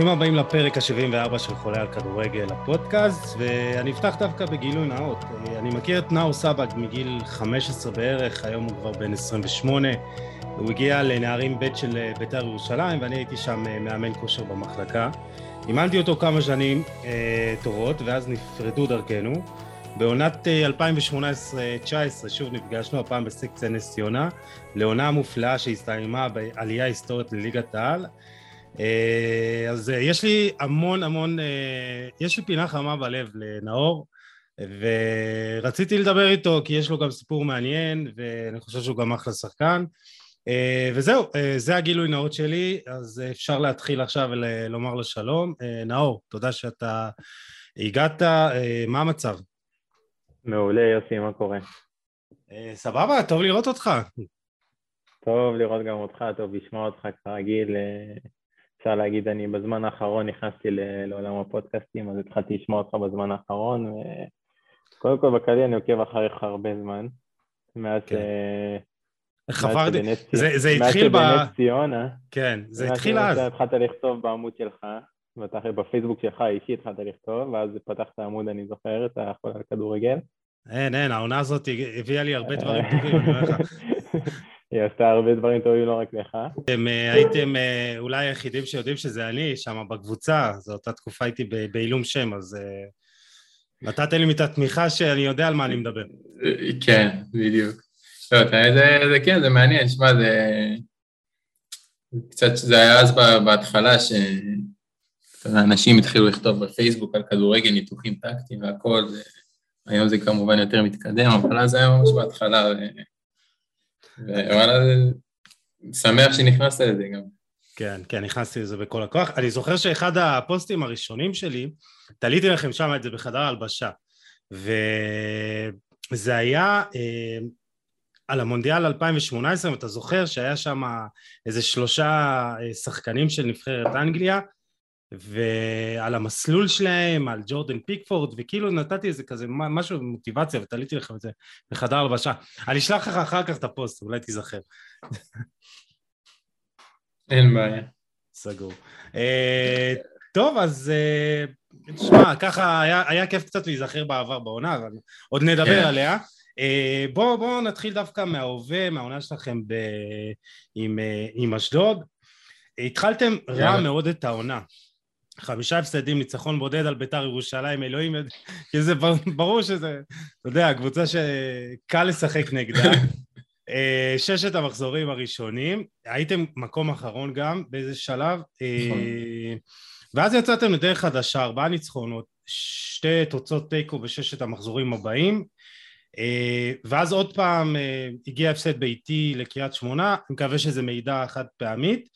ברוכים 0.00 0.16
הבאים 0.18 0.34
לפרק 0.34 0.76
ה-74 0.76 1.38
של 1.38 1.54
חולה 1.54 1.80
על 1.80 1.86
כדורגל, 1.86 2.46
הפודקאסט, 2.50 3.36
ואני 3.38 3.90
אפתח 3.90 4.16
דווקא 4.18 4.46
בגילוי 4.46 4.88
נאות. 4.88 5.24
אני 5.58 5.70
מכיר 5.70 5.98
את 5.98 6.12
נאור 6.12 6.32
סבג 6.32 6.66
מגיל 6.76 7.18
15 7.24 7.92
בערך, 7.92 8.44
היום 8.44 8.64
הוא 8.64 8.72
כבר 8.80 8.92
בן 8.92 9.12
28. 9.12 9.88
הוא 10.56 10.70
הגיע 10.70 11.02
לנערים 11.02 11.58
ב' 11.58 11.74
של 11.74 12.12
בית"ר 12.18 12.44
ירושלים, 12.46 13.02
ואני 13.02 13.16
הייתי 13.16 13.36
שם 13.36 13.64
מאמן 13.80 14.14
כושר 14.20 14.44
במחלקה. 14.44 15.10
אימנתי 15.68 15.98
אותו 15.98 16.16
כמה 16.16 16.40
שנים 16.40 16.82
אה, 17.04 17.54
טובות, 17.62 18.02
ואז 18.04 18.28
נפרדו 18.28 18.86
דרכנו. 18.86 19.32
בעונת 19.96 20.46
2018-2019 22.24 22.28
שוב 22.28 22.52
נפגשנו, 22.52 23.00
הפעם 23.00 23.24
בסקציה 23.24 23.68
נס 23.68 23.90
ציונה, 23.90 24.28
לעונה 24.74 25.10
מופלאה 25.10 25.58
שהסתיימה 25.58 26.28
בעלייה 26.28 26.84
היסטורית 26.84 27.32
לליגת 27.32 27.74
העל. 27.74 28.06
אז 29.70 29.88
יש 29.88 30.24
לי 30.24 30.50
המון 30.60 31.02
המון, 31.02 31.38
יש 32.20 32.38
לי 32.38 32.44
פינה 32.44 32.68
חמה 32.68 32.96
בלב 32.96 33.30
לנאור, 33.34 34.06
ורציתי 35.60 35.98
לדבר 35.98 36.28
איתו 36.28 36.62
כי 36.64 36.72
יש 36.72 36.90
לו 36.90 36.98
גם 36.98 37.10
סיפור 37.10 37.44
מעניין, 37.44 38.12
ואני 38.16 38.60
חושב 38.60 38.80
שהוא 38.80 38.96
גם 38.96 39.12
אחלה 39.12 39.32
שחקן. 39.32 39.84
וזהו, 40.94 41.26
זה 41.56 41.76
הגילוי 41.76 42.08
נאות 42.08 42.32
שלי, 42.32 42.80
אז 42.86 43.22
אפשר 43.30 43.58
להתחיל 43.58 44.00
עכשיו 44.00 44.28
ולומר 44.32 44.94
לו 44.94 45.04
שלום. 45.04 45.54
נאור, 45.86 46.22
תודה 46.28 46.52
שאתה 46.52 47.10
הגעת, 47.76 48.22
מה 48.86 49.00
המצב? 49.00 49.36
מעולה, 50.44 50.82
יוסי, 50.82 51.18
מה 51.18 51.32
קורה? 51.32 51.58
סבבה, 52.74 53.22
טוב 53.28 53.42
לראות 53.42 53.66
אותך. 53.66 53.90
טוב 55.24 55.56
לראות 55.56 55.86
גם 55.86 55.96
אותך, 55.96 56.24
טוב 56.36 56.54
לשמוע 56.54 56.86
אותך 56.86 57.08
כרגיל. 57.24 57.76
אפשר 58.80 58.94
להגיד, 58.94 59.28
אני 59.28 59.46
בזמן 59.46 59.84
האחרון 59.84 60.28
נכנסתי 60.28 60.68
לעולם 61.06 61.34
הפודקאסטים, 61.34 62.10
אז 62.10 62.16
התחלתי 62.18 62.54
לשמוע 62.54 62.78
אותך 62.78 62.94
בזמן 62.94 63.30
האחרון. 63.30 63.94
קודם 64.98 65.18
כל, 65.18 65.38
בכללי 65.38 65.64
אני 65.64 65.74
עוקב 65.74 66.00
אחריך 66.00 66.42
הרבה 66.42 66.70
זמן. 66.82 67.06
מאז 67.76 68.02
כן. 68.06 68.16
חפרתי, 69.50 70.02
זה, 70.32 70.58
זה 70.58 70.68
התחיל 70.68 71.08
ב... 71.08 71.12
מאז 71.12 71.34
שבנס 71.34 71.56
ציונה. 71.56 72.08
כן, 72.30 72.60
זה 72.68 72.92
התחיל 72.92 73.18
אז. 73.18 73.38
התחלת 73.38 73.72
לכתוב 73.72 74.22
בעמוד 74.22 74.52
שלך, 74.58 74.86
בפייסבוק 75.76 76.20
שלך 76.22 76.40
האישי 76.40 76.74
התחלת 76.74 76.98
לכתוב, 76.98 77.52
ואז 77.52 77.70
פתחת 77.86 78.18
עמוד, 78.18 78.48
אני 78.48 78.66
זוכר, 78.66 79.06
את 79.06 79.18
החולה 79.18 79.54
על 79.54 79.62
כדורגל. 79.70 80.16
אין, 80.70 80.94
אין, 80.94 81.12
העונה 81.12 81.38
הזאת 81.38 81.68
הביאה 81.98 82.22
לי 82.22 82.34
הרבה 82.34 82.56
דברים 82.56 82.84
טובים, 82.90 83.16
אני 83.16 83.28
אומר 83.28 83.42
לך. 83.42 83.60
היא 84.70 84.82
עשתה 84.82 85.10
הרבה 85.10 85.34
דברים 85.34 85.60
טובים, 85.60 85.86
לא 85.86 86.00
רק 86.00 86.08
לך. 86.12 86.36
אתם 86.64 86.86
הייתם 86.86 87.54
אולי 87.98 88.26
היחידים 88.26 88.66
שיודעים 88.66 88.96
שזה 88.96 89.28
אני 89.28 89.56
שם 89.56 89.86
בקבוצה, 89.90 90.52
זו 90.58 90.72
אותה 90.72 90.92
תקופה 90.92 91.24
הייתי 91.24 91.44
בעילום 91.72 92.04
שם, 92.04 92.34
אז 92.34 92.56
נתתם 93.82 94.16
לי 94.16 94.32
את 94.32 94.40
התמיכה 94.40 94.90
שאני 94.90 95.20
יודע 95.20 95.48
על 95.48 95.54
מה 95.54 95.64
אני 95.64 95.76
מדבר. 95.76 96.04
כן, 96.80 97.18
בדיוק. 97.32 97.76
לא, 98.32 98.44
זה, 98.50 99.00
זה 99.12 99.20
כן, 99.24 99.40
זה 99.40 99.48
מעניין, 99.48 99.88
שמע, 99.88 100.14
זה... 100.14 100.60
קצת, 102.30 102.56
זה 102.56 102.76
היה 102.76 103.00
אז 103.00 103.14
בהתחלה 103.44 103.96
שאנשים 105.44 105.98
התחילו 105.98 106.28
לכתוב 106.28 106.64
בפייסבוק 106.64 107.14
על 107.14 107.22
כדורגל, 107.30 107.70
ניתוחים 107.70 108.14
טקטיים 108.14 108.62
והכל, 108.62 109.02
היום 109.86 110.08
זה 110.08 110.18
כמובן 110.18 110.58
יותר 110.58 110.82
מתקדם, 110.82 111.30
אבל 111.30 111.58
אז 111.58 111.74
היה 111.74 111.88
ממש 111.88 112.08
בהתחלה, 112.16 112.72
ווואלה, 114.28 114.94
שמח 115.92 116.32
שנכנסת 116.32 116.80
לזה 116.80 117.08
גם. 117.14 117.20
כן, 117.76 118.00
כן, 118.08 118.24
נכנסתי 118.24 118.60
לזה 118.60 118.76
בכל 118.76 119.02
הכוח. 119.02 119.30
אני 119.36 119.50
זוכר 119.50 119.76
שאחד 119.76 120.16
הפוסטים 120.16 120.82
הראשונים 120.82 121.34
שלי, 121.34 121.70
תליתי 122.18 122.48
לכם 122.48 122.72
שם 122.72 122.90
את 122.96 123.02
זה 123.02 123.10
בחדר 123.10 123.38
הלבשה, 123.38 123.90
וזה 124.50 126.36
היה 126.36 126.82
אה, 126.94 127.38
על 128.28 128.40
המונדיאל 128.40 128.86
2018, 128.86 129.70
אם 129.70 129.76
אתה 129.76 129.88
זוכר 129.88 130.26
שהיה 130.26 130.56
שם 130.56 130.82
איזה 131.46 131.62
שלושה 131.62 132.52
שחקנים 132.84 133.28
של 133.28 133.46
נבחרת 133.46 133.94
אנגליה, 133.94 134.40
ועל 135.12 136.14
המסלול 136.14 136.68
שלהם, 136.68 137.28
על 137.28 137.42
ג'ורדן 137.46 137.78
פיקפורד, 137.78 138.34
וכאילו 138.36 138.70
נתתי 138.70 139.08
איזה 139.08 139.22
כזה 139.22 139.46
משהו 139.48 140.02
מוטיבציה 140.02 140.60
ותליתי 140.60 140.96
לכם 140.96 141.16
את 141.16 141.20
זה 141.20 141.30
בחדר 141.70 141.96
הלבשה. 141.96 142.32
אני 142.68 142.78
אשלח 142.78 143.08
לך 143.08 143.16
אחר 143.16 143.42
כך 143.42 143.56
את 143.56 143.64
הפוסט, 143.64 144.02
אולי 144.02 144.20
תיזכר. 144.20 144.60
אין 147.30 147.54
בעיה. 147.54 147.82
סגור. 148.34 148.72
Uh, 149.12 149.98
טוב, 150.34 150.58
אז 150.58 150.92
תשמע, 151.96 152.32
uh, 152.32 152.36
ככה 152.36 152.80
היה, 152.80 153.04
היה 153.08 153.26
כיף 153.26 153.44
קצת 153.44 153.66
להיזכר 153.66 154.04
בעבר 154.04 154.38
בעונה, 154.38 154.76
אבל 154.76 154.92
עוד 155.28 155.42
נדבר 155.42 155.82
yeah. 155.82 155.86
עליה. 155.86 156.16
Uh, 156.16 157.12
בואו 157.12 157.38
בוא 157.38 157.60
נתחיל 157.60 157.94
דווקא 157.94 158.24
מההווה, 158.24 158.90
מהעונה 158.90 159.20
שלכם 159.20 159.60
ב, 159.66 159.74
עם, 160.74 160.98
עם 161.34 161.54
אשדוד. 161.54 162.04
התחלתם 162.78 163.36
yeah. 163.36 163.52
רע 163.52 163.80
מאוד 163.80 164.06
את 164.06 164.24
העונה. 164.24 164.60
חמישה 165.40 165.78
הפסדים, 165.78 166.18
ניצחון 166.18 166.58
בודד 166.58 166.86
על 166.86 166.94
ביתר 166.94 167.24
ירושלים, 167.24 167.82
אלוהים, 167.82 168.14
כי 168.70 168.82
זה 168.82 168.94
ברור 169.36 169.62
שזה, 169.62 170.00
אתה 170.40 170.48
יודע, 170.48 170.74
קבוצה 170.74 171.04
שקל 171.06 172.04
לשחק 172.04 172.52
נגדה. 172.52 172.90
ששת 174.18 174.54
המחזורים 174.54 175.10
הראשונים, 175.10 175.84
הייתם 176.06 176.44
מקום 176.56 176.90
אחרון 176.90 177.32
גם 177.32 177.62
באיזה 177.70 177.94
שלב, 177.94 178.40
נכון. 178.86 178.98
ואז 180.14 180.34
יצאתם 180.34 180.72
לדרך 180.72 180.98
חדשה, 180.98 181.42
ארבעה 181.42 181.68
ניצחונות, 181.68 182.24
שתי 182.46 183.24
תוצאות 183.30 183.70
תיקו 183.70 183.98
בששת 183.98 184.42
המחזורים 184.42 184.92
הבאים, 184.92 185.44
ואז 186.84 187.12
עוד 187.12 187.34
פעם 187.34 187.76
הגיע 188.26 188.50
הפסד 188.50 188.80
ביתי 188.80 189.34
לקריית 189.36 189.74
שמונה, 189.74 190.14
אני 190.14 190.34
מקווה 190.34 190.58
שזה 190.58 190.82
מידע 190.82 191.24
חד 191.28 191.44
פעמית. 191.56 192.08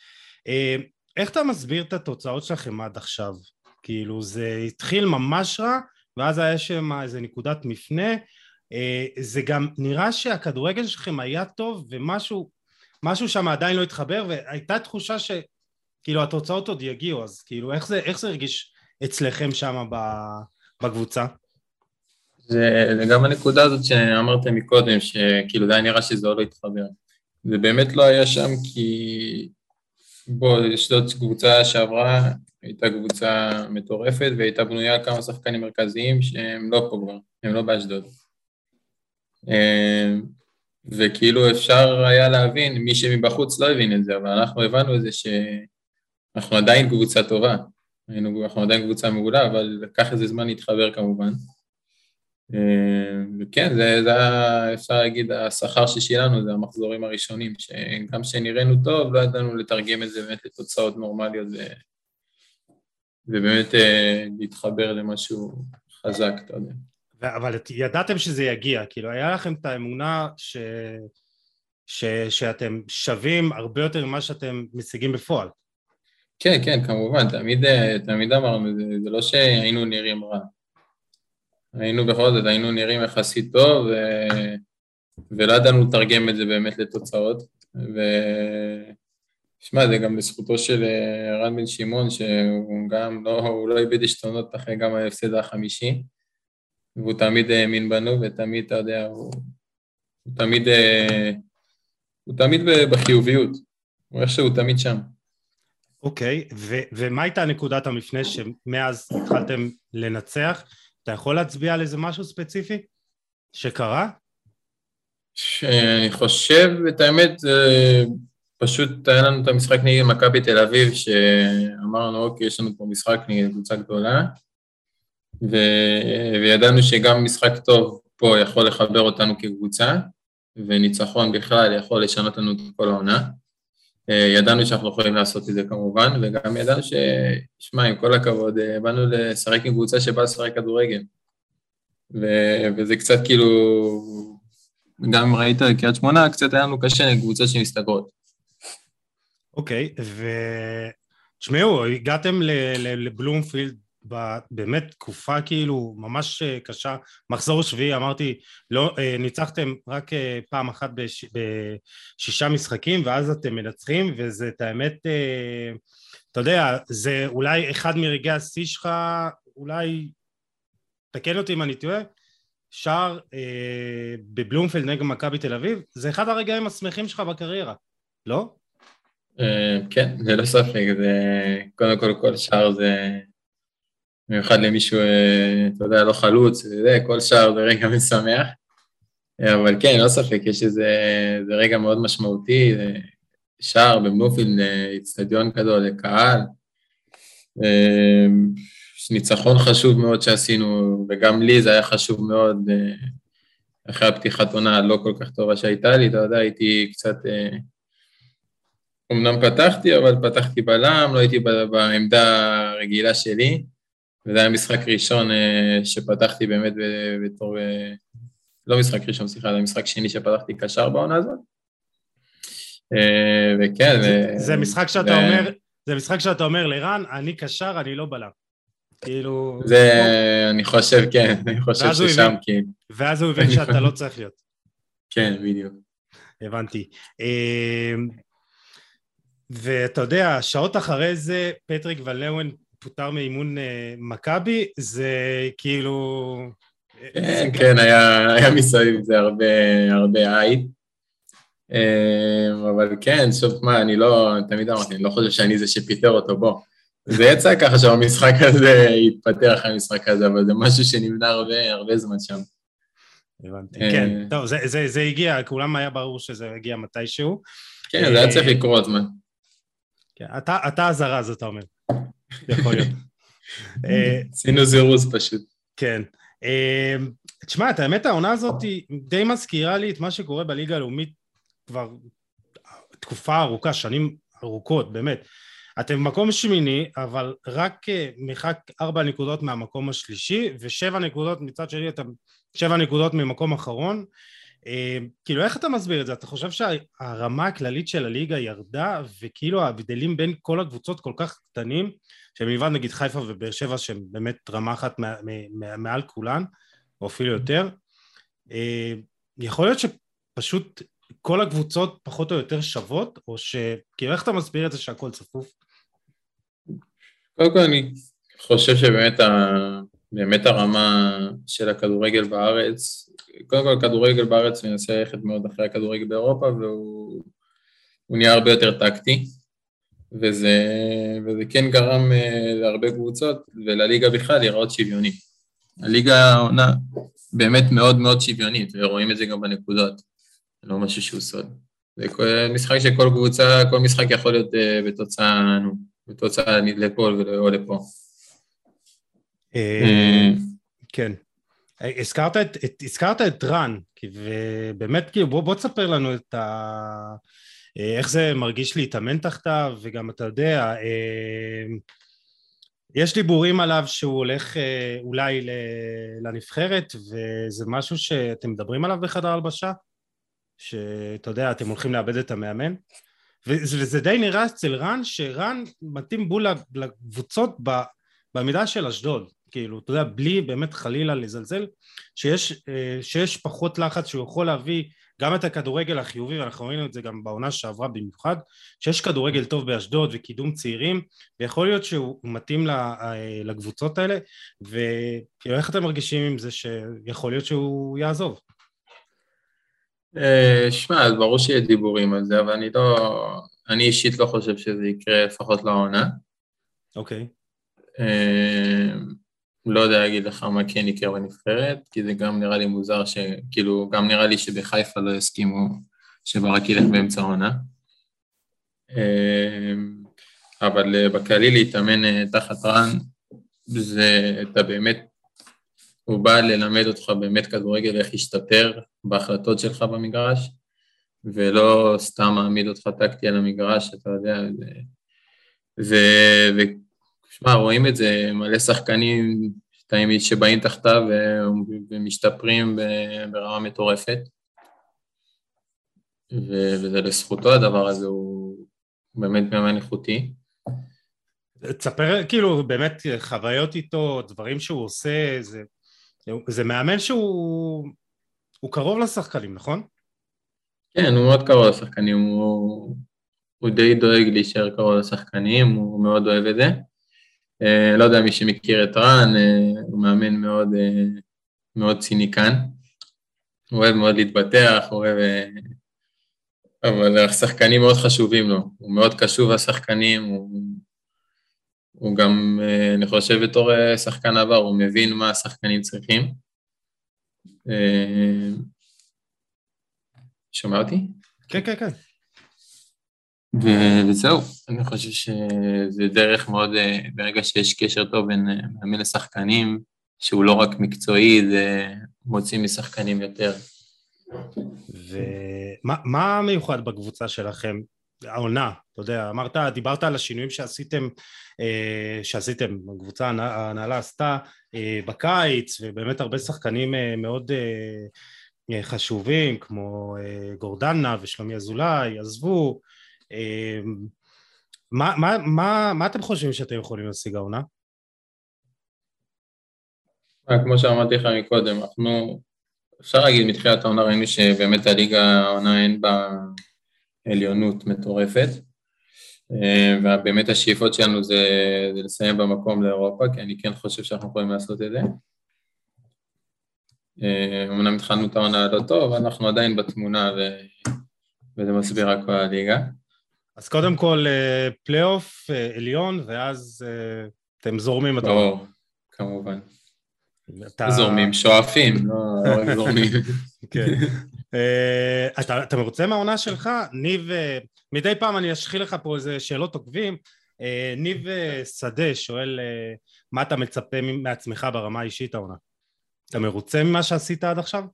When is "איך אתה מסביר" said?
1.17-1.83, 295.45-296.01, 314.13-314.67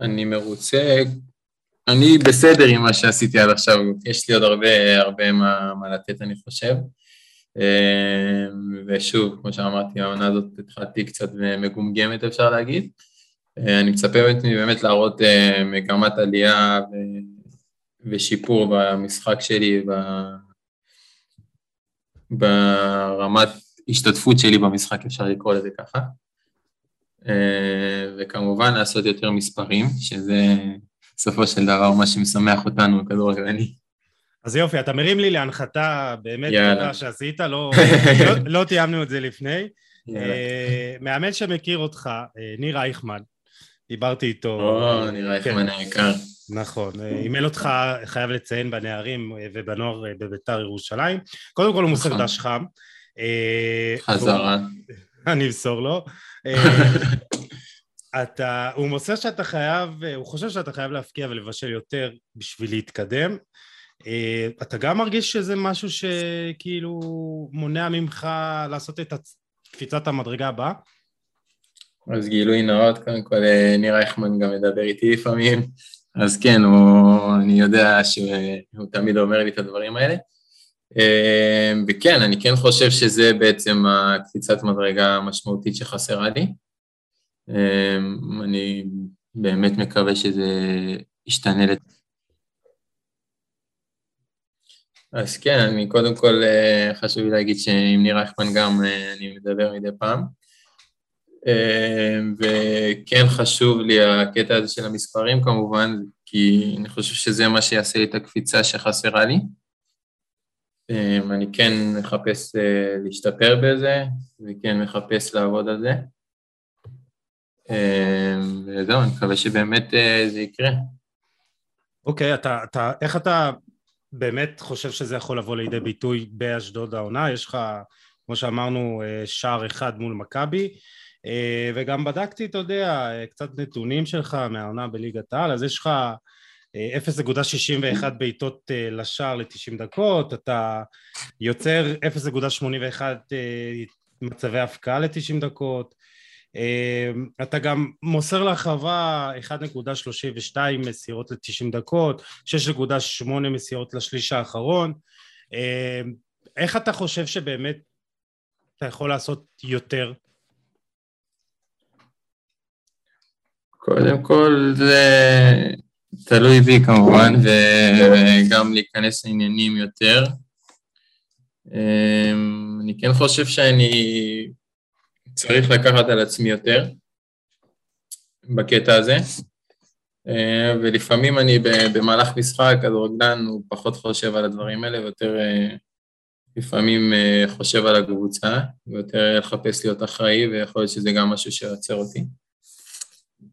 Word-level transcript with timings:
אני 0.00 0.24
מרוצה, 0.24 1.02
אני 1.88 2.18
בסדר 2.18 2.64
עם 2.64 2.82
מה 2.82 2.92
שעשיתי 2.92 3.38
עד 3.38 3.50
עכשיו, 3.50 3.78
יש 4.04 4.28
לי 4.28 4.34
עוד 4.34 4.42
הרבה, 4.42 4.98
הרבה 5.00 5.32
מה, 5.32 5.74
מה 5.80 5.88
לתת 5.88 6.22
אני 6.22 6.34
חושב. 6.44 6.74
אה, 7.58 8.46
ושוב, 8.86 9.38
כמו 9.42 9.52
שאמרתי, 9.52 10.00
העונה 10.00 10.26
הזאת 10.26 10.44
התחלתי 10.58 11.04
קצת 11.04 11.30
מגומגמת 11.58 12.24
אפשר 12.24 12.50
להגיד. 12.50 12.90
אה, 13.58 13.80
אני 13.80 13.90
מצפה 13.90 14.08
באמת, 14.08 14.42
באמת 14.42 14.82
להראות 14.82 15.22
אה, 15.22 15.64
מגמת 15.64 16.18
עלייה 16.18 16.80
ו... 16.92 16.94
ושיפור 18.04 18.66
במשחק 18.70 19.40
שלי, 19.40 19.84
ברמת 22.30 23.48
ההשתתפות 23.88 24.38
שלי 24.38 24.58
במשחק, 24.58 25.06
אפשר 25.06 25.24
לקרוא 25.24 25.54
לזה 25.54 25.68
ככה. 25.78 25.98
אה, 27.28 28.14
וכמובן 28.18 28.74
לעשות 28.74 29.04
יותר 29.04 29.30
מספרים, 29.30 29.86
שזה 30.00 30.56
בסופו 31.22 31.46
של 31.46 31.66
דבר 31.66 31.90
מה 31.90 32.06
שמשמח 32.06 32.64
אותנו, 32.64 33.00
הכדורגלני. 33.00 33.72
אז 34.44 34.56
יופי, 34.56 34.80
אתה 34.80 34.92
מרים 34.92 35.18
לי 35.18 35.30
להנחתה 35.30 36.14
באמת 36.22 36.52
תודה 36.52 36.94
שעשית, 36.94 37.40
לא, 37.40 37.70
לא, 38.26 38.34
לא 38.46 38.64
תיאמנו 38.64 39.02
את 39.02 39.08
זה 39.08 39.20
לפני. 39.20 39.68
אה, 40.16 40.96
מאמן 41.00 41.32
שמכיר 41.32 41.78
אותך, 41.78 42.10
אה, 42.38 42.54
ניר 42.58 42.78
אייכמן, 42.78 43.18
דיברתי 43.88 44.26
איתו. 44.26 44.60
או, 44.60 45.10
ניר 45.10 45.32
אייכמן 45.32 45.66
כן. 45.66 45.78
היקר. 45.78 46.12
נכון, 46.50 46.92
אימן 47.00 47.44
אותך, 47.44 47.68
חייב 48.04 48.30
לציין, 48.30 48.70
בנערים 48.70 49.32
ובנוער 49.54 50.04
בביתר 50.18 50.60
ירושלים. 50.60 51.18
קודם 51.52 51.72
כל 51.72 51.82
הוא 51.82 51.90
מוסר 51.90 52.08
נכון. 52.08 52.22
דש 52.22 52.38
חם. 52.38 52.64
אה, 53.18 53.94
חזרה. 54.00 54.58
אני 55.26 55.46
אמסור 55.46 55.82
לו. 55.82 56.04
אה, 58.14 58.22
אתה, 58.22 58.70
הוא 58.74 58.88
מוסר 58.88 59.16
שאתה 59.16 59.44
חייב, 59.44 60.04
הוא 60.16 60.26
חושב 60.26 60.50
שאתה 60.50 60.72
חייב 60.72 60.90
להפקיע 60.90 61.28
ולבשל 61.28 61.70
יותר 61.70 62.10
בשביל 62.36 62.70
להתקדם. 62.70 63.36
אה, 64.06 64.48
אתה 64.62 64.78
גם 64.78 64.98
מרגיש 64.98 65.32
שזה 65.32 65.56
משהו 65.56 65.88
שכאילו 65.90 67.00
מונע 67.52 67.88
ממך 67.88 68.28
לעשות 68.70 69.00
את 69.00 69.12
קפיצת 69.72 70.06
המדרגה 70.06 70.48
הבאה? 70.48 70.72
אז 72.14 72.28
גילוי 72.28 72.62
נאות, 72.62 72.98
קודם 72.98 73.22
כל 73.22 73.40
ניר 73.78 73.96
אייכמן 73.96 74.38
גם 74.38 74.50
מדבר 74.50 74.82
איתי 74.82 75.10
לפעמים, 75.10 75.66
אז 76.14 76.40
כן, 76.40 76.62
הוא, 76.62 77.34
אני 77.42 77.60
יודע 77.60 78.04
שהוא 78.04 78.86
תמיד 78.92 79.16
אומר 79.16 79.38
לי 79.38 79.50
את 79.50 79.58
הדברים 79.58 79.96
האלה. 79.96 80.14
וכן, 81.88 82.22
אני 82.22 82.40
כן 82.40 82.56
חושב 82.56 82.90
שזה 82.90 83.32
בעצם 83.32 83.84
הקפיצת 83.86 84.62
מדרגה 84.62 85.16
המשמעותית 85.16 85.76
שחסרה 85.76 86.28
לי. 86.30 86.46
אמ, 87.52 88.42
אני 88.42 88.84
באמת 89.34 89.72
מקווה 89.78 90.16
שזה 90.16 90.50
ישתנה. 91.26 91.64
אז 95.12 95.36
כן, 95.36 95.58
אני 95.58 95.88
קודם 95.88 96.16
כל 96.16 96.42
אה, 96.42 96.90
חשוב 96.94 97.22
לי 97.22 97.30
להגיד 97.30 97.56
שעם 97.58 98.02
ניר 98.02 98.16
רייכמן 98.16 98.46
גם 98.54 98.84
אה, 98.84 99.12
אני 99.12 99.36
מדבר 99.36 99.72
מדי 99.72 99.88
פעם. 99.98 100.22
אמ, 101.46 102.34
וכן 102.38 103.24
חשוב 103.28 103.80
לי 103.80 104.04
הקטע 104.04 104.56
הזה 104.56 104.68
של 104.68 104.84
המספרים 104.84 105.42
כמובן, 105.42 105.96
כי 106.26 106.74
אני 106.78 106.88
חושב 106.88 107.14
שזה 107.14 107.48
מה 107.48 107.62
שיעשה 107.62 107.98
לי 107.98 108.04
את 108.04 108.14
הקפיצה 108.14 108.64
שחסרה 108.64 109.24
לי. 109.24 109.38
אמ, 110.90 111.32
אני 111.32 111.46
כן 111.52 111.72
מחפש 111.98 112.56
אה, 112.56 112.96
להשתפר 113.04 113.60
בזה, 113.62 114.04
וכן 114.40 114.80
מחפש 114.82 115.34
לעבוד 115.34 115.68
על 115.68 115.80
זה. 115.80 115.92
וזהו, 118.66 119.00
אני 119.00 119.10
מקווה 119.16 119.36
שבאמת 119.36 119.94
אה, 119.94 120.24
זה 120.28 120.40
יקרה. 120.40 120.70
אוקיי, 122.06 122.34
אתה, 122.34 122.64
אתה, 122.64 122.92
איך 123.00 123.16
אתה 123.16 123.50
באמת 124.12 124.60
חושב 124.60 124.90
שזה 124.90 125.16
יכול 125.16 125.38
לבוא 125.38 125.56
לידי 125.56 125.80
ביטוי 125.80 126.28
באשדוד 126.32 126.94
העונה? 126.94 127.30
יש 127.30 127.46
לך, 127.46 127.58
כמו 128.26 128.36
שאמרנו, 128.36 129.02
אה, 129.04 129.26
שער 129.26 129.66
אחד 129.66 130.00
מול 130.00 130.14
מכבי, 130.14 130.74
אה, 131.26 131.70
וגם 131.74 132.04
בדקתי, 132.04 132.44
אתה 132.44 132.58
יודע, 132.58 133.10
קצת 133.30 133.50
נתונים 133.58 134.06
שלך 134.06 134.34
מהעונה 134.50 134.88
בליגת 134.88 135.32
העל, 135.32 135.52
אז 135.52 135.62
יש 135.62 135.78
לך 135.78 135.90
0.61 136.76 138.08
בעיטות 138.18 138.70
לשער 138.90 139.36
ל-90 139.36 139.78
דקות, 139.78 140.34
אתה 140.34 140.82
יוצר 141.40 141.94
0.81 142.98 143.02
מצבי 144.22 144.58
הפקעה 144.58 144.98
ל-90 144.98 145.40
דקות, 145.40 145.94
אתה 147.42 147.58
גם 147.58 147.90
מוסר 148.02 148.42
להרחבה 148.42 149.32
1.32 149.48 150.56
מסירות 150.78 151.30
ל-90 151.30 151.70
דקות, 151.72 152.22
6.8 152.46 153.30
מסירות 153.30 153.94
לשליש 153.94 154.32
האחרון, 154.32 154.92
איך 156.56 156.76
אתה 156.76 156.92
חושב 156.92 157.26
שבאמת 157.26 157.76
אתה 158.76 158.86
יכול 158.86 159.08
לעשות 159.08 159.44
יותר? 159.64 160.12
קודם 163.70 164.22
כל 164.22 164.72
זה 164.74 165.04
תלוי 166.26 166.60
בי 166.60 166.80
כמובן, 166.86 167.32
וגם 167.42 168.72
להיכנס 168.72 169.26
לעניינים 169.26 169.76
יותר. 169.76 170.24
אמ, 171.72 172.78
אני 172.82 172.98
כן 172.98 173.12
חושב 173.12 173.46
שאני 173.46 173.90
צריך 175.34 175.70
לקחת 175.70 176.08
על 176.08 176.18
עצמי 176.18 176.50
יותר 176.50 176.84
בקטע 178.44 178.94
הזה, 178.94 179.16
אמ, 180.26 180.78
ולפעמים 180.82 181.38
אני 181.38 181.58
במהלך 181.94 182.36
משחק, 182.36 182.76
כדורגלן 182.82 183.46
הוא 183.46 183.62
פחות 183.68 183.96
חושב 183.96 184.36
על 184.36 184.44
הדברים 184.44 184.84
האלה, 184.84 185.00
ויותר 185.00 185.38
אה, 185.38 185.76
לפעמים 186.56 187.12
אה, 187.12 187.44
חושב 187.48 187.86
על 187.86 187.96
הקבוצה, 187.96 188.58
ויותר 188.86 189.38
לחפש 189.38 189.84
להיות 189.84 190.02
אחראי, 190.02 190.46
ויכול 190.46 190.82
להיות 190.82 190.90
שזה 190.90 191.12
גם 191.12 191.28
משהו 191.28 191.52
שיוצר 191.52 191.94
אותי. 191.94 192.24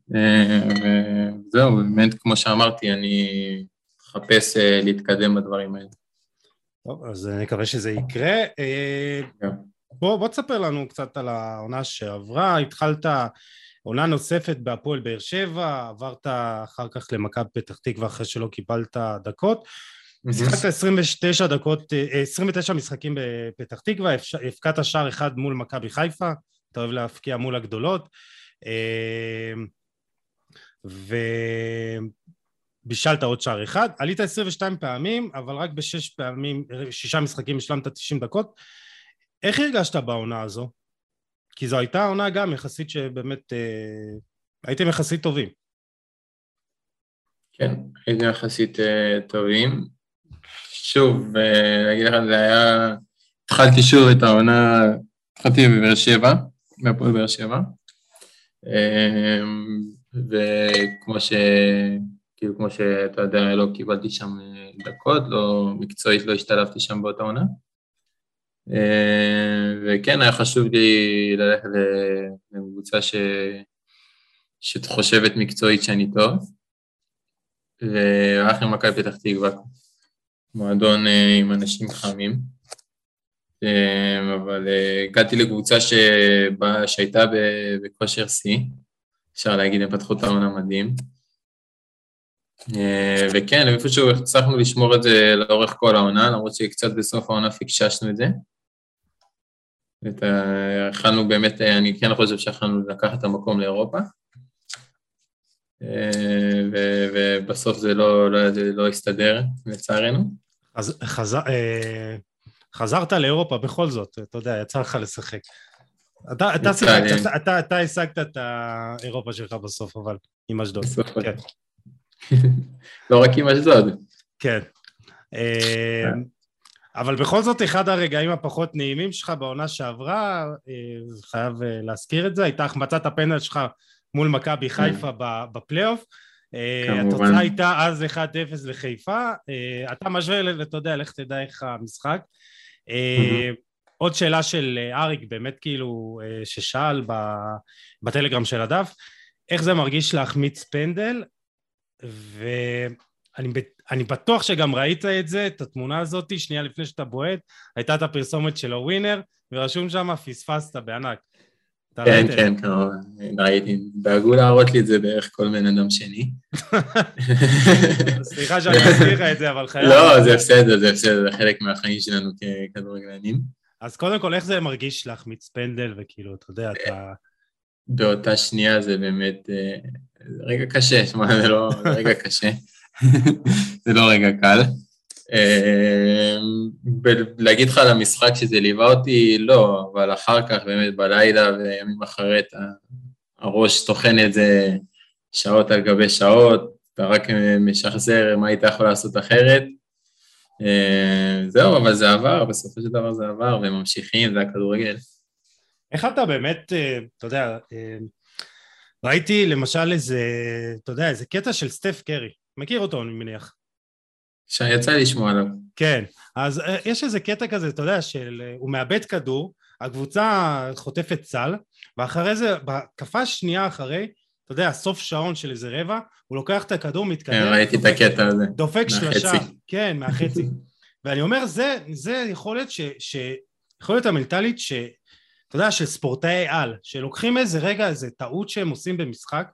וזהו, 0.10 1.76
באמת, 1.76 2.14
כמו 2.20 2.36
שאמרתי, 2.36 2.94
אני 2.94 3.30
אחפש 4.02 4.58
אה, 4.58 4.82
להתקדם 4.84 5.36
בדברים 5.36 5.76
האלה. 5.76 5.90
טוב, 6.88 7.06
אז 7.06 7.28
אני 7.28 7.44
מקווה 7.44 7.66
שזה 7.66 7.92
יקרה. 7.92 8.44
אה, 8.60 9.22
כן. 9.42 9.48
בוא, 10.00 10.18
בוא 10.18 10.28
תספר 10.28 10.58
לנו 10.58 10.88
קצת 10.88 11.18
על 11.18 11.28
העונה 11.28 11.84
שעברה, 11.84 12.58
התחלת 12.58 13.06
עונה 13.84 14.06
נוספת 14.06 14.58
בהפועל 14.58 15.00
באר 15.00 15.20
שבע, 15.20 15.88
עברת 15.90 16.28
אחר 16.64 16.88
כך 16.92 17.08
למכבי 17.12 17.50
פתח 17.54 17.78
תקווה 17.84 18.08
אחרי 18.08 18.26
שלא 18.26 18.48
קיבלת 18.52 18.98
דקות. 19.24 19.68
שיחקת 20.32 20.66
29 20.66 21.48
דקות, 21.48 21.94
29 22.12 22.74
אה, 22.74 22.78
משחקים 22.78 23.18
בפתח 23.18 23.80
תקווה, 23.80 24.16
הפקעת 24.48 24.86
שער 24.86 25.10
אחד 25.10 25.38
מול 25.38 25.54
מכבי 25.54 25.90
חיפה, 25.90 26.32
אתה 26.72 26.80
אוהב 26.80 26.92
להפקיע 26.92 27.38
מול 27.38 27.56
הגדולות. 27.56 28.10
ובישלת 32.86 33.24
עוד 33.24 33.42
שער 33.42 33.64
אחד, 33.64 33.90
עלית 34.00 34.20
22 34.20 34.78
פעמים, 34.78 35.32
אבל 35.34 35.56
רק 35.56 35.70
בשש 35.70 36.10
פעמים, 36.10 36.66
שישה 36.92 37.20
משחקים 37.20 37.58
השלמת 37.58 37.88
90 37.88 38.20
דקות. 38.20 38.60
איך 39.44 39.60
הרגשת 39.60 39.96
בעונה 39.96 40.42
הזו? 40.42 40.70
כי 41.56 41.68
זו 41.68 41.78
הייתה 41.78 42.06
עונה 42.06 42.30
גם 42.30 42.54
יחסית 42.54 42.90
שבאמת 42.90 43.54
אה, 43.54 44.18
הייתם 44.68 44.88
יחסית 44.88 45.24
טובים. 45.24 45.50
כן, 47.54 47.76
הייתם 48.08 48.26
יחסית 48.26 48.80
אה, 48.80 49.20
טובים. 49.28 49.88
שוב, 50.72 51.38
אה, 51.38 51.84
להגיד 51.86 52.06
לך, 52.06 52.14
זה 52.28 52.36
היה... 52.36 52.96
התחלתי 53.46 53.82
שוב 53.82 54.10
את 54.18 54.24
העונה, 54.24 54.82
התחלתי 55.34 55.68
בבאר 55.68 55.96
שבע, 55.96 56.34
בהפועל 56.84 57.12
באר 57.12 57.28
שבע. 57.28 57.60
אה, 58.68 59.42
וכמו 60.14 61.20
ש... 61.20 61.34
כאילו 62.38 62.58
כמו 62.58 62.70
שאתה 62.70 63.22
יודע, 63.22 63.56
לא 63.56 63.68
קיבלתי 63.74 64.10
שם 64.10 64.30
אה, 64.42 64.70
דקות, 64.86 65.24
לא 65.28 65.74
מקצועית 65.80 66.26
לא 66.26 66.34
השתלבתי 66.34 66.80
שם 66.80 67.02
באותה 67.02 67.24
עונה. 67.24 67.42
אה, 68.74 69.74
וכן, 69.86 70.22
היה 70.22 70.32
חשוב 70.32 70.68
לי 70.68 71.36
ללכת 71.38 71.70
לקבוצה 72.52 73.02
ש... 73.02 73.16
שחושבת 74.62 75.32
מקצועית 75.36 75.84
שאני 75.84 76.12
טוב, 76.14 76.52
והלכנו 77.82 78.68
למכבי 78.68 79.04
פתח 79.04 79.16
תקווה, 79.16 79.52
מועדון 80.56 81.08
אה, 81.08 81.38
עם 81.40 81.52
אנשים 81.52 81.90
חמים, 81.90 82.60
אבל 84.36 84.68
הגעתי 85.10 85.36
לקבוצה 85.36 85.76
שבא, 85.82 86.88
שהייתה 86.88 87.26
בכושר 87.84 88.28
שיא, 88.28 88.60
אפשר 89.34 89.58
להגיד, 89.58 89.82
הם 89.82 89.90
פתחו 89.90 90.14
את 90.14 90.24
העונה 90.24 90.50
מדהים. 90.50 90.96
אה, 92.76 93.28
וכן, 93.34 93.68
איפשהו 93.68 94.10
הצלחנו 94.10 94.58
לשמור 94.58 94.96
את 94.96 95.04
זה 95.04 95.36
לאורך 95.36 95.76
כל 95.80 95.96
העונה, 95.96 96.30
למרות 96.30 96.56
שקצת 96.56 96.92
בסוף 96.96 97.30
העונה 97.30 97.52
פיקששנו 97.52 98.10
את 98.10 98.18
זה. 98.18 98.26
התחלנו 100.90 101.28
באמת, 101.28 101.62
אני 101.62 102.00
כן 102.00 102.16
חושב 102.16 102.38
שיכולנו 102.38 102.88
לקחת 102.88 103.20
את 103.20 103.24
המקום 103.24 103.60
לאירופה. 103.60 103.98
אה, 105.84 106.62
ובסוף 107.14 107.78
זה 107.78 107.94
לא, 107.94 108.32
לא, 108.32 108.52
זה 108.52 108.72
לא 108.74 108.88
הסתדר, 108.88 109.42
לצערנו. 109.66 110.32
אז 110.76 110.98
חזר, 111.04 111.40
אה, 111.48 112.16
חזרת 112.76 113.14
לאירופה 113.14 113.58
בכל 113.58 113.90
זאת, 113.90 114.20
אתה 114.24 114.38
יודע, 114.38 114.60
יצא 114.62 114.80
לך 114.80 114.98
לשחק. 115.02 115.40
אתה, 116.32 116.56
אתה, 116.56 116.74
שיחקת, 116.74 117.22
אתה, 117.22 117.36
אתה, 117.36 117.60
אתה 117.60 117.80
השגת 117.80 118.18
את 118.20 118.38
האירופה 118.38 119.34
שלך 119.34 119.54
בסוף, 119.54 119.98
אבל 119.98 120.18
עם 120.50 120.62
אשדוד. 120.62 120.86
כן. 121.24 121.36
לא 123.10 123.22
רק 123.24 123.30
עם 123.38 123.48
אשדוד. 123.48 124.04
כן. 124.40 124.60
אה, 126.96 127.02
אבל 127.02 127.16
בכל 127.16 127.42
זאת, 127.42 127.62
אחד 127.62 127.90
הרגעים 127.90 128.30
הפחות 128.30 128.76
נעימים 128.76 129.12
שלך 129.12 129.34
בעונה 129.40 129.68
שעברה, 129.68 130.46
אה, 130.70 130.74
חייב 131.32 131.64
אה, 131.64 131.80
להזכיר 131.84 132.28
את 132.28 132.36
זה, 132.36 132.44
הייתה 132.44 132.66
החמצת 132.66 133.06
הפנדל 133.06 133.40
שלך 133.40 133.60
מול 134.14 134.28
מכבי 134.28 134.70
חיפה 134.70 135.12
בפלייאוף. 135.52 136.04
התוצאה 137.00 137.40
הייתה 137.40 137.86
אז 137.86 138.04
1-0 138.04 138.18
לחיפה. 138.66 139.32
אתה 139.92 140.10
משווה, 140.10 140.62
אתה 140.62 140.78
יודע, 140.78 140.96
לך 140.96 141.12
תדע 141.12 141.42
איך 141.42 141.64
המשחק. 141.64 142.22
עוד 144.02 144.14
שאלה 144.14 144.44
של 144.44 144.80
אה, 144.82 145.04
אריק, 145.04 145.22
באמת 145.28 145.60
כאילו, 145.62 146.20
אה, 146.24 146.46
ששאל 146.46 147.06
בטלגרם 148.02 148.46
של 148.46 148.62
הדף, 148.62 148.94
איך 149.50 149.64
זה 149.64 149.74
מרגיש 149.74 150.14
להחמיץ 150.14 150.64
פנדל, 150.64 151.24
ואני 152.04 153.48
בטוח 153.98 154.44
שגם 154.44 154.76
ראית 154.76 155.06
את 155.06 155.28
זה, 155.28 155.48
את 155.48 155.62
התמונה 155.62 156.00
הזאת, 156.00 156.40
שנייה 156.40 156.62
לפני 156.62 156.86
שאתה 156.86 157.04
בועט, 157.04 157.40
הייתה 157.76 157.96
את 157.96 158.02
הפרסומת 158.02 158.58
של 158.58 158.74
הווינר, 158.74 159.22
ורשום 159.52 159.90
שם 159.90 160.16
פספסת 160.16 160.76
בענק. 160.76 161.20
כן, 162.06 162.28
כן, 162.36 162.56
כמובן, 162.62 162.96
ראיתי. 163.38 163.80
דאגו 163.96 164.36
להראות 164.36 164.72
לי 164.72 164.80
את 164.80 164.88
זה 164.88 165.00
בערך 165.00 165.30
כל 165.32 165.48
בן 165.48 165.66
אדם 165.66 165.90
שני. 165.90 166.32
סליחה 168.34 168.62
שאני 168.62 168.78
מזכיר 168.90 169.14
לך 169.14 169.22
את 169.22 169.40
זה, 169.40 169.52
אבל 169.52 169.68
חייב... 169.68 169.86
לא, 169.86 170.24
זה 170.24 170.36
בסדר, 170.36 170.80
זה 170.80 170.92
בסדר, 170.92 171.32
זה 171.32 171.38
חלק 171.38 171.62
מהחיים 171.62 172.00
שלנו 172.00 172.32
ככדורגלנים. 172.32 173.40
אז 173.82 173.96
קודם 173.96 174.20
כל, 174.20 174.34
איך 174.34 174.46
זה 174.46 174.60
מרגיש 174.60 175.08
להחמיץ 175.08 175.50
פנדל, 175.54 175.94
וכאילו, 175.98 176.36
אתה 176.36 176.46
יודע, 176.50 176.72
אתה... 176.72 177.14
באותה 177.88 178.38
שנייה 178.38 178.82
זה 178.82 178.98
באמת 178.98 179.50
אה, 179.50 179.76
רגע 180.46 180.66
קשה, 180.66 181.06
שמע, 181.06 181.42
זה 181.42 181.48
לא 181.48 181.70
רגע 181.86 182.14
קשה, 182.14 182.50
זה 183.86 183.94
לא 183.94 184.10
רגע 184.10 184.32
קל. 184.42 184.62
אה, 185.34 186.38
להגיד 187.38 187.70
לך 187.70 187.78
על 187.78 187.88
המשחק 187.88 188.32
שזה 188.36 188.60
ליווה 188.60 188.94
אותי, 188.94 189.38
לא, 189.38 189.90
אבל 189.94 190.14
אחר 190.14 190.48
כך, 190.48 190.64
באמת, 190.66 190.96
בלילה 190.96 191.50
וימים 191.58 192.04
אחרי, 192.04 192.42
הראש 193.40 193.86
טוחן 193.86 194.20
את 194.20 194.34
זה 194.34 194.78
שעות 195.32 195.72
על 195.72 195.82
גבי 195.82 196.10
שעות, 196.10 196.76
אתה 196.94 197.08
רק 197.08 197.30
משחזר 197.60 198.38
מה 198.38 198.48
היית 198.48 198.64
יכול 198.64 198.86
לעשות 198.86 199.18
אחרת. 199.18 199.64
אה, 200.62 201.44
זהו, 201.48 201.78
אבל 201.78 201.94
זה 201.94 202.12
עבר, 202.12 202.46
בסופו 202.46 202.82
של 202.82 202.90
דבר 202.90 203.14
זה 203.14 203.28
עבר, 203.28 203.60
והם 203.62 203.74
ממשיכים, 203.74 204.34
זה 204.34 204.40
הכדורגל. 204.42 204.96
איך 205.92 206.06
אתה 206.06 206.26
באמת, 206.26 206.74
אה, 206.74 206.98
אתה 207.18 207.28
יודע, 207.28 207.58
אה, 207.74 207.98
ראיתי 209.06 209.46
למשל 209.46 209.92
איזה, 209.92 210.22
אתה 210.84 210.92
יודע, 210.92 211.10
איזה 211.10 211.26
קטע 211.26 211.54
של 211.54 211.70
סטף 211.70 212.02
קרי, 212.06 212.30
מכיר 212.58 212.80
אותו 212.80 213.02
אני 213.02 213.12
מניח. 213.12 213.56
שיצא 214.50 214.92
לי 214.92 215.02
לשמוע 215.02 215.32
עליו. 215.32 215.46
כן, 215.76 216.04
אז 216.36 216.62
יש 216.86 217.04
איזה 217.04 217.20
קטע 217.20 217.48
כזה, 217.48 217.70
אתה 217.70 217.82
יודע, 217.82 218.02
של 218.02 218.42
הוא 218.60 218.72
מאבד 218.72 219.06
כדור, 219.06 219.54
הקבוצה 219.82 220.72
חוטפת 220.76 221.24
סל, 221.24 221.56
ואחרי 221.98 222.36
זה, 222.36 222.58
בהתקפה 222.58 223.26
שנייה 223.26 223.68
אחרי, 223.68 224.08
אתה 224.46 224.54
יודע, 224.54 224.72
סוף 224.72 225.00
שעון 225.00 225.36
של 225.36 225.52
איזה 225.52 225.70
רבע, 225.72 226.00
הוא 226.28 226.36
לוקח 226.36 226.64
את 226.64 226.72
הכדור, 226.72 227.06
כן, 227.06 227.12
מתקדם, 227.12 227.48
ראיתי 227.52 227.76
את 227.76 227.86
הקטע 227.86 228.28
הזה. 228.28 228.46
דופק. 228.56 228.86
שלושה, 228.90 229.32
כן, 229.68 229.98
מהחצי. 229.98 230.46
ואני 231.06 231.22
אומר, 231.22 231.46
זה, 231.46 231.78
זה 231.92 232.26
יכולת 232.30 232.72
ש... 232.72 232.82
ש... 233.00 233.16
יכולת 233.82 234.06
המנטלית 234.06 234.60
ש... 234.60 234.74
אתה 235.48 235.56
יודע, 235.56 235.72
של 235.72 235.86
ספורטאי 235.86 236.48
על, 236.48 236.76
שלוקחים 236.84 237.38
איזה 237.38 237.60
רגע, 237.60 237.88
איזה 237.88 238.10
טעות 238.18 238.50
שהם 238.50 238.70
עושים 238.70 238.98
במשחק, 238.98 239.48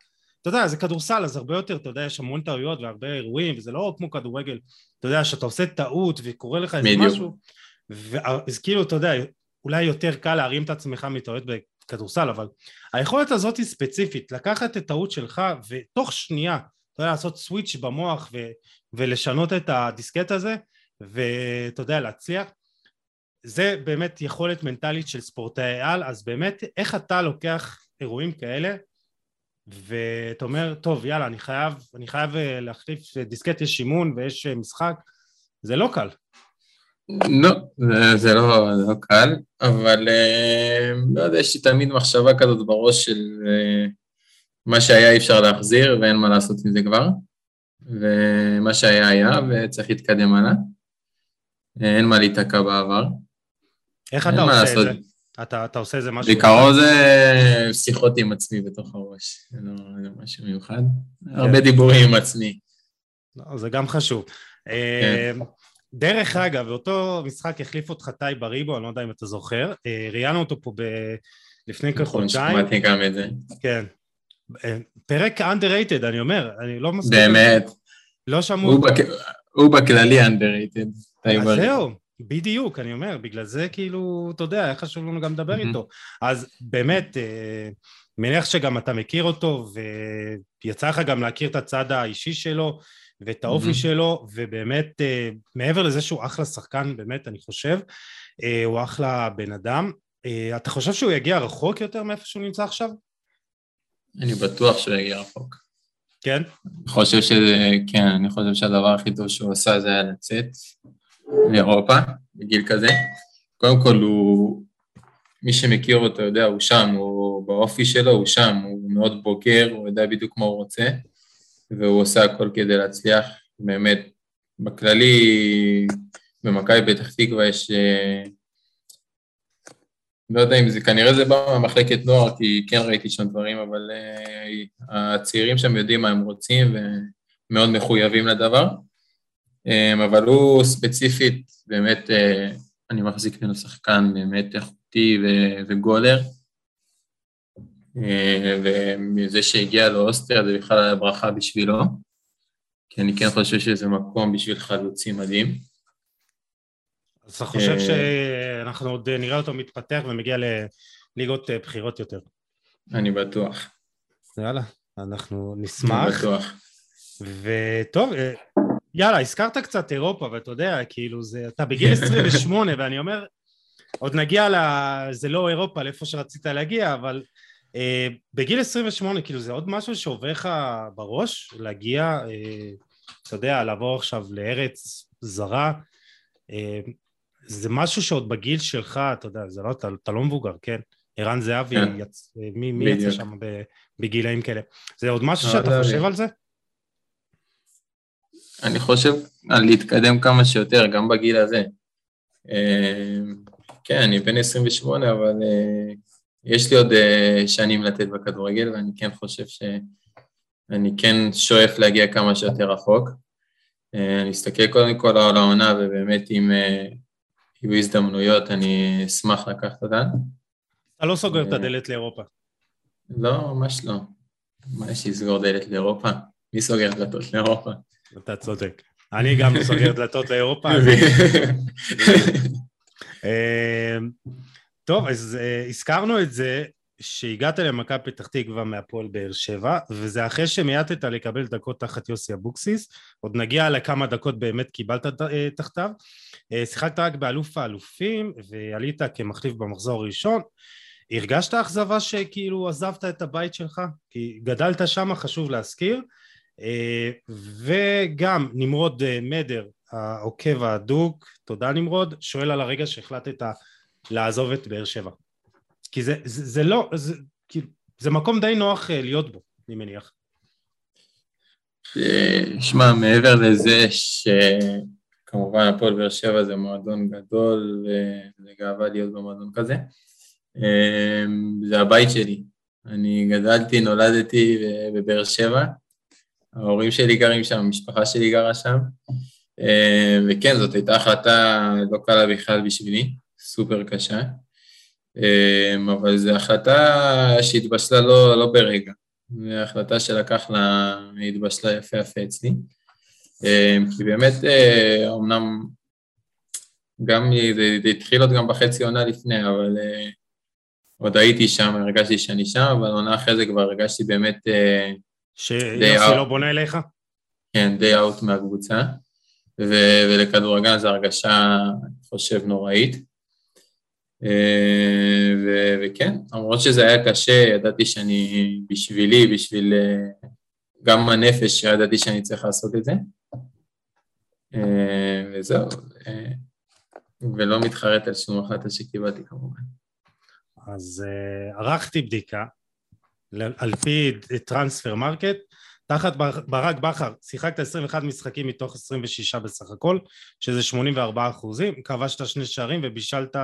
אתה 0.47 0.57
יודע, 0.57 0.67
זה 0.67 0.77
כדורסל, 0.77 1.23
אז 1.23 1.37
הרבה 1.37 1.55
יותר, 1.55 1.75
אתה 1.75 1.89
יודע, 1.89 2.01
יש 2.01 2.19
המון 2.19 2.41
טעויות 2.41 2.79
והרבה 2.81 3.13
אירועים, 3.13 3.55
וזה 3.57 3.71
לא 3.71 3.95
כמו 3.97 4.09
כדורגל, 4.09 4.59
אתה 4.99 5.07
יודע, 5.07 5.23
שאתה 5.23 5.45
עושה 5.45 5.65
טעות 5.65 6.19
וקורה 6.23 6.59
לך 6.59 6.75
איזה. 6.75 6.89
משהו, 6.97 7.37
ואז 7.89 8.59
כאילו, 8.59 8.81
אתה 8.81 8.95
יודע, 8.95 9.13
אולי 9.63 9.83
יותר 9.83 10.15
קל 10.15 10.35
להרים 10.35 10.63
את 10.63 10.69
עצמך 10.69 11.03
מטעויות 11.03 11.43
בכדורסל, 11.45 12.29
אבל 12.29 12.47
היכולת 12.93 13.31
הזאת 13.31 13.57
היא 13.57 13.65
ספציפית, 13.65 14.31
לקחת 14.31 14.77
את 14.77 14.87
טעות 14.87 15.11
שלך, 15.11 15.41
ותוך 15.69 16.13
שנייה, 16.13 16.55
אתה 16.93 17.03
יודע, 17.03 17.11
לעשות 17.11 17.37
סוויץ' 17.37 17.75
במוח 17.75 18.29
ו... 18.33 18.47
ולשנות 18.93 19.53
את 19.53 19.69
הדיסקט 19.69 20.31
הזה, 20.31 20.55
ואתה 21.01 21.81
יודע, 21.81 21.99
להצליח, 21.99 22.47
זה 23.43 23.81
באמת 23.83 24.21
יכולת 24.21 24.63
מנטלית 24.63 25.07
של 25.07 25.21
ספורטאי 25.21 25.81
על, 25.81 26.03
אז 26.03 26.23
באמת, 26.23 26.63
איך 26.77 26.95
אתה 26.95 27.21
לוקח 27.21 27.79
אירועים 28.01 28.31
כאלה, 28.31 28.75
ואתה 29.67 30.45
אומר, 30.45 30.73
טוב, 30.73 31.05
יאללה, 31.05 31.27
אני 31.27 31.39
חייב, 31.39 31.73
אני 31.95 32.07
חייב 32.07 32.35
אה, 32.35 32.59
להחליף 32.59 33.17
דיסקט, 33.17 33.61
יש 33.61 33.79
אימון 33.79 34.13
ויש 34.15 34.45
אה, 34.45 34.55
משחק, 34.55 34.95
זה 35.61 35.75
לא 35.75 35.89
קל. 35.93 36.09
לא, 37.29 37.49
זה, 37.77 38.17
זה, 38.17 38.33
לא, 38.33 38.75
זה 38.75 38.83
לא 38.87 38.95
קל, 39.01 39.35
אבל 39.61 40.09
אה, 40.09 40.91
לא 41.15 41.21
יודע, 41.21 41.39
יש 41.39 41.55
לי 41.55 41.61
תמיד 41.61 41.89
מחשבה 41.89 42.37
כזאת 42.37 42.65
בראש 42.65 43.05
של 43.05 43.43
אה, 43.47 43.85
מה 44.65 44.81
שהיה 44.81 45.11
אי 45.11 45.17
אפשר 45.17 45.41
להחזיר 45.41 45.97
ואין 46.01 46.15
מה 46.15 46.29
לעשות 46.29 46.57
עם 46.65 46.71
זה 46.71 46.81
כבר, 46.81 47.09
ומה 47.81 48.73
שהיה 48.73 49.07
היה 49.07 49.39
וצריך 49.49 49.89
להתקדם 49.89 50.33
הלאה. 50.33 50.51
אה, 51.81 51.97
אין 51.97 52.05
מה 52.05 52.19
להיתקע 52.19 52.61
בעבר. 52.61 53.03
איך 54.11 54.27
אתה 54.27 54.41
עושה 54.41 54.63
את. 54.63 54.83
זה? 54.83 54.91
אתה, 55.41 55.65
אתה 55.65 55.79
עושה 55.79 55.97
איזה 55.97 56.11
משהו? 56.11 56.33
בעיקרון 56.33 56.73
זה 56.73 56.93
שיחות 57.73 58.17
עם 58.17 58.31
עצמי 58.31 58.61
בתוך 58.61 58.95
הראש, 58.95 59.47
זה 59.51 59.57
לא 59.61 59.73
זה 60.03 60.09
משהו 60.23 60.45
מיוחד. 60.45 60.81
הרבה 61.31 61.59
דיבורים 61.59 62.07
עם 62.07 62.13
עצמי. 62.13 62.59
לא, 63.35 63.57
זה 63.57 63.69
גם 63.69 63.87
חשוב. 63.87 64.25
אה, 64.69 65.31
דרך 65.93 66.35
אגב, 66.35 66.65
באותו 66.67 67.23
משחק 67.25 67.61
החליף 67.61 67.89
אותך 67.89 68.09
טי 68.19 68.25
בריבו, 68.39 68.75
אני 68.75 68.83
לא 68.83 68.87
יודע 68.87 69.03
אם 69.03 69.11
אתה 69.11 69.25
זוכר, 69.25 69.73
אה, 69.85 70.09
ראיינו 70.11 70.39
אותו 70.39 70.61
פה 70.61 70.73
ב- 70.75 71.15
לפני 71.67 71.89
נכון, 71.91 72.05
כחודשיים, 72.05 72.57
שמעתי 72.57 72.79
גם 72.79 73.03
את 73.03 73.13
זה. 73.13 73.27
כן. 73.61 73.85
אה, 74.65 74.77
פרק 75.05 75.41
underrated, 75.41 76.05
אני 76.05 76.19
אומר, 76.19 76.51
אני 76.63 76.79
לא 76.79 76.93
מספיק... 76.93 77.19
באמת, 77.19 77.69
לא 78.27 78.41
שמעו 78.41 78.71
הוא 78.71 78.75
אותו. 78.83 78.93
בק- 78.93 79.09
הוא 79.51 79.71
בכללי 79.71 80.21
underrated. 80.25 80.87
אז. 81.25 81.43
זהו, 81.55 81.91
בדיוק, 82.19 82.79
אני 82.79 82.93
אומר, 82.93 83.17
בגלל 83.17 83.45
זה 83.45 83.69
כאילו, 83.69 84.31
אתה 84.35 84.43
יודע, 84.43 84.63
היה 84.63 84.75
חשוב 84.75 85.03
לנו 85.03 85.21
גם 85.21 85.33
לדבר. 85.33 85.55
איתו. 85.55 85.87
אז 86.21 86.47
באמת, 86.61 87.17
אה, 87.17 87.69
מניח 88.17 88.45
שגם 88.45 88.77
אתה 88.77 88.93
מכיר 88.93 89.23
אותו, 89.23 89.67
ויצא 90.65 90.89
לך 90.89 90.99
גם 90.99 91.21
להכיר 91.21 91.49
את 91.49 91.55
הצד 91.55 91.91
האישי 91.91 92.33
שלו, 92.33 92.79
ואת 93.21 93.45
האופי. 93.45 93.73
שלו, 93.73 94.27
ובאמת, 94.33 95.01
אה, 95.01 95.29
מעבר 95.55 95.83
לזה 95.83 96.01
שהוא 96.01 96.25
אחלה 96.25 96.45
שחקן, 96.45 96.97
באמת, 96.97 97.27
אני 97.27 97.39
חושב, 97.39 97.79
אה, 98.43 98.65
הוא 98.65 98.83
אחלה 98.83 99.29
בן 99.29 99.51
אדם. 99.51 99.91
אתה 100.55 100.69
חושב 100.69 100.93
שהוא 100.93 101.11
יגיע 101.11 101.37
רחוק 101.37 101.81
יותר 101.81 102.03
מאיפה 102.03 102.25
שהוא 102.25 102.43
נמצא 102.43 102.63
עכשיו? 102.63 102.89
אני 104.21 104.33
בטוח 104.35 104.77
שהוא 104.77 104.95
יגיע 104.95 105.19
רחוק. 105.19 105.55
כן? 106.21 106.41
אני 106.65 106.87
חושב 106.87 107.21
שזה, 107.21 107.71
כן, 107.87 108.07
אני 108.07 108.29
חושב 108.29 108.53
שהדבר 108.53 108.93
הכי 108.93 109.15
טוב 109.15 109.27
שהוא 109.27 109.51
עשה 109.51 109.79
זה 109.79 109.87
היה 109.87 110.03
לצאת 110.03 110.45
לאירופה, 111.51 111.93
בגיל 112.35 112.67
כזה. 112.67 112.87
קודם 113.57 113.81
כל 113.83 113.95
הוא, 113.95 114.63
מי 115.43 115.53
שמכיר 115.53 115.97
אותו 115.97 116.21
יודע, 116.21 116.45
הוא 116.45 116.59
שם, 116.59 116.89
הוא 116.97 117.47
באופי 117.47 117.85
שלו, 117.85 118.11
הוא 118.11 118.25
שם, 118.25 118.55
הוא 118.63 118.91
מאוד 118.91 119.23
בוגר, 119.23 119.71
הוא 119.71 119.87
יודע 119.87 120.05
בדיוק 120.05 120.37
מה 120.37 120.45
הוא 120.45 120.55
רוצה, 120.55 120.87
והוא 121.71 122.01
עושה 122.01 122.23
הכל 122.23 122.49
כדי 122.53 122.77
להצליח. 122.77 123.25
באמת, 123.59 123.99
בכללי, 124.59 125.87
במכבי 126.43 126.93
פתח 126.93 127.13
תקווה 127.13 127.47
יש... 127.47 127.71
אה, 127.71 128.23
לא 130.29 130.41
יודע 130.41 130.59
אם 130.59 130.69
זה, 130.69 130.81
כנראה 130.81 131.13
זה 131.13 131.25
בא 131.25 131.45
מהמחלקת 131.47 132.05
נוער, 132.05 132.37
כי 132.37 132.65
כן 132.69 132.81
ראיתי 132.85 133.09
שם 133.09 133.27
דברים, 133.29 133.57
אבל 133.57 133.89
uh, 133.91 134.85
הצעירים 134.89 135.57
שם 135.57 135.75
יודעים 135.75 136.01
מה 136.01 136.09
הם 136.09 136.21
רוצים 136.21 136.75
ומאוד 137.51 137.69
מחויבים 137.69 138.27
לדבר. 138.27 138.67
Um, 139.67 140.03
אבל 140.05 140.23
הוא 140.23 140.63
ספציפית, 140.63 141.51
באמת, 141.67 142.09
uh, 142.09 142.59
אני 142.91 143.01
מחזיק 143.01 143.41
ממנו 143.41 143.55
שחקן 143.55 144.11
באמת 144.13 144.55
איכותי 144.55 145.17
וגולר. 145.67 146.19
Uh, 147.97 148.01
ומזה 148.63 149.43
שהגיע 149.43 149.89
לאוסטריה 149.89 150.43
זה 150.43 150.57
בכלל 150.57 150.83
היה 150.83 150.95
ברכה 150.95 151.31
בשבילו, 151.31 151.83
כי 152.89 153.01
אני 153.01 153.17
כן 153.17 153.29
חושב 153.29 153.59
שזה 153.59 153.87
מקום 153.87 154.33
בשביל 154.33 154.59
חלוצי 154.59 155.11
מדהים. 155.11 155.59
אז 157.25 157.35
אתה 157.35 157.45
חושב 157.45 157.71
אה, 157.71 157.79
שאנחנו 157.79 158.89
עוד 158.89 159.09
נראה 159.09 159.37
אותו 159.37 159.53
מתפתח 159.53 160.01
ומגיע 160.05 160.37
לליגות 160.37 161.49
אה, 161.49 161.59
בכירות 161.59 161.99
יותר. 161.99 162.19
אני 162.93 163.11
בטוח. 163.11 163.69
יאללה, 164.37 164.61
אנחנו 164.97 165.53
אני 165.53 165.63
נשמח. 165.63 166.19
בטוח. 166.19 166.53
וטוב, 167.21 168.13
אה, 168.13 168.33
יאללה, 168.97 169.21
הזכרת 169.21 169.57
קצת 169.57 169.91
אירופה, 169.91 170.29
ואתה 170.31 170.51
יודע, 170.51 170.85
כאילו, 170.89 171.23
זה, 171.23 171.47
אתה 171.47 171.65
בגיל 171.65 171.93
28, 171.93 172.71
ואני 172.77 172.99
אומר, 172.99 173.25
עוד 173.99 174.15
נגיע 174.15 174.49
ל... 174.49 174.55
זה 175.11 175.29
לא 175.29 175.49
אירופה, 175.49 175.83
לאיפה 175.83 176.05
שרצית 176.05 176.45
להגיע, 176.45 176.93
אבל 176.93 177.23
אה, 177.75 178.07
בגיל 178.33 178.59
28, 178.59 179.21
כאילו, 179.21 179.39
זה 179.39 179.51
עוד 179.51 179.69
משהו 179.69 179.95
שעובר 179.95 180.31
לך 180.31 180.49
בראש, 180.95 181.53
להגיע, 181.59 182.03
אה, 182.03 182.69
אתה 183.23 183.35
יודע, 183.35 183.63
לעבור 183.63 183.95
עכשיו 183.95 184.25
לארץ 184.29 185.09
זרה, 185.21 185.73
אה, 186.51 186.79
זה 187.45 187.69
משהו 187.69 188.01
שעוד 188.01 188.29
בגיל 188.29 188.59
שלך, 188.59 188.99
אתה 189.13 189.27
יודע, 189.27 189.47
זה 189.47 189.61
לא, 189.61 189.71
אתה, 189.71 189.87
אתה 190.03 190.11
לא 190.11 190.23
מבוגר, 190.23 190.53
כן? 190.61 190.79
ערן 191.17 191.41
זהבי, 191.41 191.75
כן. 191.75 191.99
יצ... 191.99 192.33
מי, 192.35 192.71
מי 192.71 192.89
יצא. 192.89 193.11
שם 193.11 193.31
בגילאים 193.99 194.41
כאלה? 194.41 194.61
זה 194.97 195.09
עוד 195.09 195.23
משהו 195.23 195.49
שאתה 195.49 195.79
חושב. 195.83 196.05
על 196.05 196.13
זה? 196.13 196.25
אני 198.63 198.79
חושב 198.79 199.13
על 199.49 199.65
להתקדם 199.65 200.19
כמה 200.19 200.45
שיותר, 200.45 200.87
גם 200.87 201.07
בגיל 201.07 201.37
הזה. 201.37 201.63
אה, 202.49 203.19
כן, 203.83 204.01
אני 204.01 204.19
בן 204.19 204.37
28, 204.37 205.11
אבל 205.11 205.43
אה, 205.43 205.93
יש 206.43 206.71
לי 206.71 206.77
עוד 206.77 206.91
אה, 206.91 207.43
שנים 207.47 207.83
לתת 207.83 208.07
בכדורגל, 208.07 208.69
ואני 208.73 208.91
כן 208.97 209.09
חושב 209.11 209.47
שאני 209.47 210.91
כן 210.97 211.33
שואף 211.33 211.79
להגיע 211.79 212.13
כמה 212.13 212.35
שיותר 212.35 212.71
רחוק. 212.71 213.09
אני 213.93 214.31
אסתכל 214.31 214.67
קודם 214.67 214.97
כל 214.97 215.17
על 215.17 215.37
העונה, 215.37 215.73
ובאמת 215.79 216.31
אם 216.31 216.51
יהיו 217.63 217.73
הזדמנויות, 217.73 218.51
אני 218.51 219.03
אשמח 219.05 219.47
לקחת 219.47 219.83
אותן. 219.83 220.03
אתה 220.97 221.05
לא 221.05 221.15
סוגר 221.15 221.47
את. 221.47 221.53
הדלת 221.53 221.89
לאירופה. 221.89 222.21
לא, 223.17 223.53
ממש 223.53 223.85
לא. 223.85 223.99
מה 224.73 224.91
יש 224.91 225.07
לסגור 225.07 225.37
דלת 225.37 225.67
לאירופה? 225.67 226.09
מי 226.53 226.61
סוגר 226.61 226.93
דלתות 226.93 227.33
לאירופה? 227.33 227.71
אתה 228.17 228.35
צודק. 228.35 228.81
אני 229.13 229.35
גם 229.35 229.63
סוגר 229.63 229.91
דלתות 229.91 230.29
לאירופה. 230.29 230.69
אה, 233.25 233.97
טוב, 234.83 235.07
אז 235.07 235.37
אה, 235.41 235.65
הזכרנו 235.67 236.21
את 236.21 236.31
זה 236.31 236.65
שהגעת 237.01 237.59
למכבי 237.59 237.97
פתח 238.03 238.27
תקווה 238.27 238.63
מהפועל 238.63 239.07
באר 239.07 239.31
שבע, 239.31 239.79
וזה 239.89 240.25
אחרי 240.25 240.47
שמייתת 240.47 241.03
לקבל 241.03 241.47
דקות 241.47 241.79
תחת 241.79 242.09
יוסי 242.09 242.33
אבוקסיס, 242.33 242.89
עוד 243.19 243.37
נגיע 243.37 243.69
לכמה 243.69 244.07
דקות 244.07 244.39
באמת 244.39 244.69
קיבלת 244.69 245.21
אה, 245.21 245.49
תחתיו. 245.57 245.89
שיחקת 246.65 246.99
רק 246.99 247.15
באלוף 247.15 247.57
האלופים, 247.57 248.33
ועלית 248.49 249.01
כמחליף 249.15 249.53
במחזור 249.53 250.03
הראשון. 250.03 250.41
הרגשת 251.11 251.53
אכזבה 251.53 251.99
שכאילו 251.99 252.69
עזבת 252.69 253.05
את 253.05 253.21
הבית 253.21 253.53
שלך? 253.53 253.81
כי 254.09 254.39
גדלת 254.43 254.87
שם, 254.87 255.15
חשוב 255.15 255.51
להזכיר. 255.51 256.01
אה, 256.61 257.11
וגם 257.59 258.49
נמרוד 258.53 259.03
אה, 259.03 259.19
מדר, 259.21 259.67
העוקב 259.91 260.63
ההדוק, 260.63 261.27
תודה 261.45 261.71
נמרוד, 261.71 262.15
שואל 262.19 262.51
על 262.51 262.61
הרגע 262.61 262.87
שהחלטת 262.87 263.43
לעזוב 264.11 264.51
את 264.51 264.67
באר 264.67 264.85
שבע. 264.85 265.11
כי 265.91 266.03
זה, 266.03 266.15
זה, 266.23 266.45
זה 266.45 266.63
לא, 266.63 266.89
זה, 266.93 267.13
כאילו, 267.49 267.67
זה 267.97 268.09
מקום 268.09 268.39
די 268.39 268.55
נוח 268.55 268.91
אה, 268.91 269.01
להיות 269.01 269.31
בו, 269.31 269.41
אני 269.67 269.75
מניח. 269.75 270.11
שמע, 272.59 272.93
מעבר 272.93 273.35
לזה 273.35 273.87
שכמובן 273.89 275.67
הפועל 275.67 275.93
באר 275.93 276.09
שבע 276.09 276.43
זה 276.43 276.55
מועדון 276.55 277.09
גדול, 277.09 277.85
זה 278.37 278.51
גאווה 278.59 278.89
להיות 278.89 279.13
במועדון 279.13 279.51
כזה. 279.53 279.75
זה 281.69 281.79
הבית 281.79 282.09
שלי, 282.11 282.43
אני 282.85 283.27
גדלתי, 283.31 283.81
נולדתי 283.81 284.57
בבאר 284.93 285.23
שבע. 285.23 285.65
ההורים 286.55 286.91
שלי 286.91 287.15
גרים 287.15 287.43
שם, 287.43 287.59
המשפחה 287.59 288.05
שלי 288.05 288.31
גרה 288.31 288.53
שם. 288.53 288.77
אה, 289.59 290.19
וכן, 290.29 290.55
זאת 290.57 290.73
הייתה 290.73 290.95
החלטה 290.95 291.73
לא 291.91 291.97
קלה 292.05 292.27
בכלל 292.27 292.65
בשבילי, 292.65 293.13
סופר 293.39 293.83
קשה. 293.83 294.21
אה, 295.17 295.75
אבל 295.93 296.17
זו 296.17 296.31
החלטה 296.31 297.37
שהתבשלה 297.41 298.01
לא, 298.01 298.37
לא 298.39 298.45
ברגע. 298.53 298.91
זו 299.29 299.53
החלטה 299.53 299.99
שלקח 299.99 300.49
לה, 300.49 300.97
התבשלה 301.27 301.71
יפה 301.71 301.97
יפה 301.97 302.23
אצלי. 302.23 302.51
אה, 303.45 303.77
כי 303.97 304.03
באמת, 304.03 304.33
אמנם 305.19 305.65
גם 307.05 307.31
זה, 307.55 307.77
זה 307.83 307.89
התחיל 307.89 308.21
עוד 308.21 308.31
גם 308.33 308.47
בחצי 308.47 308.83
עונה 308.83 309.05
לפני, 309.05 309.47
אבל 309.47 309.77
עוד 310.97 311.17
הייתי 311.17 311.47
שם, 311.47 311.75
הרגשתי 311.75 312.17
שאני 312.17 312.45
שם, 312.45 312.75
אבל 312.79 312.87
עונה 312.87 313.15
אחרי 313.15 313.35
זה 313.35 313.45
כבר 313.45 313.61
הרגשתי 313.61 314.03
באמת... 314.03 314.37
שיוסי 315.35 316.15
לא 316.15 316.23
בונה 316.23 316.49
אליך? 316.49 316.77
כן, 317.53 317.77
די 317.77 317.95
אאוט 317.95 318.21
מהקבוצה. 318.21 318.81
ו- 319.61 320.03
ולכדורגל 320.09 320.77
זו 320.77 320.87
הרגשה, 320.87 321.57
אני 321.83 322.05
חושב, 322.09 322.45
נוראית. 322.45 323.05
אה, 324.23 325.33
ו- 325.45 325.75
וכן, 325.81 326.15
למרות 326.33 326.61
שזה 326.61 326.87
היה 326.87 327.05
קשה, 327.05 327.31
ידעתי 327.31 327.85
שאני, 327.85 328.61
בשבילי, 328.69 329.27
בשביל 329.27 329.73
אה, 329.73 330.29
גם 330.83 331.09
הנפש, 331.09 331.63
ידעתי 331.63 331.97
שאני 331.97 332.21
צריך 332.21 332.45
לעשות 332.45 332.75
את 332.75 332.83
זה. 332.83 332.91
אה, 334.55 335.23
וזהו, 335.33 335.65
ולא 337.35 337.59
מתחרט 337.59 338.07
על 338.07 338.13
שום 338.13 338.39
החלטה 338.45 338.69
שקיבלתי 338.69 339.21
כמובן. 339.25 339.61
אז 340.67 341.05
ערכתי 341.59 342.01
בדיקה 342.01 342.45
על 343.57 343.75
פי 343.75 344.11
Transfermarkt, 344.45 345.37
תחת 345.87 346.15
ברק 346.47 346.79
בכר 346.79 347.13
שיחקת 347.21 347.59
21 347.59 348.03
משחקים 348.03 348.47
מתוך 348.47 348.75
26 348.75 349.35
בסך 349.35 349.71
הכל, 349.71 349.99
שזה 350.39 350.63
84 350.63 351.29
אחוזים, 351.29 351.81
כבשת 351.83 352.27
שני 352.27 352.45
שערים 352.45 352.81
ובישלת 352.83 353.35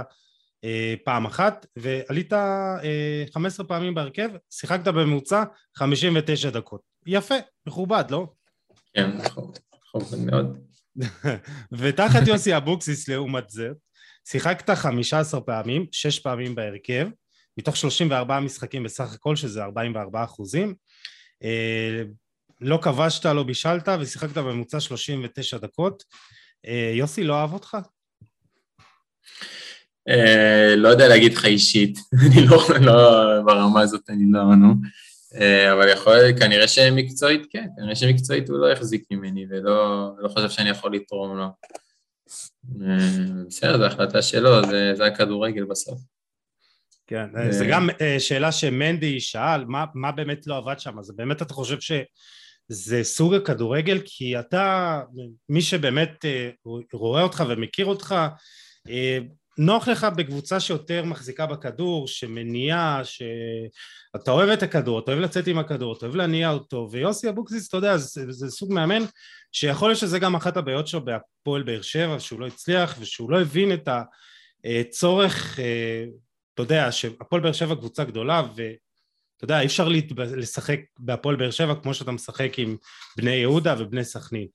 אה, 0.64 0.96
פעם 1.06 1.26
אחת, 1.26 1.66
ועלית 1.76 2.34
אה, 2.34 3.24
15 3.34 3.66
פעמים 3.66 3.96
בהרכב, 3.96 4.30
שיחקת 4.50 4.88
בממוצע 4.88 5.44
59 5.76 6.50
דקות. 6.50 6.82
יפה, 7.06 7.36
מכובד, 7.66 8.04
לא? 8.10 8.28
כן, 8.94 9.18
נכון, 9.18 9.52
נכון 9.96 10.26
מאוד. 10.26 10.58
ותחת 11.80 12.28
יוסי 12.28 12.58
אבוקסיס 12.58 13.10
לעומת 13.10 13.50
זה, 13.50 13.70
שיחקת 14.28 14.70
15 14.70 15.42
פעמים, 15.42 15.86
6 15.92 16.20
פעמים 16.20 16.56
בהרכב, 16.56 17.08
מתוך 17.58 17.78
34 17.78 18.40
משחקים 18.40 18.84
בסך 18.84 19.14
הכל, 19.14 19.36
שזה 19.36 19.64
44 19.64 20.24
אחוזים. 20.24 20.76
אה, 21.44 22.04
לא 22.62 22.80
כבשת, 22.82 23.26
לא 23.26 23.44
בישלת, 23.44 23.90
ושיחקת 24.00 24.38
בממוצע 24.38 24.80
39 24.80 25.58
דקות. 25.58 26.04
אה, 26.68 26.92
יוסי 26.96 27.24
לא 27.24 27.36
אהב 27.36 27.54
אותך? 27.54 27.78
אה, 30.10 30.76
לא 30.78 30.90
יודע 30.90 31.08
להגיד 31.08 31.34
לך 31.34 31.46
אישית, 31.46 32.00
אני 32.28 32.46
לא, 32.46 32.58
לא, 32.82 33.42
ברמה 33.46 33.82
הזאת 33.82 34.10
אני 34.10 34.24
לא, 34.32 34.56
נו. 34.56 34.74
אבל 35.74 35.90
יכול, 35.90 36.40
כנראה 36.40 36.68
שמקצועית 36.68 37.42
כן, 37.50 37.68
כנראה 37.78 37.96
שמקצועית 37.96 38.50
הוא 38.50 38.58
לא 38.58 38.72
יחזיק 38.72 39.04
ממני 39.12 39.46
ולא 39.50 40.12
לא 40.18 40.30
חושב 40.30 40.50
שאני 40.50 40.70
יכול 40.70 40.96
לתרום 40.96 41.38
לו. 41.38 41.48
בסדר, 43.48 43.78
זו 43.78 43.86
החלטה 43.86 44.22
שלו, 44.22 44.66
זה, 44.66 44.94
זה 44.96 45.06
הכדורגל 45.06 45.64
בסוף. 45.64 46.00
כן, 47.12 47.52
זה 47.52 47.66
גם 47.66 47.90
שאלה 48.20 48.52
שמנדי 48.52 49.20
שאל, 49.20 49.66
מה, 49.66 49.86
מה 49.94 50.12
באמת 50.12 50.48
לא 50.48 50.58
עבד 50.58 50.80
שם? 50.80 51.00
אז 51.00 51.16
באמת 51.16 51.42
אתה 51.42 51.54
חושב 51.54 51.80
ש... 51.80 51.92
זה 52.72 53.04
סוג 53.04 53.34
הכדורגל 53.34 54.02
כי 54.06 54.40
אתה, 54.40 55.00
מי 55.50 55.62
שבאמת 55.62 56.26
אה, 56.26 56.50
רואה 56.94 57.24
אותך 57.24 57.44
ומכיר 57.50 57.86
אותך, 57.86 58.16
אה, 58.90 59.18
נוח 59.58 59.88
לך 59.88 60.08
בקבוצה 60.16 60.60
שיותר 60.60 61.04
מחזיקה 61.06 61.46
בכדור, 61.46 62.08
שמניעה, 62.08 63.02
שאתה 63.04 64.32
אוהב 64.32 64.50
את 64.50 64.64
הכדור, 64.64 65.00
אתה 65.00 65.12
אוהב 65.12 65.24
לצאת 65.24 65.48
עם 65.48 65.58
הכדור, 65.58 65.98
אתה 65.98 66.06
אוהב 66.06 66.16
להניע 66.16 66.52
אותו, 66.52 66.88
ויוסי 66.92 67.30
אבוקסיס, 67.30 67.68
אתה 67.68 67.78
יודע, 67.78 67.98
זה, 67.98 68.32
זה 68.32 68.50
סוג 68.50 68.74
מאמן 68.74 69.04
שיכול 69.52 69.90
להיות 69.90 70.00
שזה 70.00 70.20
גם 70.20 70.36
אחת 70.36 70.58
הבעיות 70.58 70.88
שלו 70.88 71.06
בהפועל 71.06 71.64
באר 71.64 71.82
שבע, 71.82 72.20
שהוא 72.20 72.40
לא 72.40 72.48
הצליח 72.48 72.96
ושהוא 73.00 73.32
לא 73.32 73.42
הבין 73.42 73.74
את 73.74 73.90
הצורך, 74.66 75.60
אה, 75.60 76.06
אתה 76.54 76.62
יודע, 76.62 76.92
שהפועל 76.92 77.42
באר 77.42 77.52
שבע 77.52 77.76
קבוצה 77.76 78.04
גדולה 78.04 78.42
אתה 79.38 79.46
יודע, 79.46 79.60
אי 79.60 79.66
אפשר 79.66 79.88
לשחק 80.18 80.80
בהפועל 81.00 81.36
באר 81.36 81.52
שבע 81.52 81.76
כמו 81.84 81.94
שאתה 81.94 82.12
משחק 82.12 82.60
עם 82.60 82.78
בני 83.18 83.32
יהודה 83.32 83.76
ובני 83.80 84.04
סכנין. 84.04 84.48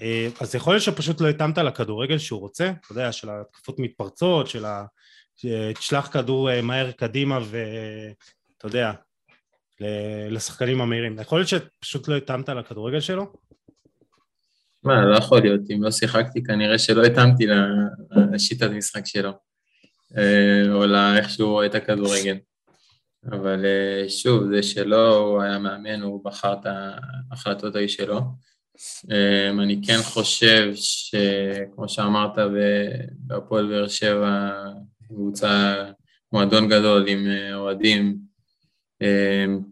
אה, 0.00 0.28
אז 0.40 0.54
יכול 0.54 0.72
להיות 0.72 0.82
שפשוט 0.82 1.20
לא 1.20 1.28
התאמת 1.28 1.58
לכדורגל 1.58 2.18
שהוא 2.18 2.40
רוצה, 2.40 2.72
אתה 2.80 2.92
יודע, 2.92 3.12
של 3.12 3.30
התקפות 3.30 3.78
מתפרצות, 3.78 4.46
של 4.46 4.64
ה... 4.64 4.84
תשלח 5.74 6.08
כדור 6.12 6.50
אה, 6.50 6.62
מהר 6.62 6.92
קדימה 6.92 7.38
ואתה 7.38 8.66
יודע, 8.66 8.92
לשחקנים 10.30 10.80
המהירים. 10.80 11.18
יכול 11.18 11.38
להיות 11.38 11.48
שפשוט 11.48 12.08
לא 12.08 12.16
התאמת 12.16 12.48
לכדורגל 12.48 13.00
שלו? 13.00 13.32
מה, 14.82 15.04
לא 15.04 15.16
יכול 15.16 15.40
להיות. 15.40 15.60
אם 15.74 15.82
לא 15.82 15.90
שיחקתי, 15.90 16.42
כנראה 16.42 16.78
שלא 16.78 17.04
התאמתי 17.04 17.46
לשיטת 18.32 18.70
משחק 18.70 19.06
שלו, 19.06 19.28
אה, 19.28 19.34
או 20.72 20.86
לאיך 20.86 21.30
שהוא 21.30 21.50
רואה 21.50 21.66
את 21.66 21.74
הכדורגל. 21.74 22.36
אבל 23.26 23.64
אה, 23.64 24.08
שוב, 24.08 24.54
זה 24.54 24.62
שלא, 24.62 25.16
הוא 25.16 25.42
היה 25.42 25.58
מאמן, 25.58 26.02
הוא 26.02 26.24
בחר 26.24 26.52
את 26.52 26.66
ההחלטות 27.30 27.76
ההיא 27.76 27.88
שלו. 27.88 28.20
אה, 29.10 29.50
אני 29.50 29.80
כן 29.86 29.98
חושב 30.02 30.72
שכמו 30.74 31.88
שאמרת, 31.88 32.38
בהפועל 33.12 33.68
באר 33.68 33.88
שבע, 33.88 34.50
קבוצה, 35.08 35.84
מועדון 36.32 36.68
גדול 36.68 37.08
עם 37.08 37.26
אה, 37.26 37.54
אוהדים, 37.54 38.30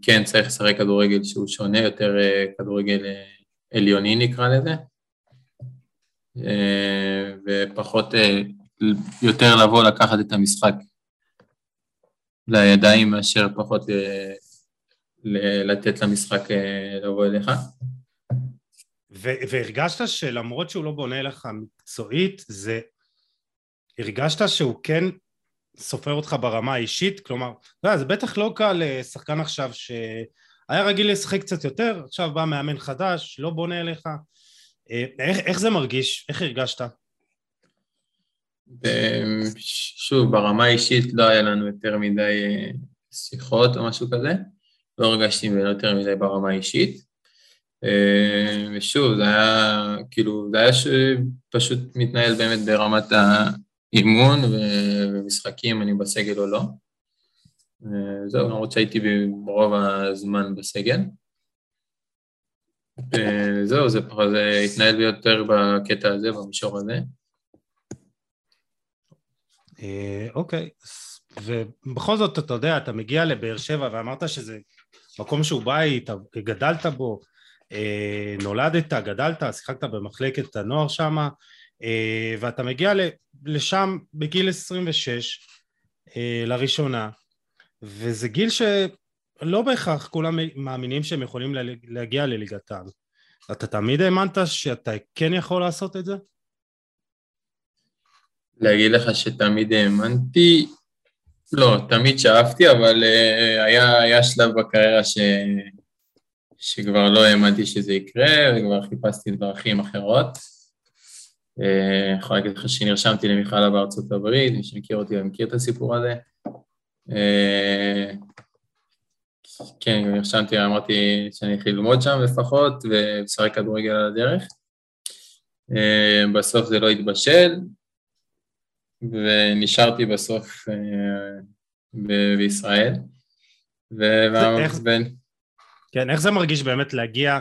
כן 0.03 0.25
צריך 0.25 0.47
לשחק 0.47 0.79
כדורגל 0.79 1.25
שהוא 1.25 1.49
שונה, 1.49 1.79
יותר 1.79 2.17
כדורגל 2.59 3.07
עליוני 3.75 4.17
נקרא 4.17 4.49
לזה, 4.49 4.75
ופחות, 7.47 8.15
יותר 9.23 9.57
לבוא 9.57 9.85
לקחת 9.85 10.19
את 10.21 10.33
המשחק 10.33 10.75
לידיים 12.49 13.11
מאשר 13.11 13.47
פחות. 13.57 13.91
אה. 13.91 14.33
לתת 15.65 16.03
למשחק 16.03 16.51
אה, 16.51 16.99
לבוא 17.03 17.27
אליך. 17.27 17.51
והרגשת 19.51 20.09
שלמרות 20.09 20.71
שהוא 20.71 20.85
לא 20.85 20.93
בונה 20.93 21.23
לך 21.23 21.49
מקצועית, 21.53 22.45
זה... 22.49 22.81
הרגשת 23.99 24.49
שהוא 24.49 24.81
כן 24.83 25.05
סופר 25.77 26.13
אותך 26.13 26.37
ברמה 26.41 26.75
האישית? 26.75 27.21
כלומר, 27.21 27.53
לא, 27.85 27.97
זה 27.97 28.05
בטח 28.05 28.39
לא 28.39 28.53
קל 28.57 28.83
לשחקן 28.85 29.41
עכשיו 29.41 29.71
שהיה 29.73 30.83
רגיל 30.85 31.13
לשחק 31.13 31.41
קצת 31.41 31.65
יותר, 31.65 32.03
עכשיו 32.05 32.35
בא 32.35 32.45
מאמן 32.45 32.79
חדש, 32.79 33.37
לא 33.39 33.51
בונה 33.51 33.81
אליך. 33.81 34.07
אה, 34.91 35.05
איך, 35.19 35.39
איך 35.39 35.59
זה 35.59 35.71
מרגיש? 35.71 36.27
איך 36.29 36.43
הרגשת? 36.43 36.81
שוב, 39.97 40.33
ברמה 40.33 40.65
האישית 40.65 41.05
לא 41.13 41.29
היה 41.29 41.43
לנו 41.43 41.67
יותר 41.67 41.99
מדי 41.99 42.45
אה, 42.45 42.71
שיחות 43.13 43.77
או 43.77 43.85
משהו 43.85 44.07
כזה, 44.11 44.35
לא 44.99 45.07
הרגשתי 45.07 45.49
ממנו 45.49 45.69
יותר 45.69 45.95
מדי 45.95 46.15
ברמה 46.15 46.51
האישית. 46.51 47.09
אה, 47.85 48.69
ושוב, 48.77 49.17
זה 49.17 49.23
היה, 49.23 49.97
כאילו, 50.11 50.49
זה 50.53 50.59
היה 50.59 50.73
שפשוט 50.73 51.79
מתנהל 51.95 52.35
באמת 52.35 52.59
ברמת 52.67 53.05
האימון 53.13 54.39
ומשחקים, 54.45 55.83
אני 55.83 55.95
בסגל 55.95 56.39
או 56.39 56.47
לא. 56.47 56.63
אה, 57.87 58.29
זהו, 58.29 58.49
למרות 58.49 58.73
שהייתי 58.73 59.01
ברוב 59.45 59.75
הזמן 59.75 60.55
בסגל. 60.55 61.01
זהו, 63.65 63.89
זה, 63.89 64.01
זה 64.31 64.61
התנהל 64.65 65.01
יותר 65.01 65.45
בקטע 65.49 66.15
הזה, 66.15 66.33
במישור 66.33 66.79
הזה. 66.79 67.01
אה, 69.83 70.27
אוקיי, 70.35 70.69
ובכל 71.43 72.17
זאת 72.17 72.39
אתה 72.39 72.55
יודע, 72.55 72.77
אתה 72.77 72.93
מגיע 72.93 73.25
לבאר 73.25 73.57
שבע 73.57 73.89
ואמרת 73.93 74.29
שזה 74.29 74.59
מקום 75.19 75.45
שהוא 75.45 75.63
בית, 75.63 76.11
גדלת 76.37 76.87
בו, 76.87 77.21
אה, 77.73 78.37
נולדת, 78.43 78.93
גדלת, 78.93 79.43
שיחקת 79.53 79.85
במחלקת 79.85 80.57
הנוער 80.57 80.89
שם, 80.89 81.29
אה, 81.83 82.35
ואתה 82.41 82.63
מגיע 82.63 82.93
לשם 83.45 83.99
בגיל 84.15 84.49
26 84.49 85.47
לראשונה, 86.47 87.11
וזה 87.83 88.29
גיל 88.29 88.49
שלא 88.51 89.63
בהכרח 89.63 90.09
כולם 90.09 90.39
מאמינים 90.57 91.03
שהם 91.03 91.23
יכולים 91.23 91.55
להגיע 91.89 92.27
לליגת 92.27 92.71
העל. 92.71 92.87
אתה 93.53 93.67
תמיד 93.67 94.01
האמנת 94.01 94.39
שאתה 94.45 94.93
כן 95.15 95.35
יכול 95.35 95.61
לעשות 95.61 95.97
את 95.97 96.05
זה? 96.05 96.15
להגיד 98.61 98.93
לך 98.93 99.15
שתמיד 99.15 99.73
האמנתי, 99.73 100.67
לא, 101.53 101.77
תמיד 101.89 102.19
שאפתי, 102.19 102.71
אבל 102.71 103.03
uh, 103.03 103.63
היה, 103.63 104.01
היה 104.01 104.23
שלב 104.23 104.61
בקריירה 104.61 105.05
ש... 105.05 105.19
שכבר 106.59 107.11
לא 107.11 107.25
האמנתי 107.25 107.67
שזה 107.67 107.93
יקרה, 107.93 108.57
וכבר 108.57 108.83
חיפשתי 108.83 109.31
דרכים 109.31 109.81
אחרות. 109.81 110.39
אני 111.59 112.15
uh, 112.15 112.19
יכול 112.19 112.37
להגיד 112.37 112.59
לך 112.59 112.69
שנרשמתי 112.69 113.29
למכללה 113.29 113.71
בארצות 113.71 114.13
הברית, 114.13 114.53
מי 114.53 114.65
שמכיר 114.65 114.97
אותי 114.97 115.17
ומכיר 115.17 115.47
את 115.47 115.53
הסיפור 115.53 115.97
הזה. 115.97 116.15
Uh, 117.11 118.17
כן, 119.81 120.13
נרשמתי, 120.13 120.65
אמרתי 120.65 121.29
שאני 121.33 121.55
אתחיל 121.55 121.75
ללמוד 121.75 122.03
שם 122.03 122.21
לפחות, 122.23 122.85
ולשחק 122.85 123.55
כדורגל 123.55 123.91
על 123.91 124.07
הדרך. 124.07 124.43
בסוף 126.35 126.67
זה 126.67 126.79
לא 126.81 126.89
התבשל, 126.89 127.57
ונשארתי 129.03 130.07
בסוף 130.07 130.69
uh, 130.69 130.73
ב- 131.95 132.35
בישראל. 132.37 132.95
ו- 133.99 134.59
איך... 134.59 134.75
בין... 134.75 135.15
כן, 135.93 136.11
איך 136.11 136.21
זה 136.21 136.31
מרגיש 136.31 136.63
באמת 136.63 136.93
להגיע, 136.93 137.39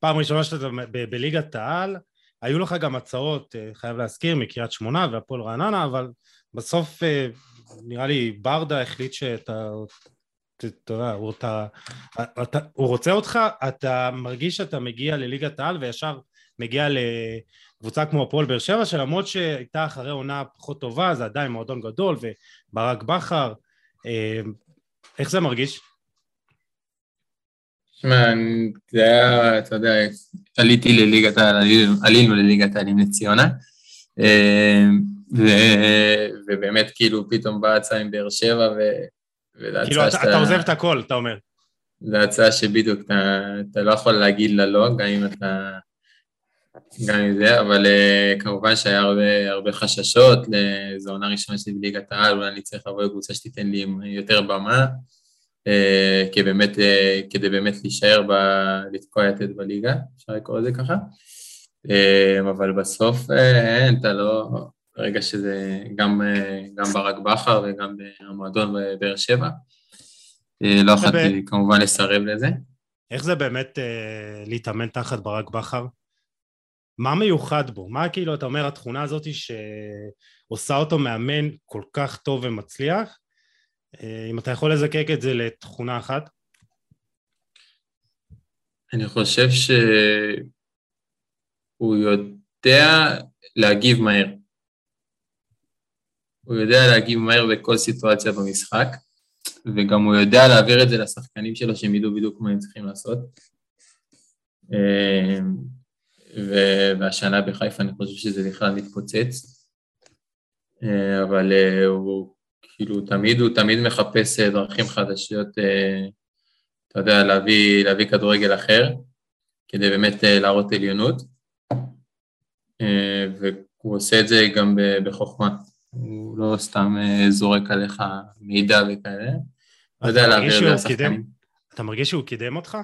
פעם 0.00 0.16
ראשונה 0.16 0.44
שאתה 0.44 0.68
ב- 0.90 1.10
בליגת 1.10 1.54
העל, 1.54 1.96
היו 2.42 2.58
לך 2.58 2.74
גם 2.80 2.96
הצעות, 2.96 3.56
אה, 3.56 3.70
חייב 3.74 3.96
להזכיר, 3.96 4.36
מקריית 4.36 4.72
שמונה 4.72 5.08
והפועל 5.12 5.40
רעננה, 5.40 5.84
אבל 5.84 6.08
בסוף 6.54 7.02
אה, 7.02 7.28
נראה 7.88 8.06
לי 8.06 8.32
ברדה 8.42 8.82
החליט 8.82 9.12
שאתה, 9.12 9.70
אתה 10.56 10.92
יודע, 10.92 11.10
הוא, 11.12 11.30
אתה, 11.30 11.66
אתה, 12.42 12.58
הוא 12.72 12.88
רוצה 12.88 13.12
אותך, 13.12 13.38
אתה 13.68 14.10
מרגיש 14.12 14.56
שאתה 14.56 14.80
מגיע 14.80 15.16
לליגת 15.16 15.60
העל 15.60 15.76
וישר 15.76 16.18
מגיע 16.58 16.88
לקבוצה 17.80 18.06
כמו 18.06 18.22
הפועל 18.22 18.46
באר 18.46 18.58
שבע, 18.58 18.84
שלמרות 18.84 19.26
שהייתה 19.26 19.84
אחרי 19.84 20.10
עונה 20.10 20.42
פחות 20.58 20.80
טובה, 20.80 21.14
זה 21.14 21.24
עדיין 21.24 21.52
מועדון 21.52 21.80
גדול, 21.80 22.16
וברק 22.72 23.02
בכר, 23.02 23.52
אה, 24.06 24.40
איך 25.18 25.30
זה 25.30 25.40
מרגיש? 25.40 25.80
תשמע, 27.98 28.32
זה 28.90 29.02
היה, 29.02 29.58
אתה 29.58 29.74
יודע, 29.74 29.90
עליתי 30.58 30.92
לליגת 30.92 31.38
העל, 31.38 31.56
עלינו 32.02 32.34
לליגת 32.34 32.76
העל 32.76 32.88
עם 32.88 32.98
נס 32.98 33.10
ציונה, 33.10 33.48
אה, 34.18 34.84
ובאמת 36.48 36.92
כאילו 36.94 37.30
פתאום 37.30 37.60
באה 37.60 37.76
הצעה 37.76 38.00
עם 38.00 38.10
באר 38.10 38.30
שבע, 38.30 38.68
וזו 39.56 39.78
כאילו 39.86 40.02
אתה, 40.02 40.10
שאתה... 40.10 40.28
אתה 40.28 40.38
עוזב 40.38 40.58
את 40.58 40.68
הכל, 40.68 41.02
אתה 41.06 41.14
אומר. 41.14 41.38
זו 42.00 42.16
הצעה 42.16 42.52
שבדיוק 42.52 43.00
אתה, 43.00 43.44
אתה 43.70 43.82
לא 43.82 43.92
יכול 43.92 44.12
להגיד 44.12 44.50
לה 44.50 44.66
לא, 44.66 44.88
גם 44.98 45.06
אם 45.06 45.24
אתה... 45.24 45.78
גם 47.06 47.20
עם 47.20 47.36
זה, 47.36 47.60
אבל 47.60 47.86
uh, 47.86 48.42
כמובן 48.42 48.76
שהיה 48.76 49.00
הרבה, 49.00 49.50
הרבה 49.50 49.72
חששות, 49.72 50.38
זו 50.96 51.10
עונה 51.10 51.28
ראשונה 51.28 51.58
שלי 51.58 51.72
בליגת 51.72 52.12
העל, 52.12 52.36
אולי 52.36 52.48
אני 52.48 52.62
צריך 52.62 52.86
לבוא 52.86 53.02
לקבוצה 53.02 53.34
שתיתן 53.34 53.66
לי 53.66 53.86
יותר 54.04 54.40
במה, 54.40 54.86
אה, 55.68 56.28
כדי 56.32 56.42
באמת, 56.42 56.78
אה, 56.78 57.20
כדי 57.30 57.48
באמת 57.48 57.74
להישאר, 57.82 58.22
ב, 58.28 58.32
לתקוע 58.92 59.28
יתד 59.28 59.56
בליגה, 59.56 59.94
אפשר 60.16 60.32
לקרוא 60.32 60.58
לזה 60.58 60.72
ככה. 60.72 60.94
אה, 61.90 62.40
אבל 62.40 62.72
בסוף 62.72 63.30
אין, 63.30 63.96
אתה 64.00 64.12
לא, 64.12 64.48
ברגע 64.96 65.22
שזה 65.22 65.84
גם, 65.96 66.20
גם 66.74 66.84
ברק 66.92 67.18
בכר 67.18 67.64
וגם 67.64 67.96
במועדון 68.30 68.74
בבאר 68.74 69.16
שבע, 69.16 69.48
לא 70.60 70.92
יכולתי 70.92 71.44
כמובן 71.46 71.80
לסרב 71.80 72.22
לזה. 72.22 72.48
איך 73.10 73.24
זה 73.24 73.34
באמת 73.34 73.78
להתאמן 74.46 74.86
תחת 74.86 75.18
ברק 75.18 75.50
בכר? 75.50 75.86
מה 76.98 77.14
מיוחד 77.14 77.70
בו? 77.70 77.88
מה 77.88 78.08
כאילו, 78.08 78.34
אתה 78.34 78.46
אומר, 78.46 78.66
התכונה 78.66 79.02
הזאת 79.02 79.22
שעושה 79.32 80.76
אותו 80.76 80.98
מאמן 80.98 81.48
כל 81.64 81.82
כך 81.92 82.16
טוב 82.16 82.44
ומצליח, 82.44 83.18
אה, 84.00 84.26
אם 84.30 84.38
אתה 84.38 84.50
יכול 84.50 84.72
לזקק 84.72 85.06
את 85.14 85.22
זה 85.22 85.34
לתכונה 85.34 85.98
אחת? 85.98 86.30
אני 88.92 89.06
חושב 89.06 89.48
שהוא 89.50 90.46
יודע 91.96 93.18
להגיב 93.56 94.00
מהר. 94.00 94.26
הוא 96.44 96.56
יודע 96.56 96.86
להגיב 96.90 97.18
מהר 97.18 97.46
בכל 97.52 97.76
סיטואציה 97.76 98.32
במשחק, 98.32 98.88
וגם 99.76 100.04
הוא 100.04 100.14
יודע 100.14 100.48
להעביר 100.48 100.82
את 100.82 100.88
זה 100.88 100.98
לשחקנים 100.98 101.54
שלו 101.54 101.76
שהם 101.76 101.94
ידעו 101.94 102.14
בדיוק 102.14 102.40
מה 102.40 102.50
הם 102.50 102.58
צריכים 102.58 102.84
לעשות. 102.84 103.18
אה, 106.38 106.92
והשנה 107.00 107.40
בחיפה 107.40 107.82
אני 107.82 107.92
חושב 107.92 108.14
שזה 108.14 108.50
בכלל 108.50 108.74
מתפוצץ, 108.74 109.64
אה, 110.82 111.22
אבל 111.22 111.52
הוא 111.86 112.34
כאילו 112.78 113.00
תמיד 113.00 113.40
הוא 113.40 113.54
תמיד 113.54 113.78
מחפש 113.80 114.40
אה, 114.40 114.50
דרכים 114.50 114.84
חדשות, 114.84 115.58
אה, 115.58 116.06
אתה 116.88 116.98
יודע, 116.98 117.24
להביא, 117.24 117.84
להביא 117.84 118.06
כדורגל 118.06 118.54
אחר, 118.54 118.94
כדי 119.68 119.90
באמת 119.90 120.24
אה, 120.24 120.38
להראות 120.38 120.72
עליונות, 120.72 121.22
והוא 123.38 123.96
עושה 123.96 124.20
את 124.20 124.28
זה 124.28 124.48
גם 124.56 124.76
בחוכמה, 125.04 125.56
הוא 125.90 126.38
לא 126.38 126.56
סתם 126.56 126.96
זורק 127.28 127.70
עליך 127.70 128.02
מידע 128.40 128.82
וכאלה, 128.82 129.32
הוא 129.98 130.08
יודע 130.08 130.26
להעביר 130.26 130.58
את 130.58 130.78
זה 130.78 130.90
לשחקנים. 130.90 131.24
אתה 131.74 131.82
מרגיש 131.82 132.10
שהוא 132.10 132.24
קידם 132.24 132.56
אותך? 132.56 132.78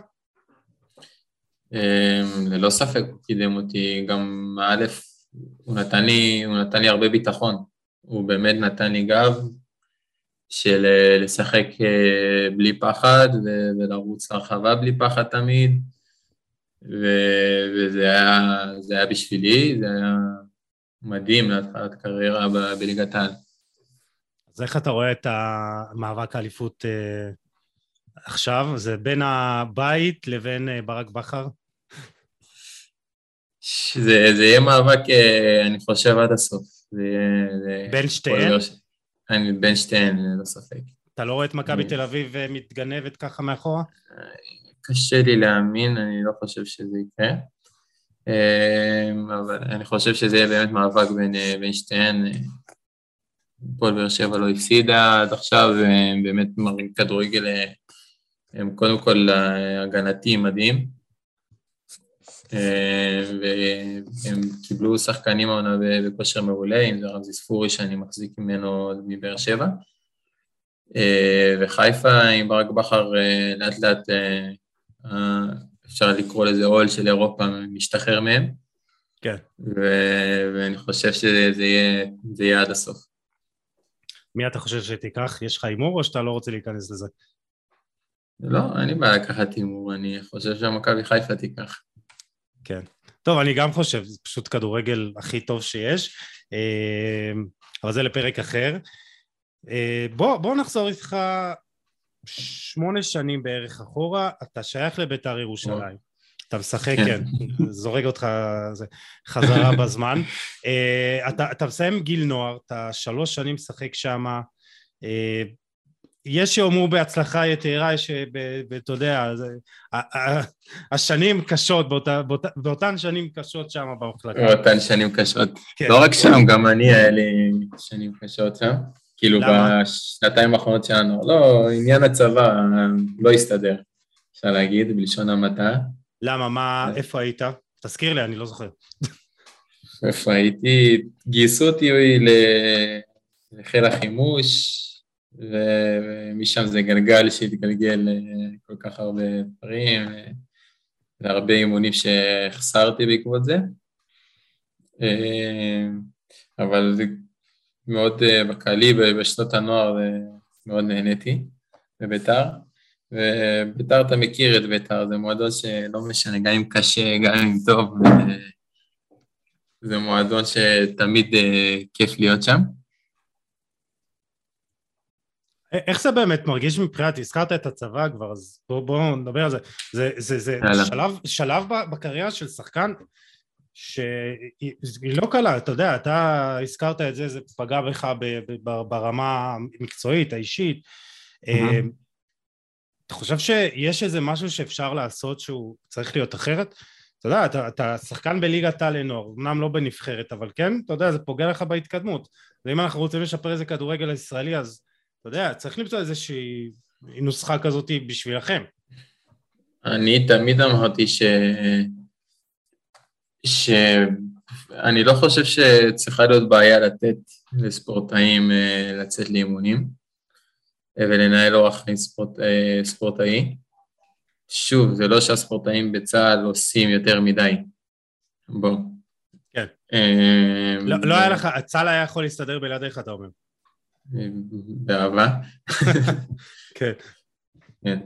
ללא 2.51 2.71
ספק 2.71 3.03
הוא 3.11 3.21
קידם 3.23 3.57
אותי, 3.57 4.07
גם 4.09 4.57
א', 4.63 4.85
הוא 5.65 5.75
נתן 5.75 6.05
לי, 6.05 6.43
הוא 6.45 6.57
נתן 6.59 6.83
לי 6.83 6.89
הרבה 6.89 7.09
ביטחון, 7.09 7.65
הוא 8.01 8.29
באמת 8.29 8.55
נתן 8.55 8.93
לי 8.93 9.05
גב, 9.05 9.41
של 10.49 10.87
אה, 10.87 11.19
לשחק 11.19 11.67
אה, 11.81 12.51
בלי 12.57 12.79
פחד 12.79 13.29
ולרוץ 13.79 14.33
להרחבה 14.33 14.75
בלי 14.75 14.99
פחד 14.99 15.23
תמיד, 15.23 15.83
וזה 16.83 18.01
היה, 18.01 18.65
היה 18.91 19.07
בשבילי, 19.07 19.79
זה 19.81 19.87
היה 19.87 20.17
מדהים 21.03 21.51
להתחלת 21.51 21.95
קריירה 21.95 22.49
בליגת 22.79 23.15
העל. 23.15 23.31
אז 24.55 24.63
איך 24.63 24.77
אתה 24.77 24.91
רואה 24.91 25.13
את 25.13 25.27
המאבק 25.31 26.37
האליפות 26.37 26.85
אה, 26.85 27.31
עכשיו? 28.25 28.67
זה 28.77 28.97
בין 28.97 29.23
הבית 29.23 30.29
לבין 30.29 30.69
ברק 30.87 31.11
בכר? 31.11 31.49
זה, 33.95 34.33
זה 34.37 34.45
יהיה 34.45 34.61
מאבק, 34.61 35.01
אני 35.67 35.79
חושב, 35.81 36.19
עד 36.19 36.33
הסוף. 36.33 36.63
זה, 36.91 37.47
זה 37.65 37.89
בין 37.91 38.09
שתיהן? 38.09 38.53
אני 39.31 39.53
בין 39.53 39.77
שתיהן, 39.77 40.17
ללא 40.19 40.45
ספק. 40.45 40.81
אתה 41.15 41.25
לא 41.25 41.35
רואה 41.35 41.47
את 41.47 41.55
מכבי 41.55 41.85
תל 41.85 42.01
אביב 42.01 42.37
אה, 42.37 42.47
מתגנבת 42.51 43.17
ככה 43.17 43.43
מאחורה? 43.43 43.83
קשה 44.81 45.23
לי 45.23 45.37
להאמין, 45.37 45.97
אני 45.97 46.23
לא 46.25 46.33
חושב 46.41 46.65
שזה 46.65 46.99
יקרה. 46.99 47.35
אה, 48.29 49.13
אבל 49.39 49.57
אני 49.57 49.85
חושב 49.85 50.15
שזה 50.15 50.37
יהיה 50.37 50.49
באמת 50.49 50.71
מאבק 50.71 51.11
בין, 51.11 51.35
אה, 51.35 51.55
בין 51.61 51.73
שתיהן. 51.73 52.25
הפועל 53.75 53.95
באר 53.95 54.09
שבע 54.09 54.39
לא 54.39 54.49
הפסידה 54.49 55.23
עד 55.23 55.33
עכשיו, 55.33 55.75
באמת 56.23 56.49
מראים 56.57 56.93
כדורגל, 56.93 57.65
הם 58.53 58.77
קודם 58.77 58.99
כל 58.99 59.29
הגנתי 59.83 60.37
מדהים. 60.37 60.87
אה, 62.53 63.31
והם 64.25 64.41
קיבלו 64.63 64.99
שחקנים 64.99 65.49
העונה 65.49 65.77
בכושר 66.07 66.43
מעולה, 66.43 66.81
אם 66.81 67.01
זה 67.01 67.07
רמזי 67.07 67.33
ספורי 67.33 67.71
שאני 67.71 67.97
מחזיק 67.97 68.33
ממנו 68.39 68.93
מבאר 69.07 69.37
שבע. 69.37 69.67
אה, 70.97 71.55
וחיפה 71.61 72.23
עם 72.23 72.49
ברק 72.49 72.71
בכר 72.71 73.17
אה, 73.17 73.55
לאט 73.57 73.79
לאט 73.79 74.09
אפשר 75.87 76.13
לקרוא 76.13 76.47
לזה 76.47 76.65
עול 76.65 76.89
של 76.89 77.07
אירופה 77.07 77.47
משתחרר 77.47 78.21
מהם. 78.21 78.51
כן. 79.23 79.37
ו- 79.59 80.53
ואני 80.55 80.79
חושב 80.79 81.13
שזה 81.13 81.65
יהיה, 81.65 82.07
יהיה 82.39 82.63
עד 82.63 82.71
הסוף. 82.71 83.07
מי 84.35 84.47
אתה 84.47 84.59
חושב 84.59 84.83
שתיקח? 84.83 85.43
יש 85.43 85.57
לך 85.57 85.65
הימור 85.65 85.99
או 85.99 86.05
שאתה 86.05 86.23
לא 86.23 86.31
רוצה 86.31 86.51
להיכנס 86.51 86.91
לזה? 86.91 87.07
לא, 88.41 88.61
אין 88.81 88.89
לי 88.89 88.95
בעיה 88.95 89.17
לקחת 89.17 89.55
הימור, 89.55 89.95
אני 89.95 90.23
חושב 90.23 90.55
שמכבי 90.57 91.05
חיפה 91.05 91.37
תיקח. 91.37 91.81
כן. 92.65 92.81
טוב, 93.23 93.39
אני 93.39 93.55
גם 93.55 93.73
חושב, 93.73 94.05
זה 94.05 94.19
פשוט 94.23 94.49
כדורגל 94.51 95.13
הכי 95.17 95.41
טוב 95.41 95.63
שיש, 95.63 96.17
אה, 96.53 97.33
אבל 97.85 97.93
זה 97.93 98.03
לפרק 98.03 98.39
אחר. 98.39 98.77
אה, 99.71 100.07
בוא, 100.17 100.37
בוא 100.37 100.57
נחזור 100.57 100.89
איתך 100.89 101.17
שמונה 102.27 103.03
שנים 103.03 103.43
בערך 103.43 103.81
אחורה, 103.81 104.31
אתה 104.43 104.63
שייך 104.63 104.99
לביתר 104.99 105.39
ירושלים. 105.39 105.97
אתה 106.49 106.59
משחק, 106.59 106.97
כן, 106.97 107.25
זורק 107.69 108.05
אותך 108.05 108.27
חזרה 109.29 109.77
בזמן. 109.83 110.23
אה, 110.67 111.29
אתה, 111.29 111.53
אתה 111.53 111.67
מסיים 111.67 112.01
גיל 112.01 112.25
נוער, 112.25 112.59
אתה 112.67 112.93
שלוש 112.93 113.35
שנים 113.35 113.55
משחק 113.55 113.95
שם, 113.95 114.25
יש 116.27 116.55
שיאמרו 116.55 116.89
בהצלחה 116.89 117.47
יתרה, 117.47 117.95
יש, 117.95 118.11
אתה 118.77 118.93
יודע, 118.93 119.33
השנים 120.93 121.41
קשות, 121.41 121.87
באותן 122.57 122.99
שנים 122.99 123.29
קשות 123.29 123.71
שם 123.71 123.87
במחלקה. 124.01 124.47
באותן 124.47 124.81
שנים 124.81 125.11
קשות. 125.13 125.49
כן. 125.77 125.87
לא 125.89 126.03
רק 126.03 126.15
שם, 126.15 126.45
גם 126.47 126.67
אני, 126.67 126.95
היה 126.95 127.11
לי 127.11 127.51
שנים 127.79 128.13
קשות 128.21 128.57
שם. 128.57 128.73
כאילו 129.17 129.41
למה? 129.41 129.81
בשנתיים 129.83 130.55
האחרונות 130.55 130.85
שלנו, 130.85 131.21
לא, 131.29 131.69
עניין 131.71 132.03
הצבא 132.03 132.55
לא 133.19 133.31
הסתדר, 133.31 133.77
אפשר 134.37 134.51
להגיד, 134.51 134.97
בלשון 134.97 135.29
המעטה. 135.29 135.75
למה, 136.23 136.49
מה. 136.49 136.93
איפה 136.97 137.21
היית? 137.21 137.43
תזכיר 137.83 138.13
לי, 138.13 138.25
אני 138.25 138.37
לא 138.37 138.47
זוכר. 138.47 138.69
איפה 140.07 140.33
הייתי? 140.35 141.03
גייסו 141.29 141.67
אותי 141.67 141.91
לחיל 143.53 143.85
החימוש, 143.85 144.81
ומשם 145.35 146.67
זה 146.67 146.83
גלגל 146.83 147.31
שהתגלגל 147.31 148.09
לכל 148.55 148.77
כך 148.81 148.99
הרבה 148.99 149.23
דברים, 149.43 150.03
והרבה 151.21 151.55
אימונים 151.55 151.93
שהחסרתי 151.93 153.07
בעקבות 153.07 153.45
זה. 153.45 153.59
אה, 155.03 155.89
אבל 156.59 156.95
זה 156.97 157.05
מאוד 157.87 158.23
אה, 158.23 158.45
בקהלי, 158.45 158.95
בשנות 158.95 159.55
הנוער 159.55 160.01
אה, 160.01 160.19
מאוד 160.67 160.85
נהניתי 160.85 161.43
בביתר. 162.01 162.45
וביתר, 163.13 164.01
אתה 164.01 164.17
מכיר 164.17 164.57
את 164.57 164.69
ביתר, 164.69 165.09
זה 165.09 165.17
מועדון 165.17 165.51
שלא 165.51 166.01
משנה, 166.09 166.39
גם 166.39 166.55
אם 166.55 166.65
קשה, 166.65 167.19
גם 167.19 167.35
אם 167.35 167.57
טוב, 167.67 168.07
אה, 168.07 168.37
זה 169.81 169.99
מועדון 169.99 170.43
שתמיד 170.45 171.35
אה, 171.35 171.79
כיף 171.95 172.19
להיות 172.19 172.43
שם. 172.43 172.61
איך 175.87 176.01
זה 176.01 176.11
באמת 176.11 176.47
מרגיש 176.47 176.79
מבחינת, 176.79 177.19
הזכרת 177.19 177.53
את 177.53 177.67
הצבא 177.67 178.09
כבר, 178.09 178.33
אז 178.33 178.61
בואו 178.69 178.87
בוא 178.87 179.17
נדבר 179.17 179.45
על 179.45 179.51
זה. 179.51 179.59
זה, 179.93 180.11
זה, 180.17 180.39
זה. 180.39 180.61
שלב, 180.85 181.19
שלב 181.27 181.65
בקריירה 181.91 182.31
של 182.31 182.49
שחקן 182.49 182.93
שהיא 183.75 184.73
היא 185.03 185.17
לא 185.23 185.27
קלה, 185.31 185.57
אתה 185.57 185.73
יודע, 185.73 185.97
אתה 185.97 186.59
הזכרת 186.63 187.01
את 187.01 187.15
זה, 187.15 187.29
זה 187.29 187.41
פגע 187.57 187.81
בך 187.81 188.09
ברמה 188.89 189.55
המקצועית, 189.55 190.33
האישית. 190.33 190.83
אה, 191.49 191.81
אתה 193.07 193.15
חושב 193.15 193.39
שיש 193.39 194.03
איזה 194.03 194.21
משהו 194.21 194.51
שאפשר 194.51 194.95
לעשות 194.95 195.41
שהוא 195.41 195.77
צריך 195.89 196.17
להיות 196.17 196.35
אחרת? 196.35 196.75
אתה 197.19 197.29
יודע, 197.29 197.47
אתה, 197.47 197.69
אתה 197.69 197.99
שחקן 197.99 198.41
בליגת 198.41 198.83
העל 198.83 198.97
לנוער, 198.97 199.27
אמנם 199.37 199.61
לא 199.61 199.69
בנבחרת, 199.69 200.33
אבל 200.33 200.51
כן, 200.57 200.73
אתה 200.85 200.93
יודע, 200.93 201.13
זה 201.13 201.19
פוגע 201.19 201.51
לך 201.51 201.63
בהתקדמות. 201.63 202.29
ואם 202.65 202.81
אנחנו 202.81 203.01
רוצים 203.01 203.23
לשפר 203.23 203.53
איזה 203.53 203.65
כדורגל 203.65 204.11
הישראלי, 204.11 204.57
אז 204.57 204.81
אתה 205.27 205.37
יודע, 205.37 205.55
צריך 205.55 205.79
למצוא 205.79 205.99
איזושהי 205.99 206.71
נוסחה 207.03 207.59
כזאת 207.59 207.91
בשבילכם. 208.07 208.63
אני 209.85 210.27
תמיד 210.27 210.61
אמרתי 210.61 211.07
ש... 211.07 211.23
שאני 213.47 215.05
לא 215.05 215.13
חושב 215.13 215.45
שצריכה 215.45 216.27
להיות 216.27 216.49
בעיה 216.49 216.79
לתת 216.79 217.17
לספורטאים 217.53 218.51
אה, 218.51 218.93
לצאת 219.01 219.31
לאימונים 219.31 219.89
אה, 220.99 221.05
ולנהל 221.05 221.55
אורח 221.55 221.85
חיים 221.85 221.97
ספורט, 221.97 222.41
אה, 222.41 222.81
ספורטאי. 222.85 223.57
שוב, 224.49 224.95
זה 224.95 225.09
לא 225.09 225.21
שהספורטאים 225.21 225.93
בצה"ל 225.93 226.45
עושים 226.45 226.91
יותר 226.91 227.21
מדי. 227.21 227.53
בוא. 228.49 228.77
כן. 229.53 229.67
לא, 230.81 230.97
לא 231.03 231.15
היה 231.15 231.29
לך, 231.29 231.49
צה"ל 231.65 231.89
היה 231.89 232.03
יכול 232.03 232.23
להסתדר 232.23 232.59
בלעדיך, 232.59 232.99
אתה 232.99 233.11
אומר. 233.11 233.29
באהבה. 234.85 235.29
כן. 236.75 236.93
כן. 237.85 237.99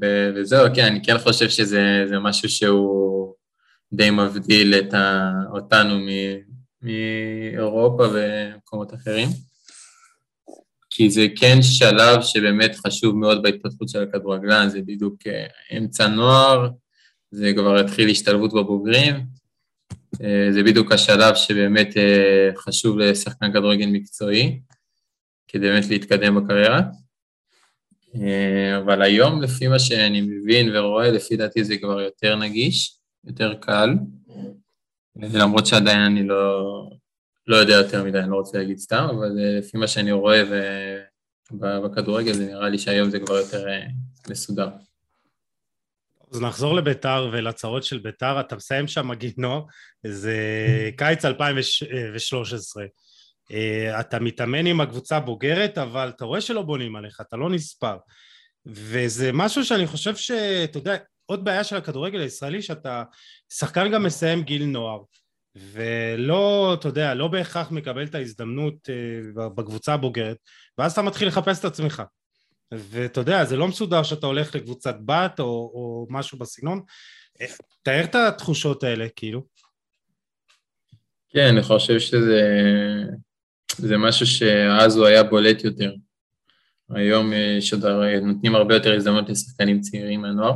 ו- 0.00 0.30
וזהו, 0.36 0.66
כן, 0.74 0.84
אני 0.84 1.04
כן 1.04 1.18
חושב 1.18 1.48
שזה 1.48 2.04
זה 2.08 2.18
משהו 2.18 2.48
שהוא 2.48 3.34
די 3.92 4.10
מבדיל 4.10 4.74
את 4.74 4.94
ה, 4.94 5.30
אותנו 5.52 5.98
מ- 5.98 6.52
מאירופה 6.82 8.04
ומקומות 8.14 8.94
אחרים. 8.94 9.28
כי 10.90 11.10
זה 11.10 11.26
כן 11.36 11.58
שלב 11.62 12.22
שבאמת 12.22 12.76
חשוב 12.86 13.16
מאוד 13.16 13.42
בהתפתחות 13.42 13.88
של 13.88 14.02
הכדורגלן, 14.02 14.68
זה 14.68 14.80
בדיוק 14.80 15.26
אה, 15.26 15.46
אמצע 15.78 16.08
נוער, 16.08 16.68
זה 17.30 17.52
כבר 17.56 17.76
התחיל 17.78 18.08
השתלבות 18.10 18.52
בבוגרים, 18.52 19.14
זה 20.50 20.62
בדיוק 20.66 20.92
השלב 20.92 21.34
שבאמת 21.34 21.96
אה, 21.96 22.50
חשוב 22.56 22.98
לשחקן 22.98 23.52
כדורגל 23.52 23.86
מקצועי, 23.86 24.60
כדי 25.48 25.68
באמת 25.68 25.88
להתקדם 25.88 26.34
בקריירה. 26.34 26.80
אה, 28.14 28.78
אבל 28.78 29.02
היום, 29.02 29.42
לפי 29.42 29.68
מה 29.68 29.78
שאני 29.78 30.20
מבין 30.20 30.76
ורואה, 30.76 31.10
לפי 31.10 31.36
דעתי 31.36 31.64
זה 31.64 31.76
כבר 31.76 32.00
יותר 32.00 32.36
נגיש, 32.36 32.98
יותר 33.24 33.54
קל, 33.54 33.90
למרות 35.16 35.66
שעדיין 35.66 36.00
אני 36.00 36.26
לא, 36.26 36.64
לא 37.46 37.56
יודע 37.56 37.74
יותר 37.74 38.04
מדי, 38.04 38.18
אני 38.18 38.30
לא 38.30 38.36
רוצה 38.36 38.58
להגיד 38.58 38.78
סתם, 38.78 39.06
אבל 39.10 39.38
אה, 39.38 39.58
לפי 39.58 39.78
מה 39.78 39.88
שאני 39.88 40.12
רואה 40.12 40.42
ו- 40.50 40.98
בכדורגל, 41.60 42.32
זה 42.32 42.46
נראה 42.46 42.68
לי 42.68 42.78
שהיום 42.78 43.10
זה 43.10 43.20
כבר 43.20 43.34
יותר 43.34 43.68
אה, 43.68 43.86
מסודר. 44.30 44.68
אז 46.32 46.40
נחזור 46.40 46.74
לביתר 46.74 47.28
ולצרות 47.32 47.84
של 47.84 47.98
ביתר, 47.98 48.40
אתה 48.40 48.56
מסיים 48.56 48.88
שם 48.88 49.14
גינו, 49.14 49.66
זה 50.06 50.36
קיץ 50.98 51.24
2013. 51.24 52.84
אה, 53.52 54.00
אתה 54.00 54.20
מתאמן 54.20 54.66
עם 54.66 54.80
הקבוצה 54.80 55.16
הבוגרת, 55.16 55.78
אבל 55.78 56.08
אתה 56.08 56.24
רואה 56.24 56.40
שלא 56.40 56.62
בונים 56.62 56.96
עליך, 56.96 57.20
אתה 57.20 57.36
לא 57.36 57.50
נספר. 57.50 57.96
וזה 58.66 59.30
משהו 59.32 59.64
שאני 59.64 59.86
חושב 59.86 60.16
שאתה 60.16 60.78
יודע, 60.78 60.96
עוד 61.26 61.44
בעיה 61.44 61.64
של 61.64 61.76
הכדורגל 61.76 62.20
הישראלי, 62.20 62.62
שאתה 62.62 63.02
שחקן 63.52 63.90
גם 63.92 64.02
מסיים 64.02 64.42
גיל 64.42 64.64
נוער, 64.64 65.02
ולא, 65.56 66.74
אתה 66.80 66.88
יודע, 66.88 67.14
לא 67.14 67.28
בהכרח 67.28 67.70
מקבל 67.70 68.04
את 68.04 68.14
ההזדמנות 68.14 68.74
אה, 68.90 69.48
בקבוצה 69.48 69.94
הבוגרת, 69.94 70.36
ואז 70.78 70.92
אתה 70.92 71.02
מתחיל 71.02 71.28
לחפש 71.28 71.60
את 71.60 71.64
עצמך. 71.64 72.02
ואתה 72.78 73.20
יודע, 73.20 73.44
זה 73.44 73.56
לא 73.56 73.68
מסודר 73.68 74.02
שאתה 74.02 74.26
הולך 74.26 74.54
לקבוצת 74.54 74.96
בת 75.04 75.40
או, 75.40 75.44
או 75.46 76.06
משהו 76.10 76.38
בסגנון. 76.38 76.80
אה, 77.40 77.46
תאר 77.82 78.04
את 78.04 78.14
התחושות 78.14 78.84
האלה, 78.84 79.06
כאילו. 79.16 79.42
כן, 81.28 81.46
אני 81.46 81.62
חושב 81.62 81.98
שזה 82.00 82.42
זה 83.76 83.98
משהו 83.98 84.26
שאז 84.26 84.96
הוא 84.96 85.06
היה 85.06 85.22
בולט 85.22 85.64
יותר. 85.64 85.94
היום 86.90 87.32
עוד, 87.72 87.84
הר- 87.84 88.20
נותנים 88.20 88.54
הרבה 88.54 88.74
יותר 88.74 88.94
הזדמנות 88.94 89.28
לשחקנים 89.28 89.80
צעירים 89.80 90.20
מהנוער, 90.20 90.54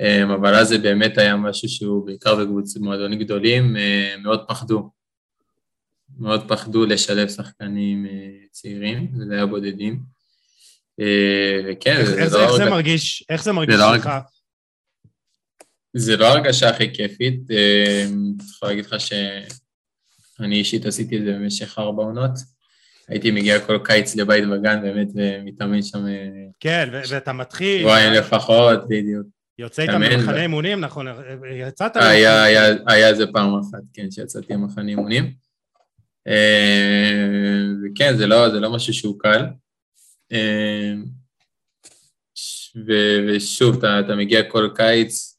אמ, 0.00 0.30
אבל 0.30 0.54
אז 0.54 0.68
זה 0.68 0.78
באמת 0.78 1.18
היה 1.18 1.36
משהו 1.36 1.68
שהוא 1.68 2.06
בעיקר 2.06 2.34
בקבוצות 2.34 2.82
מועדונים 2.82 3.18
גדולים, 3.18 3.76
אה, 3.76 4.14
מאוד 4.22 4.44
פחדו. 4.48 4.90
מאוד 6.18 6.48
פחדו 6.48 6.86
לשלב 6.86 7.28
שחקנים 7.28 8.06
אה, 8.06 8.30
צעירים, 8.50 9.08
וזה 9.18 9.34
היה 9.34 9.46
בודדים. 9.46 10.15
אה, 11.00 11.72
איך, 11.86 12.04
זה, 12.04 12.14
זה, 12.14 12.28
זה, 12.28 12.42
איך 12.42 12.50
לא 12.50 12.56
זה 12.56 12.70
מרגיש, 12.70 13.24
איך 13.28 13.44
זה 13.44 13.52
מרגיש 13.52 13.74
לא 13.74 13.96
לך? 13.96 14.10
זה 15.96 16.16
לא 16.16 16.26
ההרגשה 16.26 16.68
הכי 16.68 16.94
כיפית. 16.94 17.50
אה, 17.50 18.04
אני 18.06 18.32
יכול 18.50 18.68
להגיד 18.68 18.84
לך 18.84 18.96
שאני 19.00 20.56
אישית 20.56 20.86
עשיתי 20.86 21.18
את 21.18 21.24
זה 21.24 21.32
במשך 21.32 21.78
ארבע 21.78 22.02
עונות. 22.02 22.30
הייתי 23.08 23.30
מגיע 23.30 23.60
כל 23.60 23.78
קיץ 23.84 24.16
לבית 24.16 24.44
בגן 24.48 24.82
באמת 24.82 25.08
ומתאמן 25.14 25.82
שם 25.82 26.06
אה, 26.06 26.28
כן, 26.60 26.88
ואתה 27.08 27.32
מתחיל, 27.32 27.80
שבועיים 27.80 28.12
לפחות, 28.12 28.88
בדיוק. 28.88 29.26
יוצא 29.58 29.82
איתם 29.82 30.00
ו- 30.26 30.36
אימונים, 30.36 30.80
נכון? 30.80 31.06
יצאת... 31.54 31.96
היה, 31.96 32.42
היה, 32.42 32.74
היה 32.86 33.08
איזה 33.08 33.26
פעם 33.26 33.58
אחת, 33.58 33.82
כן, 33.92 34.10
שיצאתי 34.10 34.54
עם 34.54 34.64
מחנה 34.64 34.90
אימונים. 34.90 35.32
אה, 36.28 37.12
וכן, 37.84 38.16
זה 38.16 38.26
לא, 38.26 38.50
זה 38.50 38.60
לא 38.60 38.72
משהו 38.72 38.92
שהוא 38.92 39.18
קל. 39.18 39.46
אה, 40.32 40.92
ו- 42.86 43.26
ושוב, 43.28 43.78
אתה, 43.78 44.00
אתה 44.00 44.16
מגיע 44.16 44.50
כל 44.50 44.68
קיץ 44.76 45.38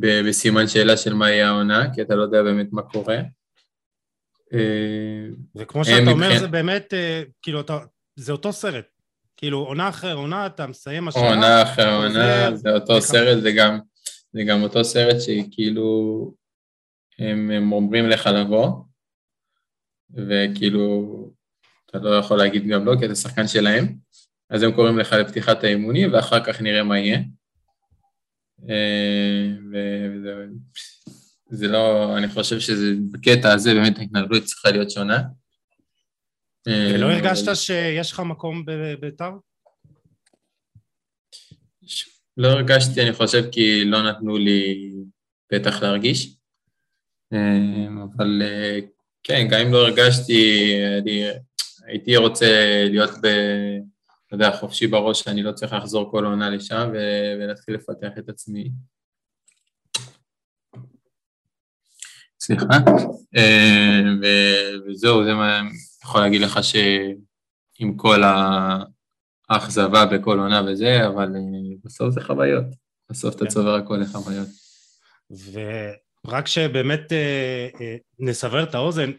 ב- 0.00 0.28
בסימן 0.28 0.68
שאלה 0.68 0.96
של 0.96 1.14
מה 1.14 1.30
יהיה 1.30 1.48
העונה, 1.48 1.94
כי 1.94 2.02
אתה 2.02 2.14
לא 2.14 2.22
יודע 2.22 2.42
באמת 2.42 2.66
מה 2.72 2.82
קורה. 2.82 3.18
אה, 4.52 5.28
וכמו 5.56 5.84
שאתה 5.84 6.10
אומר, 6.10 6.38
זה 6.38 6.48
באמת, 6.48 6.94
אה, 6.94 7.22
כאילו, 7.42 7.60
אתה, 7.60 7.78
זה 8.16 8.32
אותו 8.32 8.52
סרט. 8.52 8.84
כאילו, 9.36 9.58
עונה 9.58 9.88
אחרי 9.88 10.12
עונה, 10.12 10.46
אתה 10.46 10.66
מסיים 10.66 11.08
השנה. 11.08 11.28
עונה 11.28 11.62
אחרי 11.62 11.92
עונה, 11.92 12.56
זה 12.56 12.74
אותו. 12.74 13.00
סרט, 13.00 13.42
זה 13.42 13.52
גם, 13.56 13.78
זה 14.32 14.42
גם 14.42 14.62
אותו 14.62 14.84
סרט 14.84 15.16
שכאילו 15.20 16.34
הם, 17.18 17.50
הם 17.50 17.72
אומרים 17.72 18.08
לך 18.08 18.26
לבוא, 18.26 18.68
וכאילו 20.10 21.31
אתה 21.96 22.04
לא 22.04 22.14
יכול 22.16 22.38
להגיד 22.38 22.66
גם 22.68 22.84
לא, 22.84 22.94
כי 22.98 23.06
אתה 23.06 23.14
שחקן 23.14 23.48
שלהם, 23.48 23.94
אז 24.50 24.62
הם 24.62 24.72
קוראים 24.72 24.98
לך 24.98 25.12
לפתיחת 25.12 25.64
האימונים, 25.64 26.12
ואחר 26.12 26.44
כך 26.44 26.60
נראה 26.60 26.82
מה 26.82 26.98
יהיה. 26.98 27.18
אה, 28.70 29.46
וזה 29.72 30.30
זה 31.50 31.68
לא, 31.68 32.16
אני 32.18 32.28
חושב 32.28 32.60
שזה, 32.60 32.86
בקטע 33.12 33.52
הזה 33.52 33.74
באמת 33.74 33.98
ההתנהלות 33.98 34.44
צריכה 34.44 34.70
להיות 34.70 34.90
שונה. 34.90 35.22
ולא 36.66 37.06
אה, 37.06 37.14
הרגשת 37.14 37.44
אבל- 37.44 37.54
שיש 37.54 38.12
לך 38.12 38.20
מקום 38.20 38.64
בביתר? 38.66 39.30
לא 42.36 42.48
הרגשתי, 42.48 43.02
אני 43.02 43.12
חושב, 43.12 43.44
כי 43.52 43.84
לא 43.84 44.02
נתנו 44.10 44.38
לי 44.38 44.90
פתח 45.48 45.82
להרגיש. 45.82 46.36
אה, 47.32 47.38
אבל 48.16 48.42
כן, 49.22 49.46
גם 49.50 49.60
אם 49.60 49.72
לא 49.72 49.78
הרגשתי, 49.88 50.72
לי, 51.04 51.24
הייתי 51.86 52.16
רוצה 52.16 52.46
להיות 52.90 53.10
ב... 53.10 53.26
אתה 54.26 54.34
יודע, 54.34 54.56
חופשי 54.56 54.86
בראש, 54.86 55.20
שאני 55.22 55.42
לא 55.42 55.52
צריך 55.52 55.72
לחזור 55.72 56.10
כל 56.10 56.24
עונה 56.24 56.50
לשם 56.50 56.90
ולהתחיל 57.38 57.74
לפתח 57.74 58.10
את 58.18 58.28
עצמי. 58.28 58.70
סליחה. 62.40 62.66
אה, 63.36 64.00
וזהו, 64.86 65.24
זה 65.24 65.34
מה 65.34 65.60
אני 65.60 65.68
יכול 66.04 66.20
להגיד 66.20 66.40
לך 66.40 66.58
שעם 66.64 67.96
כל 67.96 68.22
האכזבה 69.48 70.06
בכל 70.06 70.38
עונה 70.38 70.62
וזה, 70.66 71.06
אבל 71.06 71.36
אה, 71.36 71.76
בסוף 71.84 72.10
זה 72.14 72.20
חוויות. 72.20 72.64
בסוף 73.10 73.34
אתה 73.34 73.44
כן. 73.44 73.50
צובר 73.50 73.74
הכל 73.74 73.96
לחוויות. 73.96 74.48
ורק 75.30 76.46
שבאמת 76.46 77.12
אה, 77.12 77.96
נסבר 78.18 78.62
את 78.62 78.74
האוזן, 78.74 79.10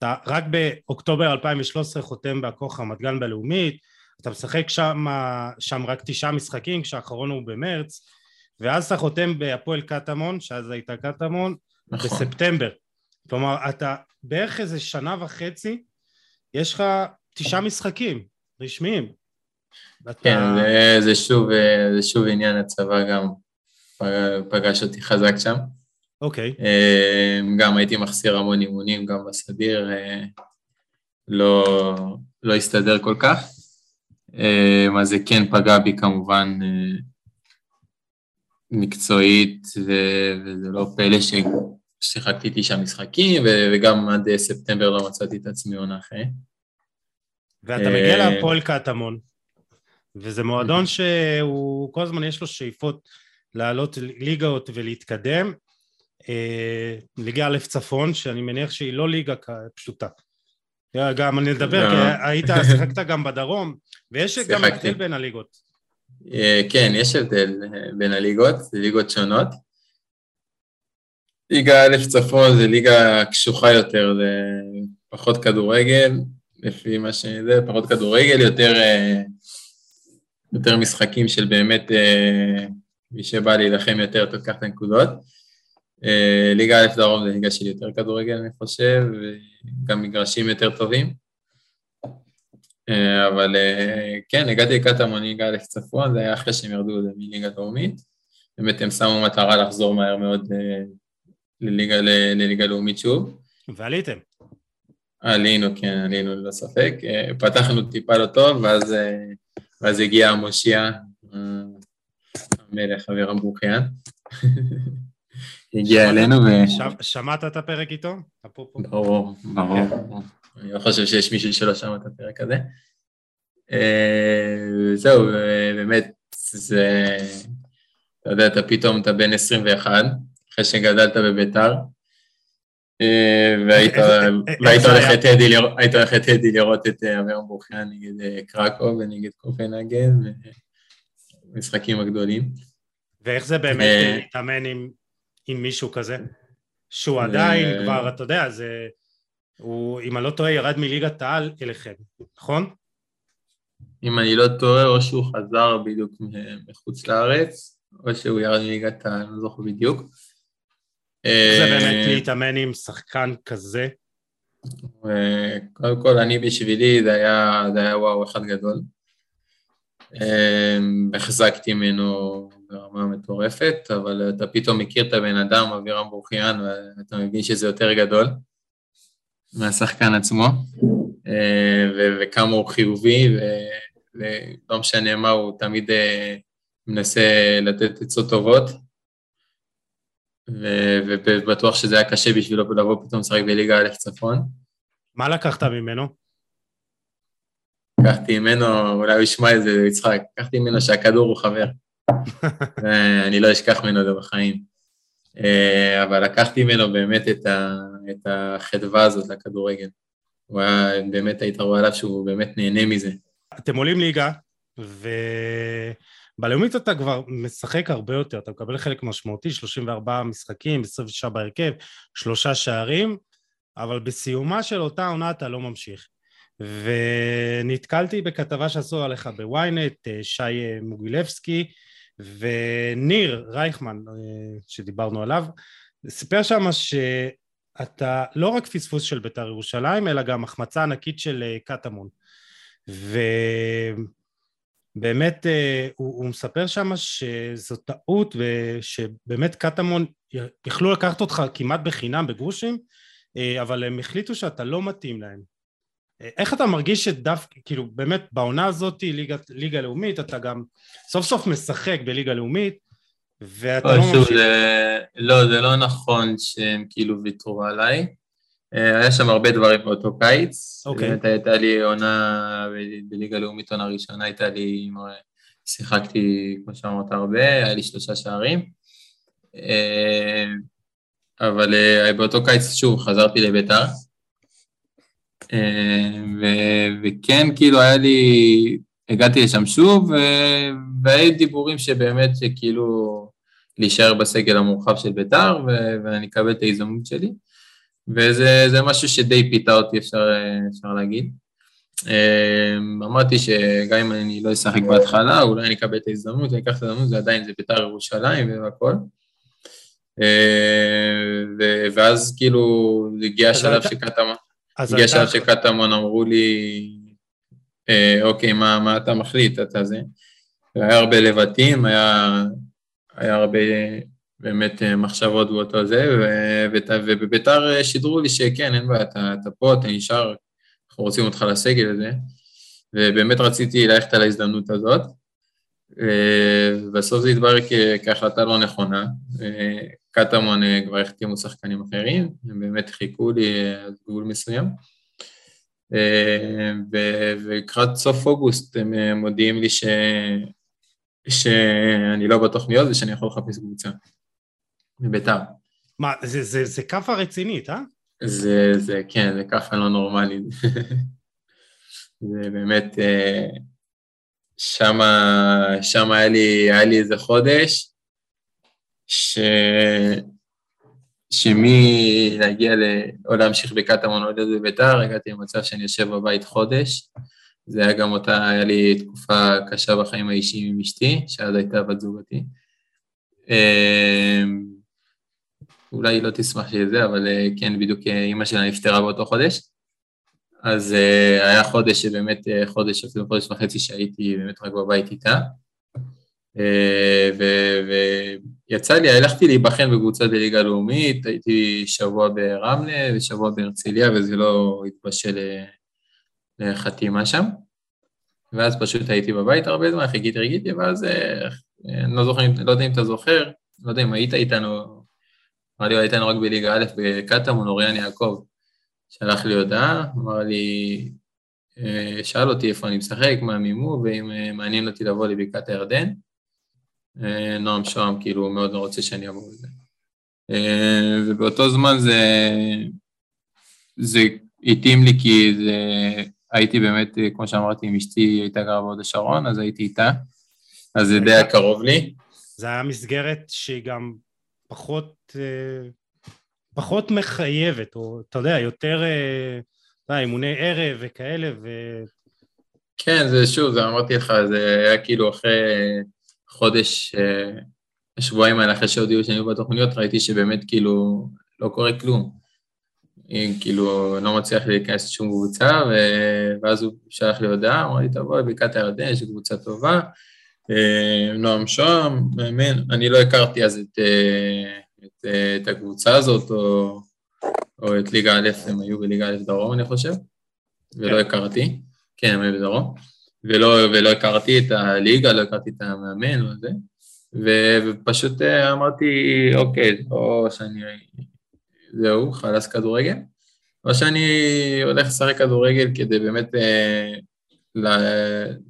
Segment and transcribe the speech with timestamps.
[0.00, 3.76] אתה רק באוקטובר 2013 חותם בהכוח רמת גן בלאומית,
[4.20, 5.06] אתה משחק שם,
[5.58, 8.06] שם רק תשעה משחקים, כשהאחרון הוא במרץ,
[8.60, 11.54] ואז אתה חותם בהפועל קטמון, שאז הייתה קטמון,
[11.88, 12.10] נכון.
[12.10, 12.70] בספטמבר.
[13.30, 15.82] כלומר, אתה בערך איזה שנה וחצי,
[16.54, 16.84] יש לך
[17.34, 18.24] תשעה משחקים
[18.60, 19.12] רשמיים.
[20.04, 20.20] ואתה...
[20.22, 21.48] כן, זה, זה, שוב,
[21.96, 23.28] זה שוב עניין הצבא גם
[24.50, 25.56] פגש אותי חזק שם.
[26.20, 26.54] אוקיי.
[26.60, 30.24] אה, גם הייתי מחסיר המון אימונים, גם בסדיר, אה,
[31.28, 31.64] לא,
[32.42, 33.48] לא הסתדר כל כך.
[34.34, 36.58] אה, אז זה כן פגע בי כמובן
[38.70, 41.16] מקצועית, וזה לא פלא
[42.00, 43.42] ששיחקתי תשעה משחקים,
[43.72, 46.24] וגם עד ספטמבר לא מצאתי את עצמי עונה אחרי.
[47.62, 49.18] ואתה מגיע להפועל קטמון,
[50.16, 53.08] וזה מועדון שהוא, כל הזמן יש לו שאיפות
[53.54, 55.52] לעלות ליגות ולהתקדם.
[56.28, 59.34] אה, ליגה א' צפון, שאני מניח שהיא לא ליגה
[59.74, 60.08] פשוטה.
[61.16, 62.28] גם אני אדבר, כי לא.
[62.28, 63.74] היית, שיחקת גם בדרום,
[64.10, 65.56] ויש גם הבדל בין הליגות.
[66.32, 69.48] אה, כן, יש הבדל אה, בין הליגות, זה ליגות שונות.
[71.50, 74.50] ליגה א' צפון זה ליגה קשוחה יותר, זה
[75.08, 76.12] פחות כדורגל,
[76.58, 78.72] לפי מה שזה, פחות כדורגל, יותר,
[80.52, 81.90] יותר משחקים של באמת
[83.12, 85.08] מי שבא להילחם יותר תוקח את הנקודות.
[86.04, 89.04] אה, ליגה א' דרום זה ליגה של יותר כדורגל, אני חושב,
[89.84, 91.14] וגם מגרשים יותר טובים.
[92.88, 97.48] אה, אבל אה, כן, הגעתי לקטמון ליגה א' צפון, זה היה אחרי שהם ירדו מליגה
[97.48, 98.00] דרומית.
[98.58, 100.48] באמת הם שמו מטרה לחזור מהר מאוד
[101.60, 102.00] לליגה,
[102.34, 103.40] לליגה לאומית שוב.
[103.68, 104.18] ועליתם.
[105.20, 106.94] עלינו, כן, עלינו ללא ספק.
[107.38, 108.94] פתחנו טיפה לא טוב, ואז,
[109.80, 110.90] ואז הגיע המושיע,
[112.72, 113.82] המלך אבירם ברוכיאן.
[115.74, 116.48] הגיע אלינו ו...
[117.00, 118.16] שמעת את הפרק איתו?
[118.74, 120.22] ברור, ברור.
[120.60, 122.58] אני לא חושב שיש מישהו שלא שמע את הפרק הזה.
[123.72, 124.56] אה,
[124.94, 125.26] זהו,
[125.76, 126.10] באמת,
[126.52, 127.16] זה...
[128.20, 130.04] אתה יודע, אתה פתאום, אתה בן 21,
[130.52, 131.74] אחרי שגדלת בביתר,
[133.00, 133.54] אה,
[134.60, 140.12] והיית הולך את טדי לראות את אה, אבירם ברוכיאן נגד קרקו ונגד קופנהגן,
[141.54, 142.48] משחקים הגדולים.
[143.24, 144.90] ואיך זה באמת להתאמן עם
[145.50, 146.16] עם מישהו כזה,
[146.90, 148.88] שהוא עדיין כבר, אתה יודע, זה...
[149.60, 151.92] הוא, אם אני לא טועה, ירד מליגת העל אליכם,
[152.38, 152.70] נכון?
[154.02, 156.12] אם אני לא טועה, או שהוא חזר בדיוק
[156.68, 160.00] מחוץ לארץ, או שהוא ירד מליגת העל, אני לא זוכר בדיוק.
[161.26, 163.88] זה באמת אה, להתאמן עם שחקן כזה?
[165.72, 168.80] קודם כל, אני בשבילי, זה היה, זה היה וואו אחד גדול.
[170.20, 170.78] אה,
[171.14, 172.48] החזקתי ממנו
[172.92, 176.60] ברמה מטורפת, אבל אתה פתאום מכיר את הבן אדם, אבירם ברוכיאן,
[176.98, 178.26] ואתה מבין שזה יותר גדול
[179.54, 180.46] מהשחקן עצמו,
[181.26, 183.36] אה, וכמה הוא חיובי,
[184.14, 186.36] ולא משנה מה, הוא תמיד אה,
[186.86, 188.70] מנסה לתת עצות טובות,
[191.06, 194.38] ובטוח שזה היה קשה בשבילו לבוא פתאום לשחק בליגה א' צפון.
[195.14, 196.08] מה לקחת ממנו?
[198.00, 201.66] לקחתי ממנו, אולי הוא ישמע את זה, יצחק, לקחתי ממנו שהכדור הוא חבר.
[203.26, 204.70] אני לא אשכח ממנו זה בחיים.
[205.38, 207.76] אה, אבל לקחתי ממנו באמת את, ה,
[208.10, 209.88] את החדווה הזאת לכדורגל.
[210.46, 213.10] הוא היה, באמת היית רואה עליו שהוא באמת נהנה מזה.
[213.58, 214.30] אתם עולים ליגה,
[216.38, 221.72] ובלאומית אתה כבר משחק הרבה יותר, אתה מקבל חלק משמעותי, 34 משחקים, 26 בהרכב,
[222.14, 223.16] שלושה שערים,
[223.76, 226.06] אבל בסיומה של אותה עונה אתה לא ממשיך.
[226.60, 231.70] ונתקלתי בכתבה שעשו עליך בוויינט, אה, שי מוגילבסקי,
[232.38, 234.12] וניר רייכמן, אה,
[234.68, 235.44] שדיברנו עליו,
[236.08, 241.58] סיפר שם שאתה לא רק פספוס של בית"ר ירושלים, אלא גם החמצה ענקית של אה,
[241.64, 242.08] קטמון.
[244.96, 250.06] ובאמת אה, הוא, הוא מספר שם שזו טעות ושבאמת קטמון
[250.66, 252.78] יכלו לקחת אותך כמעט בחינם בגרושים,
[253.60, 255.59] אבל הם החליטו שאתה לא מתאים להם.
[256.20, 260.62] איך אתה מרגיש שדווקא, כאילו באמת בעונה הזאת ליגה, ליגה לאומית, אתה גם
[261.08, 262.74] סוף סוף משחק בליגה לאומית
[263.40, 264.36] ואתה לא ממשיך...
[264.36, 268.06] זה, לא, זה לא נכון שהם כאילו ויתרו עליי.
[268.74, 270.82] אה, היה שם הרבה דברים באותו קיץ.
[270.86, 271.08] אוקיי.
[271.08, 274.90] באמת הייתה לי עונה ב- בליגה לאומית, עונה ראשונה הייתה לי,
[275.64, 278.70] שיחקתי, כמו שאמרת, הרבה, היה לי שלושה שערים.
[279.56, 280.46] אה,
[281.40, 283.84] אבל אה, באותו קיץ, שוב, חזרתי לביתר.
[285.52, 286.10] אה,
[286.40, 288.78] ו- וכן, כאילו, היה לי,
[289.08, 290.70] הגעתי לשם שוב, ו-
[291.02, 293.28] והיו דיבורים שבאמת, כאילו,
[293.78, 297.32] להישאר בסגל המורחב של ביתר, ו- ואני אקבל את ההזדמנות שלי.
[298.08, 300.26] וזה זה משהו שדי פיתה אותי, אפשר,
[300.70, 301.32] אפשר להגיד.
[302.08, 302.76] אה,
[303.06, 306.82] אמרתי שגם אם אני לא אשחק בהתחלה, אולי אני אקבל את ההזדמנות, אני אקח את
[306.82, 308.92] ההזדמנות, זה עדיין זה בית"ר ירושלים והכל.
[310.22, 311.44] אה,
[311.94, 312.60] ואז כאילו
[313.24, 314.22] הגיע השלב אתה-
[314.84, 316.88] אתה- השלב שקטמון אמרו לי,
[317.88, 320.00] אה, אוקיי, מה, מה אתה מחליט, אתה זה.
[320.76, 322.44] והיה הרבה לבטים, היה,
[323.16, 323.58] היה הרבה
[324.40, 326.04] באמת אה, מחשבות באותו זה,
[327.06, 330.34] ובביתר אה, שידרו לי שכן, אין בעיה, אתה, אתה פה, אתה נשאר,
[330.90, 332.10] אנחנו רוצים אותך לסגל הזה,
[332.94, 335.00] ובאמת רציתי ללכת על ההזדמנות הזאת.
[336.00, 337.56] אה, בסוף זה התברר
[338.04, 339.06] כהחלטה לא נכונה.
[340.10, 344.64] קטמון אה, כבר החתימו שחקנים אחרים, הם באמת חיכו לי אה, עד גבול מסוים.
[345.94, 349.84] אה, ולקראת סוף אוגוסט הם מודיעים לי ש...
[351.28, 353.90] שאני לא בתוכניות ושאני יכול לחפש קבוצה.
[355.00, 355.36] בביתר.
[355.98, 357.80] מה, זה- זה זה כאפה רצינית, אה?
[358.24, 360.40] זה, זה, כן, זה ככה לא נורמלי.
[362.30, 362.96] זה באמת,
[364.56, 366.38] שמה, שמה היה לי,
[366.72, 367.89] היה לי איזה חודש,
[369.10, 369.38] ש...
[371.30, 372.82] שמי להגיע ל...
[373.28, 377.08] או להמשיך בקטמון או להיות בביתר, הגעתי למצב שאני יושב בבית חודש.
[377.66, 382.00] זה היה גם אותה, היה לי תקופה קשה בחיים האישיים עם אשתי, שאז הייתה בת
[382.00, 382.44] זוגתי.
[383.50, 384.42] אה,
[385.92, 389.60] אולי היא לא תשמח שזה, אבל אה, כן, בדיוק אה, אימא שלה נפטרה באותו חודש.
[390.62, 395.40] אז אה, היה חודש שבאמת, חודש, אפילו חודש וחצי שהייתי באמת רק בבית איתה.
[396.58, 397.30] אה,
[398.70, 405.38] ויצא לי, הלכתי להיבחן בקבוצה בליגה לאומית, הייתי שבוע ברמלה ושבוע בהרצליה, וזה לא התבשל
[405.38, 405.64] אה,
[406.58, 407.44] לחתימה שם.
[408.52, 411.48] ואז פשוט הייתי בבית הרבה זמן, חיכיתי, חיכיתי, ואז, אה,
[411.88, 413.50] אני לא זוכר, לא יודע אם אתה זוכר,
[413.82, 415.00] לא יודע אם היית איתנו,
[415.80, 418.42] אמר לי, היית איתנו רק בליגה א' בקטמון, אוריאן יעקב.
[419.08, 421.08] שלח לי הודעה, אמר לי,
[422.22, 426.12] שאל אותי איפה אני משחק, מה המימו, ואם מעניין אותי לבוא לבקעת הירדן.
[427.24, 429.66] אה, נועם שוהם, כאילו, מאוד לא רוצה שאני אבוא לזה.
[430.50, 432.20] אה, ובאותו זמן זה,
[433.96, 434.20] זה
[434.62, 435.74] התאים לי כי זה,
[436.52, 440.10] הייתי באמת, אה, כמו שאמרתי, עם אשתי הייתה גרה בהוד השרון, אז הייתי איתה,
[440.94, 442.14] אז זה די היה קרוב לי.
[442.56, 444.14] זה היה מסגרת שהיא גם
[444.68, 445.36] פחות,
[446.74, 451.68] פחות מחייבת, או אתה יודע, יותר, אה, אימוני ערב וכאלה, ו...
[452.96, 455.50] כן, זה שוב, זה אמרתי לך, זה היה כאילו אחרי
[456.60, 457.60] חודש, אה,
[458.18, 461.26] השבועיים האלה, אחרי שהודיעו שאני בתוכניות, ראיתי שבאמת כאילו
[461.60, 462.30] לא קורה כלום.
[463.30, 465.82] אם כאילו לא מצליח להיכנס לשום קבוצה,
[466.62, 470.00] ואז הוא שלח לי הודעה, אמר לי, תבוא לבקעת הירדן, יש קבוצה טובה.
[470.70, 476.50] אה, נועם שוהם, מאמן, אני לא הכרתי אז את, אה, את, אה, את הקבוצה הזאת,
[476.50, 477.00] או,
[477.82, 480.12] או את ליגה א', הם היו בליגה א' דרום, אני חושב,
[480.96, 481.26] ולא כן.
[481.26, 481.80] הכרתי.
[482.16, 482.94] כן, הם היו בדרום.
[483.44, 486.68] ולא, ולא הכרתי את הליגה, לא הכרתי את המאמן וזה.
[487.32, 489.06] ופשוט אה, אמרתי,
[489.54, 490.80] אוקיי, או שאני...
[491.92, 493.16] זהו, חלאס כדורגל,
[493.84, 494.28] או שאני
[494.84, 496.54] הולך לשחק כדורגל כדי באמת...
[496.54, 497.12] אה,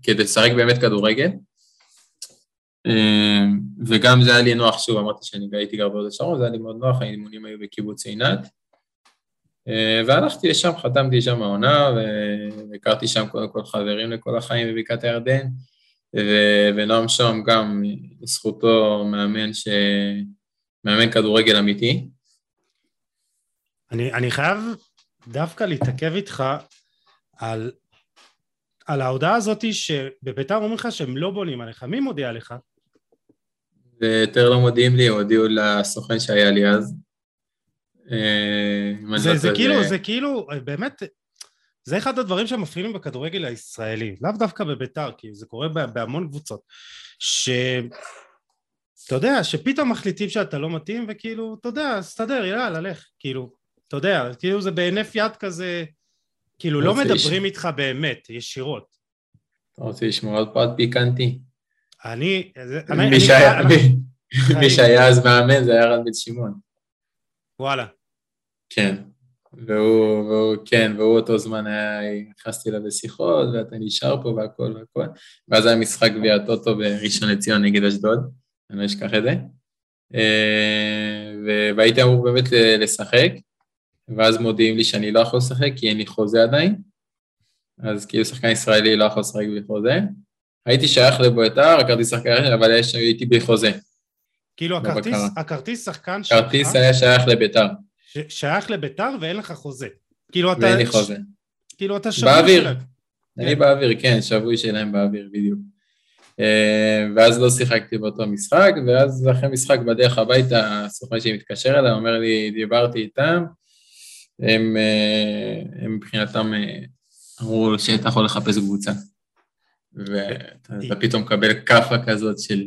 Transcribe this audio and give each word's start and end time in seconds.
כדי 0.02 0.22
לשחק 0.22 0.50
באמת 0.56 0.78
כדורגל. 0.78 1.30
אה, 2.86 3.44
וגם 3.86 4.22
זה 4.22 4.30
היה 4.30 4.42
לי 4.42 4.54
נוח, 4.54 4.78
שוב, 4.78 4.98
אמרתי 4.98 5.26
שאני 5.26 5.48
הייתי 5.52 5.76
גר 5.76 5.88
בהוד 5.88 6.06
השרון, 6.06 6.38
זה 6.38 6.44
היה 6.44 6.52
לי 6.52 6.58
מאוד 6.58 6.76
נוח, 6.76 7.02
האימונים 7.02 7.44
היו 7.44 7.58
בקיבוץ 7.58 8.06
עינת. 8.06 8.48
אה, 9.68 10.02
והלכתי 10.06 10.48
לשם, 10.48 10.70
חתמתי 10.76 11.22
שם 11.22 11.42
העונה, 11.42 11.90
והכרתי 12.70 13.08
שם 13.08 13.26
קודם 13.26 13.48
כל 13.52 13.64
חברים 13.64 14.10
לכל 14.10 14.36
החיים 14.38 14.74
בבקעת 14.74 15.04
הירדן, 15.04 15.46
ו- 16.16 16.68
ונועם 16.76 17.08
שוהם 17.08 17.42
גם, 17.42 17.82
לזכותו 18.20 19.04
מאמן 19.04 19.52
ש... 19.52 19.68
מאמן 20.84 21.12
כדורגל 21.12 21.56
אמיתי. 21.56 22.08
אני, 23.92 24.12
אני 24.12 24.30
חייב 24.30 24.58
דווקא 25.28 25.64
להתעכב 25.64 26.12
איתך 26.14 26.44
על, 27.36 27.72
על 28.86 29.00
ההודעה 29.00 29.34
הזאת 29.34 29.64
שבביתר 29.72 30.56
אומרים 30.56 30.74
לך 30.74 30.88
שהם 30.90 31.16
לא 31.16 31.30
בונים 31.30 31.60
עליך, 31.60 31.82
מי 31.82 32.00
מודיע 32.00 32.32
לך? 32.32 32.54
ויותר 34.00 34.50
לא 34.50 34.60
מודיעים 34.60 34.96
לי, 34.96 35.08
הודיעו 35.08 35.44
לסוכן 35.48 36.20
שהיה 36.20 36.50
לי 36.50 36.68
אז. 36.68 36.94
אה, 38.12 38.92
זה, 39.18 39.30
לא 39.30 39.36
זה 39.36 39.42
טועה, 39.48 39.54
כאילו, 39.54 39.84
זה 39.84 39.98
כאילו, 39.98 40.46
באמת, 40.64 41.02
זה 41.84 41.98
אחד 41.98 42.18
הדברים 42.18 42.46
שמפריעים 42.46 42.92
בכדורגל 42.92 43.44
הישראלי, 43.44 44.16
לאו 44.20 44.32
דווקא 44.38 44.64
בביתר, 44.64 45.10
כי 45.18 45.34
זה 45.34 45.46
קורה 45.46 45.68
בה- 45.68 45.86
בהמון 45.86 46.28
קבוצות, 46.28 46.60
ש... 47.18 47.48
אתה 49.06 49.14
יודע, 49.14 49.44
שפתאום 49.44 49.90
מחליטים 49.90 50.28
שאתה 50.28 50.58
לא 50.58 50.70
מתאים, 50.70 51.06
וכאילו, 51.08 51.56
אתה 51.60 51.68
יודע, 51.68 51.88
אז 51.88 52.06
תסתדר, 52.08 52.44
יאללה, 52.44 52.80
לך, 52.80 53.06
כאילו, 53.18 53.52
אתה 53.88 53.96
יודע, 53.96 54.30
כאילו 54.38 54.60
זה 54.62 54.70
בהינף 54.70 55.14
יד 55.14 55.36
כזה, 55.36 55.84
כאילו, 56.58 56.80
לא 56.80 56.94
מדברים 56.94 57.44
איתך 57.44 57.68
באמת, 57.76 58.30
ישירות. 58.30 58.96
אתה 59.74 59.82
רוצה 59.82 60.06
לשמוע 60.06 60.38
עוד 60.38 60.54
פרט 60.54 60.70
פיקנטי? 60.76 61.38
אני, 62.04 62.52
זה- 62.66 62.80
מי 64.60 64.70
שהיה 64.70 65.08
אז 65.08 65.24
מאמן 65.24 65.64
זה 65.64 65.72
היה 65.72 65.86
רן 65.86 66.04
בן 66.04 66.14
שמעון. 66.14 66.54
וואלה, 67.60 67.86
כן. 68.70 68.96
והוא, 69.52 70.28
והוא, 70.28 70.56
כן, 70.64 70.92
והוא 70.96 71.16
אותו 71.16 71.38
זמן 71.38 71.66
היה, 71.66 72.00
נכנסתי 72.30 72.70
אליו 72.70 72.86
לשיחות, 72.86 73.48
ואתה 73.54 73.76
נשאר 73.80 74.22
פה 74.22 74.28
והכל 74.28 74.74
והכל. 74.76 75.12
ואז 75.48 75.66
היה 75.66 75.76
משחק 75.76 76.10
גביע 76.12 76.34
הטוטו 76.34 76.76
בראשון 76.76 77.28
לציון 77.28 77.64
נגד 77.64 77.84
אשדוד, 77.84 78.18
אני 78.70 78.78
לא 78.78 78.84
אשכח 78.84 79.14
את 79.14 79.22
זה. 79.22 79.34
אה, 80.14 81.32
והייתי 81.76 82.02
אמור 82.02 82.24
באמת 82.24 82.44
לשחק, 82.78 83.32
ואז 84.16 84.38
מודיעים 84.38 84.76
לי 84.76 84.84
שאני 84.84 85.12
לא 85.12 85.20
יכול 85.20 85.38
לשחק 85.38 85.72
כי 85.76 85.88
אין 85.88 85.96
לי 85.96 86.06
חוזה 86.06 86.42
עדיין, 86.42 86.76
אז 87.82 88.06
כאילו 88.06 88.24
שחקן 88.24 88.48
ישראלי 88.48 88.96
לא 88.96 89.04
יכול 89.04 89.20
לשחק 89.20 89.46
בלי 89.46 89.62
חוזה. 89.66 90.00
הייתי 90.66 90.88
שייך 90.88 91.20
לבית"ר, 91.20 91.78
הכרטיס 91.80 92.10
שחקן, 92.10 92.44
אבל 92.54 92.70
הייתי 92.94 93.26
בלי 93.26 93.40
חוזה. 93.40 93.70
כאילו 94.56 94.76
הכרטיס, 94.76 95.16
הכרטיס 95.36 95.84
שחקן 95.84 96.24
שלך... 96.24 96.38
הכרטיס 96.38 96.74
היה 96.74 96.94
שייך 96.94 97.22
לבית"ר. 97.26 97.66
שייך 98.28 98.70
לביתר 98.70 99.10
ואין 99.20 99.36
לך 99.36 99.52
חוזה. 99.52 99.88
כאילו 100.32 100.52
אתה... 100.52 100.60
ואין 100.60 100.76
לי 100.76 100.86
חוזה. 100.86 101.16
כאילו 101.76 101.96
אתה 101.96 102.12
שבוי 102.12 102.32
באוויר. 102.32 102.62
שלהם. 102.62 102.76
אני 103.38 103.52
כן. 103.52 103.58
באוויר, 103.58 104.00
כן, 104.00 104.22
שבוי 104.22 104.56
שלהם 104.56 104.92
באוויר, 104.92 105.28
בדיוק. 105.32 105.58
אה, 106.40 107.06
ואז 107.16 107.40
לא 107.40 107.50
שיחקתי 107.50 107.98
באותו 107.98 108.26
משחק, 108.26 108.72
ואז 108.86 109.28
אחרי 109.30 109.48
משחק 109.48 109.78
בדרך 109.78 110.18
הביתה, 110.18 110.84
הסוכן 110.84 111.20
שלי 111.20 111.32
מתקשר 111.32 111.78
אליי, 111.78 111.92
אומר 111.92 112.18
לי, 112.18 112.50
דיברתי 112.50 112.98
איתם, 112.98 113.44
הם, 114.42 114.76
אה, 114.76 115.84
הם 115.84 115.96
מבחינתם 115.96 116.54
אה, 116.54 116.80
אמרו 117.42 117.78
שאתה 117.78 118.08
יכול 118.08 118.24
לחפש 118.24 118.58
קבוצה. 118.58 118.92
ואתה 119.92 120.96
פתאום 121.00 121.22
מקבל 121.22 121.60
כאפה 121.60 121.98
כזאת 122.06 122.38
של, 122.38 122.62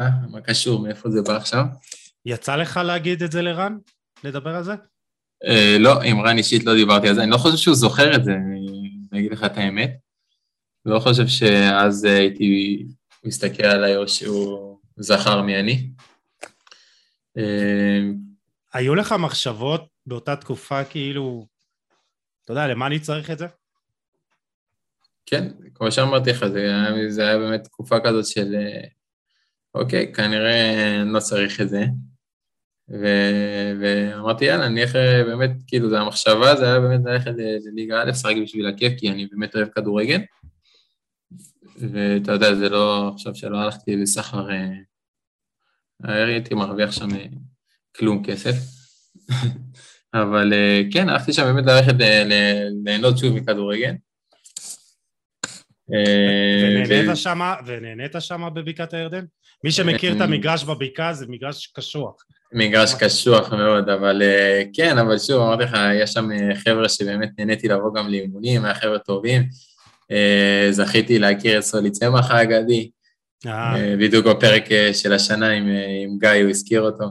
אה, 0.00 0.08
מה 0.30 0.40
קשור, 0.40 0.82
מאיפה 0.82 1.10
זה 1.10 1.22
בא 1.22 1.36
עכשיו? 1.36 1.64
יצא 2.26 2.56
לך 2.56 2.80
להגיד 2.84 3.22
את 3.22 3.32
זה 3.32 3.42
לרן? 3.42 3.78
לדבר 4.24 4.56
על 4.56 4.62
זה? 4.62 4.74
Uh, 5.44 5.78
לא, 5.78 6.02
עם 6.02 6.20
רן 6.20 6.38
אישית 6.38 6.64
לא 6.64 6.74
דיברתי 6.74 7.08
על 7.08 7.14
זה, 7.14 7.22
אני 7.22 7.30
לא 7.30 7.36
חושב 7.36 7.56
שהוא 7.56 7.74
זוכר 7.74 8.16
את 8.16 8.24
זה, 8.24 8.32
אני 9.12 9.20
אגיד 9.20 9.32
לך 9.32 9.44
את 9.44 9.56
האמת. 9.56 9.96
לא 10.84 11.00
חושב 11.00 11.26
שאז 11.26 12.04
הייתי 12.04 12.82
מסתכל 13.24 13.66
עליי 13.66 13.96
או 13.96 14.08
שהוא 14.08 14.78
זכר 14.96 15.42
מי 15.42 15.60
אני. 15.60 15.90
Uh, 17.38 17.42
היו 18.72 18.94
לך 18.94 19.12
מחשבות 19.12 19.88
באותה 20.06 20.36
תקופה 20.36 20.84
כאילו, 20.84 21.46
אתה 22.44 22.52
יודע, 22.52 22.66
למה 22.66 22.86
אני 22.86 23.00
צריך 23.00 23.30
את 23.30 23.38
זה? 23.38 23.46
כן, 25.26 25.48
כמו 25.74 25.92
שאמרתי 25.92 26.30
לך, 26.30 26.46
זה 26.46 26.58
היה, 26.58 27.10
זה 27.10 27.22
היה 27.22 27.38
באמת 27.38 27.64
תקופה 27.64 27.96
כזאת 28.04 28.26
של 28.26 28.54
אה, 28.54 28.88
אוקיי, 29.74 30.12
כנראה 30.14 31.00
אני 31.02 31.12
לא 31.12 31.20
צריך 31.20 31.60
את 31.60 31.68
זה. 31.68 31.84
ו... 32.90 33.06
ואמרתי, 33.80 34.44
יאללה, 34.44 34.66
אני 34.66 34.82
איך 34.82 34.94
באמת, 35.26 35.50
כאילו, 35.66 35.90
זה 35.90 36.00
המחשבה, 36.00 36.56
זה 36.56 36.64
היה 36.64 36.80
באמת 36.80 37.00
ללכת 37.04 37.32
לליגה 37.64 38.02
א', 38.02 38.04
לשחק 38.04 38.34
בשביל 38.42 38.66
הכיף, 38.66 38.92
כי 38.98 39.10
אני 39.10 39.26
באמת 39.26 39.56
אוהב 39.56 39.68
כדורגל. 39.68 40.20
ואתה 41.76 42.32
יודע, 42.32 42.54
זה 42.54 42.68
לא, 42.68 43.10
עכשיו 43.14 43.34
שלא 43.34 43.58
הלכתי 43.58 43.96
לסחר, 43.96 44.50
אה, 44.50 46.24
הייתי 46.24 46.54
מרוויח 46.54 46.92
שם 46.92 47.14
אה, 47.14 47.26
כלום 47.96 48.22
כסף. 48.24 48.54
אבל 50.14 50.52
אה, 50.52 50.82
כן, 50.92 51.08
הלכתי 51.08 51.32
שם 51.32 51.42
באמת 51.42 51.66
ללכת 51.66 51.94
ליהנות 52.84 53.18
שוב 53.18 53.34
מכדורגל. 53.34 53.92
ונהנית 57.66 58.12
שמה 58.20 58.50
בבקעת 58.50 58.94
הירדן? 58.94 59.24
מי 59.64 59.72
שמכיר 59.72 60.16
את 60.16 60.20
המגרש 60.20 60.64
בבקעה 60.64 61.14
זה 61.14 61.26
מגרש 61.28 61.66
קשוח. 61.66 62.24
מגרש 62.52 62.94
קשוח 62.94 63.52
מאוד, 63.52 63.88
אבל 63.88 64.22
אה, 64.22 64.62
כן, 64.72 64.98
אבל 64.98 65.18
שוב, 65.18 65.42
אמרתי 65.42 65.62
לך, 65.64 65.78
יש 65.94 66.10
שם 66.10 66.32
אה, 66.32 66.56
חבר'ה 66.56 66.88
שבאמת 66.88 67.30
נהניתי 67.38 67.68
לבוא 67.68 67.94
גם 67.94 68.08
לאימונים, 68.08 68.64
היה 68.64 68.74
חבר'ה 68.74 68.98
טובים. 68.98 69.48
אה, 70.10 70.68
זכיתי 70.70 71.18
להכיר 71.18 71.58
את 71.58 71.62
סולי 71.62 71.90
צמח 71.90 72.30
האגדי, 72.30 72.90
בדיוק 73.98 74.26
בפרק 74.26 74.64
של 74.92 75.12
השנה 75.12 75.48
עם, 75.48 75.68
עם 76.04 76.18
גיא, 76.18 76.42
הוא 76.42 76.50
הזכיר 76.50 76.80
אותו. 76.80 77.04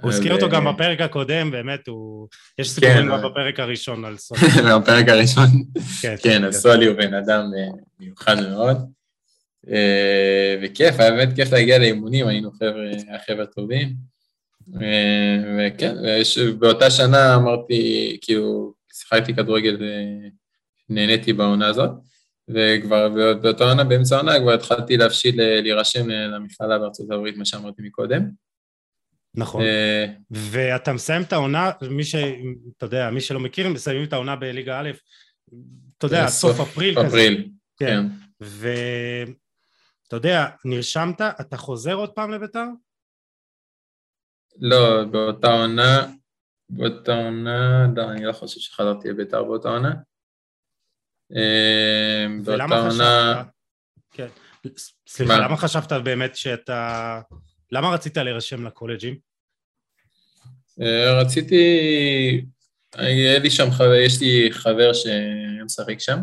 הוא 0.00 0.10
הזכיר 0.10 0.34
אותו 0.34 0.48
גם 0.48 0.64
בפרק 0.74 1.00
הקודם, 1.00 1.50
באמת, 1.50 1.88
הוא... 1.88 2.28
יש 2.58 2.70
סיפורים 2.70 2.96
כן, 2.96 3.08
גם 3.08 3.22
בפרק 3.22 3.60
הראשון 3.60 4.04
על 4.04 4.16
סולי. 4.16 4.40
בפרק 4.80 5.08
הראשון, 5.14 5.46
כן, 6.02 6.14
כן, 6.22 6.44
אז 6.44 6.62
סולי 6.62 6.86
הוא 6.86 6.96
בן 6.96 7.14
אדם 7.14 7.44
מיוחד 8.00 8.36
מאוד. 8.50 8.76
וכיף, 10.62 11.00
היה 11.00 11.10
באמת 11.10 11.36
כיף 11.36 11.52
להגיע 11.52 11.78
לאימונים, 11.78 12.26
היינו 12.26 12.50
חבר'ה 13.26 13.46
טובים. 13.46 14.10
וכן, 14.68 15.94
באותה 16.58 16.90
שנה 16.90 17.34
אמרתי, 17.34 18.18
כאילו, 18.22 18.74
שיחקתי 18.92 19.34
כדורגל 19.34 19.76
ונהניתי 20.90 21.32
בעונה 21.32 21.66
הזאת, 21.66 21.90
וכבר 22.48 23.08
באותה 23.34 23.64
עונה, 23.64 23.84
באמצע 23.84 24.16
העונה, 24.16 24.40
כבר 24.40 24.52
התחלתי 24.52 24.96
להפשיל 24.96 25.60
להירשם 25.60 26.08
למכללה 26.08 26.78
בארצות 26.78 27.10
הברית, 27.10 27.36
מה 27.36 27.44
שאמרתי 27.44 27.82
מקודם. 27.82 28.30
נכון, 29.34 29.62
אה, 29.62 30.06
ואתה 30.30 30.92
מסיים 30.92 31.22
את 31.22 31.32
העונה, 31.32 31.70
מי 31.90 32.04
ש... 32.04 32.14
אתה 32.76 32.86
יודע, 32.86 33.10
מי 33.10 33.20
שלא 33.20 33.40
מכיר, 33.40 33.68
מסיימים 33.68 34.04
את 34.04 34.12
העונה 34.12 34.36
בליגה 34.36 34.80
א', 34.80 34.90
אתה 35.98 36.06
יודע, 36.06 36.28
סוף 36.28 36.60
אפריל 36.60 36.94
כזה. 36.94 37.06
אפריל, 37.06 37.48
כן. 37.76 38.06
ואתה 38.40 40.16
יודע, 40.16 40.46
נרשמת, 40.64 41.20
אתה 41.20 41.56
חוזר 41.56 41.94
עוד 41.94 42.10
פעם 42.10 42.30
לביתר? 42.30 42.64
לא, 44.60 45.04
באותה 45.04 45.48
עונה, 45.48 46.06
באותה 46.68 47.14
עונה, 47.14 47.86
לא, 47.96 48.10
אני 48.10 48.24
לא 48.24 48.32
חושב 48.32 48.60
שחזרתי 48.60 49.08
לביתר 49.08 49.44
באותה 49.44 49.68
עונה. 49.68 49.92
אה, 51.36 52.26
באותה 52.44 52.78
עונה... 52.78 53.42
כן. 54.10 54.26
סליחה, 55.08 55.38
למה 55.38 55.56
חשבת 55.56 55.92
באמת 55.92 56.36
שאתה... 56.36 57.20
למה 57.72 57.90
רצית 57.90 58.16
להירשם 58.16 58.66
לקולג'ים? 58.66 59.18
אה, 60.80 61.20
רציתי... 61.20 61.64
היה 62.94 63.38
לי 63.38 63.50
שם 63.50 63.70
חבר, 63.70 63.94
יש 63.94 64.20
לי 64.20 64.48
חבר 64.52 64.90
שמשחק 64.92 66.00
שם. 66.00 66.18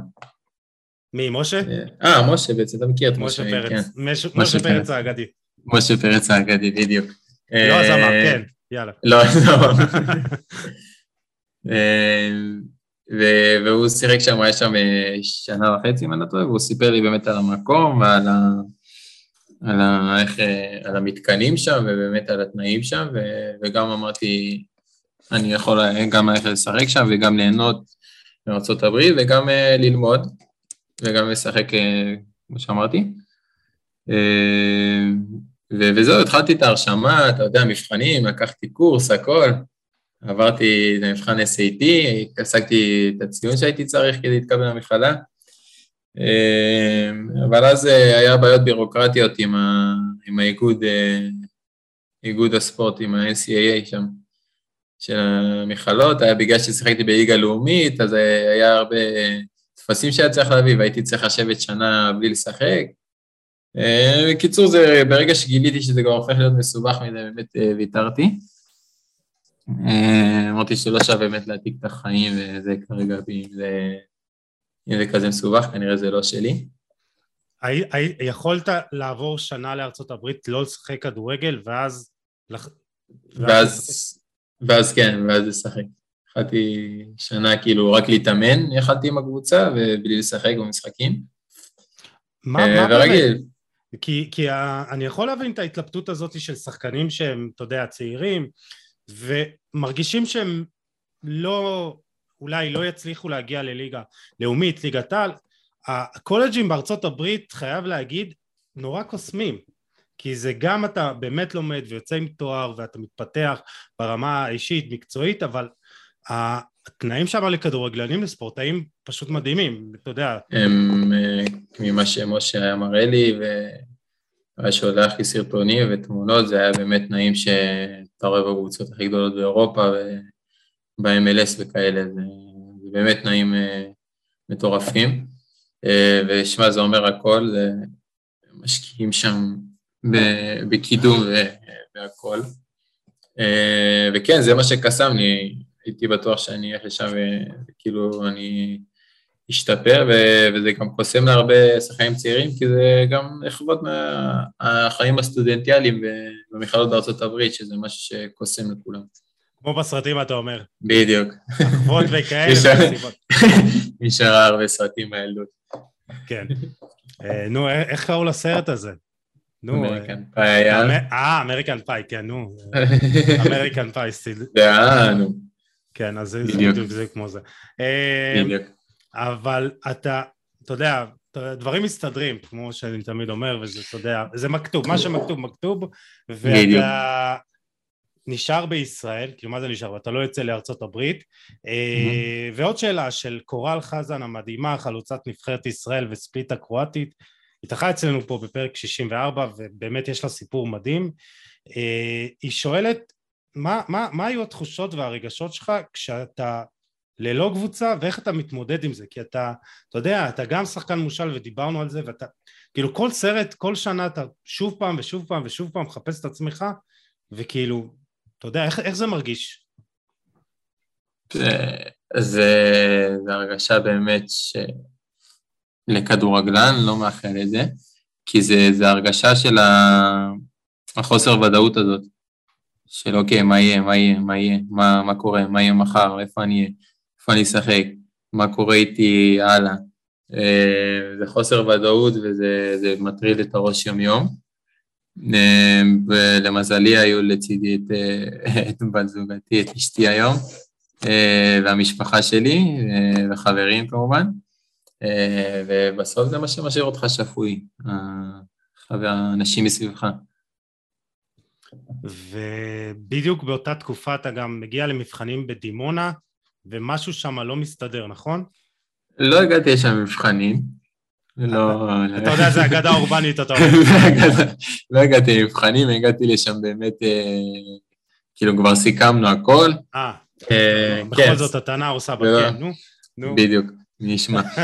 מי, 1.14 1.30
משה? 1.30 1.62
אה, 2.04 2.34
משה 2.34 2.54
בעצם, 2.54 2.78
אתה 2.78 2.88
מכיר 2.88 3.14
את 3.14 3.18
משה, 3.18 3.44
משה 3.44 3.52
פרץ. 3.52 3.90
כן. 3.96 4.02
משה 4.42 4.60
פרץ 4.60 4.90
האגדי. 4.90 5.26
משה 5.66 5.98
פרץ 6.02 6.30
האגדי, 6.30 6.72
בדיוק. 6.72 7.06
לא 7.52 7.74
הזמר, 7.74 8.14
אה, 8.14 8.24
כן, 8.24 8.41
יאללה. 8.72 8.91
לא, 9.04 9.18
לא. 9.48 9.74
אה, 11.72 12.30
והוא 13.66 13.89
שיחק 13.89 14.20
שם, 14.20 14.36
הוא 14.36 14.43
היה 14.43 14.54
שם 14.54 14.76
אה, 14.76 15.18
שנה 15.22 15.76
וחצי, 15.76 16.06
אם 16.06 16.14
אני 16.14 16.22
לא 16.22 16.26
טועה, 16.26 16.45
והוא 16.45 16.60
סיפר 16.60 16.91
לי 16.91 17.02
באמת 17.02 17.28
על 17.28 17.38
המקום 17.38 18.02
ועל 18.02 18.28
ה... 18.28 18.39
על, 19.62 19.82
ה, 19.82 20.18
איך, 20.22 20.39
על 20.84 20.95
המתקנים 20.95 21.58
שם 21.58 21.86
ובאמת 21.88 22.30
על 22.30 22.41
התנאים 22.41 22.84
שם, 22.84 23.08
ו, 23.14 23.20
וגם 23.64 23.89
אמרתי, 23.89 24.64
אני 25.32 25.54
יכול 25.54 25.80
גם 26.10 26.30
ללכת 26.30 26.45
לשחק 26.45 26.88
שם 26.88 27.08
וגם 27.10 27.38
ליהנות 27.38 27.84
מארה"ב 28.48 28.95
וגם 29.18 29.50
ללמוד 29.80 30.28
וגם 31.02 31.30
לשחק, 31.30 31.68
כמו 32.48 32.60
שאמרתי. 32.60 33.04
וזהו, 35.74 36.22
התחלתי 36.22 36.53
את 36.53 36.61
ההרשמה, 36.61 37.30
אתה 37.30 37.43
יודע, 37.43 37.65
מבחנים, 37.65 38.26
לקחתי 38.26 38.70
קורס, 38.70 39.11
הכל. 39.11 39.51
עברתי 40.22 40.95
את 40.97 41.03
המבחן 41.03 41.39
SAT, 41.39 41.84
השגתי 42.41 43.13
את 43.18 43.22
הציון 43.22 43.57
שהייתי 43.57 43.86
צריך 43.86 44.18
כדי 44.18 44.30
להתקבל 44.30 44.70
למכללה. 44.70 45.15
אמ, 46.18 47.30
אבל 47.49 47.65
אז 47.65 47.88
אה, 47.88 48.20
היה 48.20 48.38
בעיות 48.38 48.63
בירוקרטיות 48.63 49.32
עם, 49.38 49.55
ה, 49.55 49.93
עם 50.28 50.39
האיגוד, 50.39 50.84
אה, 50.84 51.20
איגוד 52.24 52.53
הספורט, 52.53 53.01
עם 53.01 53.15
ה-NCAA 53.15 53.86
שם, 53.86 54.03
של 54.99 55.18
המכללות, 55.20 56.22
היה 56.22 56.36
בגלל 56.36 56.59
ששיחקתי 56.59 57.03
בליגה 57.03 57.36
לאומית, 57.36 58.01
אז 58.01 58.13
היה 58.13 58.76
הרבה 58.76 58.97
טפסים 59.76 60.11
שהיה 60.11 60.30
צריך 60.30 60.49
להביא, 60.49 60.76
והייתי 60.78 61.03
צריך 61.03 61.24
לשבת 61.24 61.61
שנה 61.61 62.13
בלי 62.20 62.30
לשחק, 62.30 62.61
אה, 62.61 63.07
בקיצור, 64.30 64.68
זה 64.68 65.01
ברגע 65.09 65.36
שגיליתי 65.36 65.82
שזה 65.82 66.01
כבר 66.03 66.13
הופך 66.13 66.34
להיות 66.38 66.53
מסובך 66.57 67.01
מדי, 67.01 67.11
באמת 67.11 67.55
אה, 67.55 67.72
ויתרתי. 67.78 68.39
אה, 69.70 70.49
אמרתי 70.49 70.76
שלא 70.76 71.03
שווה 71.03 71.18
באמת 71.18 71.47
להעתיק 71.47 71.76
את 71.80 71.86
החיים, 71.86 72.34
וזה 72.38 72.76
כרגע, 72.88 73.15
אם 73.30 73.49
זה, 73.55 73.95
אם 74.89 74.97
זה 74.97 75.05
כזה 75.13 75.28
מסובך, 75.28 75.65
כנראה 75.74 75.97
זה 75.97 76.11
לא 76.11 76.24
שלי. 76.24 76.65
יכולת 78.20 78.70
לעבור 78.91 79.38
שנה 79.38 79.76
לארצות 79.76 80.11
הברית, 80.11 80.47
לא 80.47 80.61
לשחק 80.61 81.01
כדורגל, 81.01 81.61
ואז... 81.65 82.11
ואז, 83.36 84.20
ואז 84.61 84.93
כן, 84.93 85.20
ואז 85.28 85.47
לשחק. 85.47 85.84
יכלתי 86.30 87.05
שנה 87.18 87.61
כאילו 87.63 87.91
רק 87.91 88.09
להתאמן, 88.09 88.72
יכלתי 88.72 89.07
עם 89.07 89.18
הקבוצה, 89.18 89.70
ובלי 89.72 90.20
לשחק 90.20 90.53
במשחקים. 90.57 91.22
מה, 92.43 92.68
מה 92.76 92.88
באמת? 92.88 93.38
כי, 94.02 94.30
כי 94.32 94.50
ה, 94.50 94.84
אני 94.92 95.06
יכול 95.06 95.28
להבין 95.28 95.52
את 95.52 95.60
ההתלבטות 95.60 96.10
הזאת 96.10 96.40
של 96.40 96.56
שחקנים 96.56 97.10
שהם, 97.10 97.52
אתה 97.56 97.64
יודע, 97.64 97.88
צעירים, 97.88 98.50
ומרגישים 99.10 100.26
שהם 100.26 100.66
לא, 101.24 101.98
אולי 102.42 102.70
לא 102.70 102.86
יצליחו 102.86 103.30
להגיע 103.30 103.64
לליגה 103.64 104.02
לאומית, 104.40 104.84
ליגת 104.84 105.14
העל, 105.14 105.32
הקולג'ים 105.88 106.68
בארצות 106.68 107.06
הברית, 107.06 107.52
חייב 107.52 107.86
להגיד, 107.86 108.34
נורא 108.76 109.04
קוסמים. 109.04 109.58
כי 110.18 110.36
זה 110.36 110.54
גם 110.54 110.86
אתה 110.86 111.14
באמת 111.14 111.56
לומד 111.56 111.84
ויוצא 111.88 112.16
עם 112.16 112.28
תואר 112.28 112.74
ואתה 112.78 113.00
מתפתח 113.00 113.62
ברמה 114.00 114.46
האישית, 114.46 114.92
מקצועית, 114.92 115.44
אבל 115.44 115.70
התנאים 116.30 117.28
שם 117.28 117.45
לכדורגלנים 117.45 118.23
לספורטאים 118.23 118.86
פשוט 119.03 119.30
מדהימים, 119.30 119.91
אתה 120.01 120.09
יודע. 120.09 120.38
הם, 120.51 121.13
אה, 121.13 121.45
ממה 121.80 122.05
שמשה 122.05 122.63
היה 122.63 122.75
מראה 122.75 123.05
לי, 123.05 123.39
והיה 124.57 124.71
שולח 124.71 125.13
לי 125.17 125.23
סרטונים 125.23 125.88
ותמונות, 125.91 126.47
זה 126.47 126.59
היה 126.59 126.71
באמת 126.71 127.01
תנאים 127.07 127.36
שאתה 127.36 128.28
רואה 128.28 128.41
בקבוצות 128.41 128.91
הכי 128.91 129.07
גדולות 129.07 129.36
באירופה 129.36 129.91
וב-MLS 130.99 131.55
וכאלה, 131.57 132.03
זה, 132.03 132.21
זה 132.84 132.89
באמת 132.91 133.17
תנאים 133.21 133.53
אה, 133.53 133.89
מטורפים. 134.49 135.28
אה, 135.86 136.21
ושמע, 136.28 136.71
זה 136.71 136.80
אומר 136.80 137.05
הכל, 137.05 137.55
משקיעים 138.53 139.11
שם 139.11 139.55
בקידום 140.69 141.19
והכל. 141.95 142.39
וכן, 144.13 144.41
זה 144.41 144.53
מה 144.53 144.63
שקסם 144.63 145.11
לי, 145.17 145.55
הייתי 145.88 146.08
בטוח 146.08 146.38
שאני 146.38 146.74
אלך 146.74 146.82
לשם 146.86 147.08
וכאילו 147.70 148.28
אני 148.28 148.80
אשתפר, 149.52 150.10
וזה 150.56 150.72
גם 150.72 150.90
קוסם 150.90 151.26
להרבה 151.26 151.82
שחקנים 151.82 152.16
צעירים, 152.16 152.50
כי 152.60 152.68
זה 152.68 153.06
גם 153.10 153.40
לכבוד 153.44 153.82
מהחיים 153.84 155.20
הסטודנטיאליים 155.20 156.02
במכללות 156.52 156.90
בארצות 156.90 157.22
הברית, 157.22 157.54
שזה 157.54 157.76
משהו 157.78 158.00
שקוסם 158.00 158.72
לכולם. 158.72 159.02
כמו 159.58 159.74
בסרטים 159.74 160.22
אתה 160.22 160.34
אומר. 160.34 160.62
בדיוק. 160.82 161.34
אחוות 161.50 162.06
וכאלה 162.12 162.54
ומסיבות. 162.53 163.14
שראה 164.18 164.46
הרבה 164.46 164.68
סרטים 164.68 165.10
מהילדות. 165.10 165.48
כן. 166.28 166.46
אה, 167.24 167.50
נו, 167.50 167.70
איך 167.70 168.06
קראו 168.06 168.24
לסרט 168.24 168.70
הזה? 168.70 168.92
נו. 169.64 169.76
American 169.76 170.24
Pie 170.34 170.49
היה. 170.50 170.82
אה, 171.12 171.42
American 171.41 171.80
Pie, 171.86 172.03
כן, 172.10 172.28
נו. 172.28 172.58
American 173.47 173.91
Pie 173.91 174.12
סטיל. 174.12 174.44
אה, 174.58 175.14
נו. 175.14 175.47
כן, 175.98 176.18
אז 176.18 176.30
זה 176.30 176.43
בדיוק 176.43 176.88
זה 176.88 177.08
כמו 177.08 177.28
זה. 177.28 177.39
אה, 177.80 178.43
בדיוק. 178.43 178.64
אבל 179.16 179.72
אתה, 179.91 180.22
אתה 180.64 180.74
יודע, 180.74 181.06
דברים 181.38 181.84
מסתדרים, 181.84 182.39
כמו 182.39 182.74
שאני 182.74 183.04
תמיד 183.04 183.30
אומר, 183.30 183.60
וזה, 183.62 183.82
אתה 183.89 183.98
יודע, 183.98 184.24
זה 184.36 184.50
מכתוב, 184.50 184.88
מה 184.88 184.98
שמכתוב 184.98 185.39
מכתוב, 185.39 185.84
ואתה 186.30 187.36
נשאר 188.28 188.66
בישראל, 188.66 189.32
כאילו 189.38 189.52
מה 189.52 189.62
זה 189.62 189.68
נשאר? 189.68 189.91
ואתה 189.91 190.12
לא 190.12 190.20
יוצא 190.20 190.41
לארצות 190.41 190.82
הברית. 190.82 191.24
Mm-hmm. 191.24 192.54
ועוד 192.54 192.78
שאלה 192.78 193.12
של 193.12 193.39
קורל 193.45 193.82
חזן 193.82 194.22
המדהימה, 194.22 194.78
חלוצת 194.78 195.20
נבחרת 195.28 195.66
ישראל 195.66 196.08
וספליט 196.12 196.52
הקרואטית, 196.52 197.14
התארחה 197.64 197.89
אצלנו 197.89 198.22
פה 198.22 198.39
בפרק 198.43 198.76
64, 198.76 199.48
ובאמת 199.58 200.08
יש 200.08 200.24
לה 200.24 200.30
סיפור 200.30 200.68
מדהים. 200.68 201.12
אה, 201.78 202.28
היא 202.41 202.52
שואלת 202.52 203.14
מה, 203.56 203.82
מה, 203.88 204.10
מה 204.14 204.26
היו 204.26 204.43
התחושות 204.43 204.93
והרגשות 204.93 205.54
שלך 205.54 205.72
כשאתה 205.93 206.64
ללא 207.20 207.52
קבוצה 207.54 207.95
ואיך 208.02 208.20
אתה 208.20 208.32
מתמודד 208.32 208.84
עם 208.84 208.93
זה 208.93 209.06
כי 209.10 209.22
אתה, 209.22 209.54
אתה 209.89 209.98
יודע, 209.98 210.30
אתה 210.30 210.45
גם 210.45 210.66
שחקן 210.66 211.00
מושל 211.00 211.32
ודיברנו 211.36 211.82
על 211.82 211.89
זה 211.89 212.02
ואתה, 212.06 212.26
כאילו 212.74 212.93
כל 212.93 213.12
סרט, 213.12 213.54
כל 213.54 213.76
שנה 213.76 214.06
אתה 214.06 214.24
שוב 214.45 214.76
פעם 214.80 214.95
ושוב 215.00 215.26
פעם 215.28 215.41
ושוב 215.45 215.72
פעם 215.74 215.86
מחפש 215.86 216.20
את 216.20 216.26
עצמך 216.26 216.66
וכאילו, 217.32 217.95
אתה 218.39 218.48
יודע, 218.48 218.66
איך, 218.66 218.80
איך 218.80 218.95
זה 218.95 219.08
מרגיש? 219.08 219.68
זה, 221.34 221.50
זה, 222.18 223.10
זה 223.26 223.34
הרגשה 223.34 223.80
באמת 223.80 224.24
שלכדורגלן 225.89 226.76
לא 226.86 227.00
מאחל 227.00 227.34
את 227.41 227.50
זה, 227.50 227.64
כי 228.26 228.41
זה, 228.41 228.70
זה 228.72 228.89
הרגשה 228.89 229.36
של 229.36 229.56
החוסר 230.98 231.41
ודאות 231.41 231.78
הזאת. 231.78 232.02
של 232.88 233.16
אוקיי, 233.16 233.44
מה 233.44 233.60
יהיה, 233.60 233.82
מה 233.82 233.96
יהיה, 233.98 234.20
מה 234.20 234.38
יהיה, 234.38 234.60
מה, 234.70 235.04
מה 235.04 235.16
קורה, 235.16 235.48
מה 235.48 235.62
יהיה 235.62 235.74
מחר, 235.74 236.20
איפה 236.20 236.44
אני 236.44 236.60
אהיה, 236.60 236.70
איפה 237.20 237.34
אני 237.34 237.42
אשחק, 237.42 237.84
מה 238.34 238.54
קורה 238.54 238.76
איתי 238.76 239.42
הלאה. 239.42 239.76
אה, 240.34 241.18
זה 241.20 241.26
חוסר 241.28 241.68
ודאות 241.68 242.14
וזה 242.24 242.96
מטריד 243.00 243.40
את 243.40 243.56
הראש 243.56 243.86
יום-יום. 243.86 244.28
אה, 245.34 245.82
ולמזלי 246.08 246.98
היו 246.98 247.22
לצידי 247.22 247.76
את, 247.76 247.92
אה, 247.92 248.70
את 248.70 248.78
בת 248.92 249.08
זוגתי, 249.08 249.62
את 249.62 249.76
אשתי 249.76 250.08
היום, 250.08 250.36
והמשפחה 251.64 252.22
שלי, 252.22 252.60
וחברים 253.32 253.88
כמובן, 253.88 254.28
ובסוף 255.68 256.30
זה 256.30 256.38
מה 256.38 256.48
שמשאיר 256.48 256.84
אותך 256.84 257.06
שפוי, 257.08 257.64
האנשים 258.90 259.66
מסביבך. 259.66 260.08
ובדיוק 262.03 263.43
באותה 263.43 263.76
תקופה 263.76 264.15
אתה 264.15 264.32
גם 264.32 264.59
מגיע 264.59 264.88
למבחנים 264.88 265.47
בדימונה, 265.47 266.11
ומשהו 266.65 267.13
שם 267.13 267.39
לא 267.39 267.55
מסתדר, 267.55 268.07
נכון? 268.07 268.43
לא 269.18 269.41
הגעתי 269.41 269.74
לשם 269.74 270.01
מבחנים. 270.01 270.61
לא... 271.38 271.89
אתה 272.18 272.32
יודע, 272.32 272.49
זה 272.49 272.65
אגדה 272.65 272.93
אורבנית, 272.93 273.39
אתה 273.39 273.53
אומר. 273.53 273.68
לא 274.91 274.99
הגעתי 274.99 275.41
למבחנים, 275.41 275.89
הגעתי 275.89 276.28
לשם 276.28 276.61
באמת, 276.61 276.93
אה, 277.03 277.78
כאילו 278.36 278.57
כבר 278.57 278.76
סיכמנו 278.76 279.28
הכל. 279.28 279.72
אה, 279.95 280.11
אה 280.51 281.03
בכל 281.09 281.22
כן. 281.22 281.36
זאת 281.36 281.55
הטענה 281.55 281.88
עושה 281.88 282.15
בקן, 282.15 282.55
נו. 283.18 283.36
בדיוק, 283.36 283.65
מי 283.99 284.13
ישמע. 284.13 284.41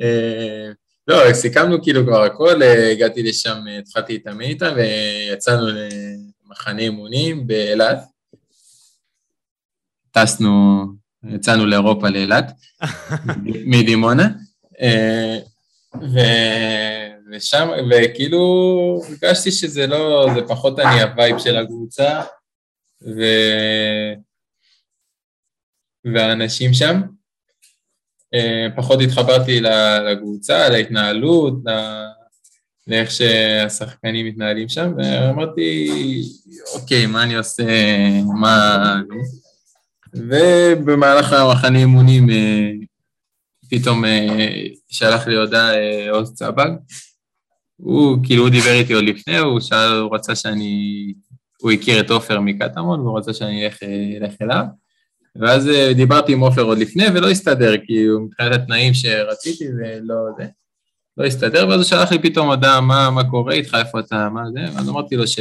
אה, 0.00 0.70
לא, 1.08 1.32
סיכמנו 1.32 1.82
כאילו 1.82 2.06
כבר 2.06 2.22
הכל, 2.22 2.62
אה, 2.62 2.90
הגעתי 2.90 3.22
לשם, 3.22 3.58
אה, 3.68 3.78
התחלתי 3.78 4.12
להתאמן 4.12 4.40
איתם 4.40 4.72
ויצאנו 4.76 5.66
למחנה 6.46 6.82
אימונים 6.82 7.46
באילת. 7.46 7.98
טסנו, 10.10 10.84
יצאנו 11.24 11.66
לאירופה 11.66 12.08
לאילת, 12.08 12.52
מדימונה, 13.66 14.28
אה, 14.80 15.38
ו... 15.94 16.18
ושם, 17.32 17.68
וכאילו 17.90 18.40
הרגשתי 19.08 19.50
שזה 19.50 19.86
לא, 19.86 20.26
זה 20.34 20.40
פחות 20.48 20.78
אני 20.78 21.02
ה 21.02 21.09
vibe 21.09 21.38
של 21.38 21.56
הקבוצה, 21.56 22.20
ו... 23.02 23.22
והאנשים 26.14 26.74
שם. 26.74 27.00
אה, 28.34 28.66
פחות 28.76 29.00
התחברתי 29.00 29.60
לקבוצה, 30.10 30.68
להתנהלות, 30.68 31.54
לאיך 32.86 33.10
שהשחקנים 33.10 34.26
מתנהלים 34.26 34.68
שם, 34.68 34.92
ואמרתי, 34.96 35.90
אוקיי, 36.74 37.06
מה 37.06 37.22
אני 37.22 37.34
עושה, 37.34 37.64
מה... 38.40 39.00
ובמהלך 40.14 41.32
המחנה 41.32 41.78
אימונים 41.78 42.30
אה, 42.30 42.70
פתאום 43.70 44.04
אה, 44.04 44.66
שלח 44.88 45.26
לי 45.26 45.36
הודעה 45.36 45.70
עוז 46.10 46.34
צבג. 46.34 46.70
הוא, 47.76 48.18
כאילו, 48.22 48.42
הוא 48.42 48.50
דיבר 48.50 48.72
איתי 48.72 48.92
עוד 48.92 49.04
לפני, 49.04 49.38
הוא 49.38 49.60
שאל, 49.60 49.92
הוא 49.92 50.14
רצה 50.14 50.34
שאני, 50.34 51.14
הוא 51.60 51.72
הכיר 51.72 52.00
את 52.00 52.10
עופר 52.10 52.40
מקטמון, 52.40 53.00
והוא 53.00 53.18
רצה 53.18 53.34
שאני 53.34 53.66
אלך 54.20 54.42
אליו. 54.42 54.64
ואז 55.36 55.68
אה, 55.68 55.92
דיברתי 55.94 56.32
עם 56.32 56.40
עופר 56.40 56.62
עוד 56.62 56.78
לפני 56.78 57.04
ולא 57.14 57.30
הסתדר, 57.30 57.74
כי 57.86 58.04
הוא 58.04 58.22
מבחינת 58.22 58.52
התנאים 58.52 58.94
שרציתי 58.94 59.64
ולא 59.68 60.14
זה, 60.38 60.46
לא 61.16 61.24
הסתדר, 61.24 61.68
ואז 61.68 61.76
הוא 61.76 61.84
שלח 61.84 62.12
לי 62.12 62.22
פתאום 62.22 62.48
הודעה, 62.48 62.80
מה, 62.80 63.10
מה 63.10 63.30
קורה 63.30 63.54
איתך, 63.54 63.76
איפה 63.78 64.00
אתה, 64.00 64.28
מה 64.28 64.42
זה, 64.52 64.60
ואז 64.74 64.88
אמרתי 64.88 65.16
לו 65.16 65.26
ש... 65.26 65.38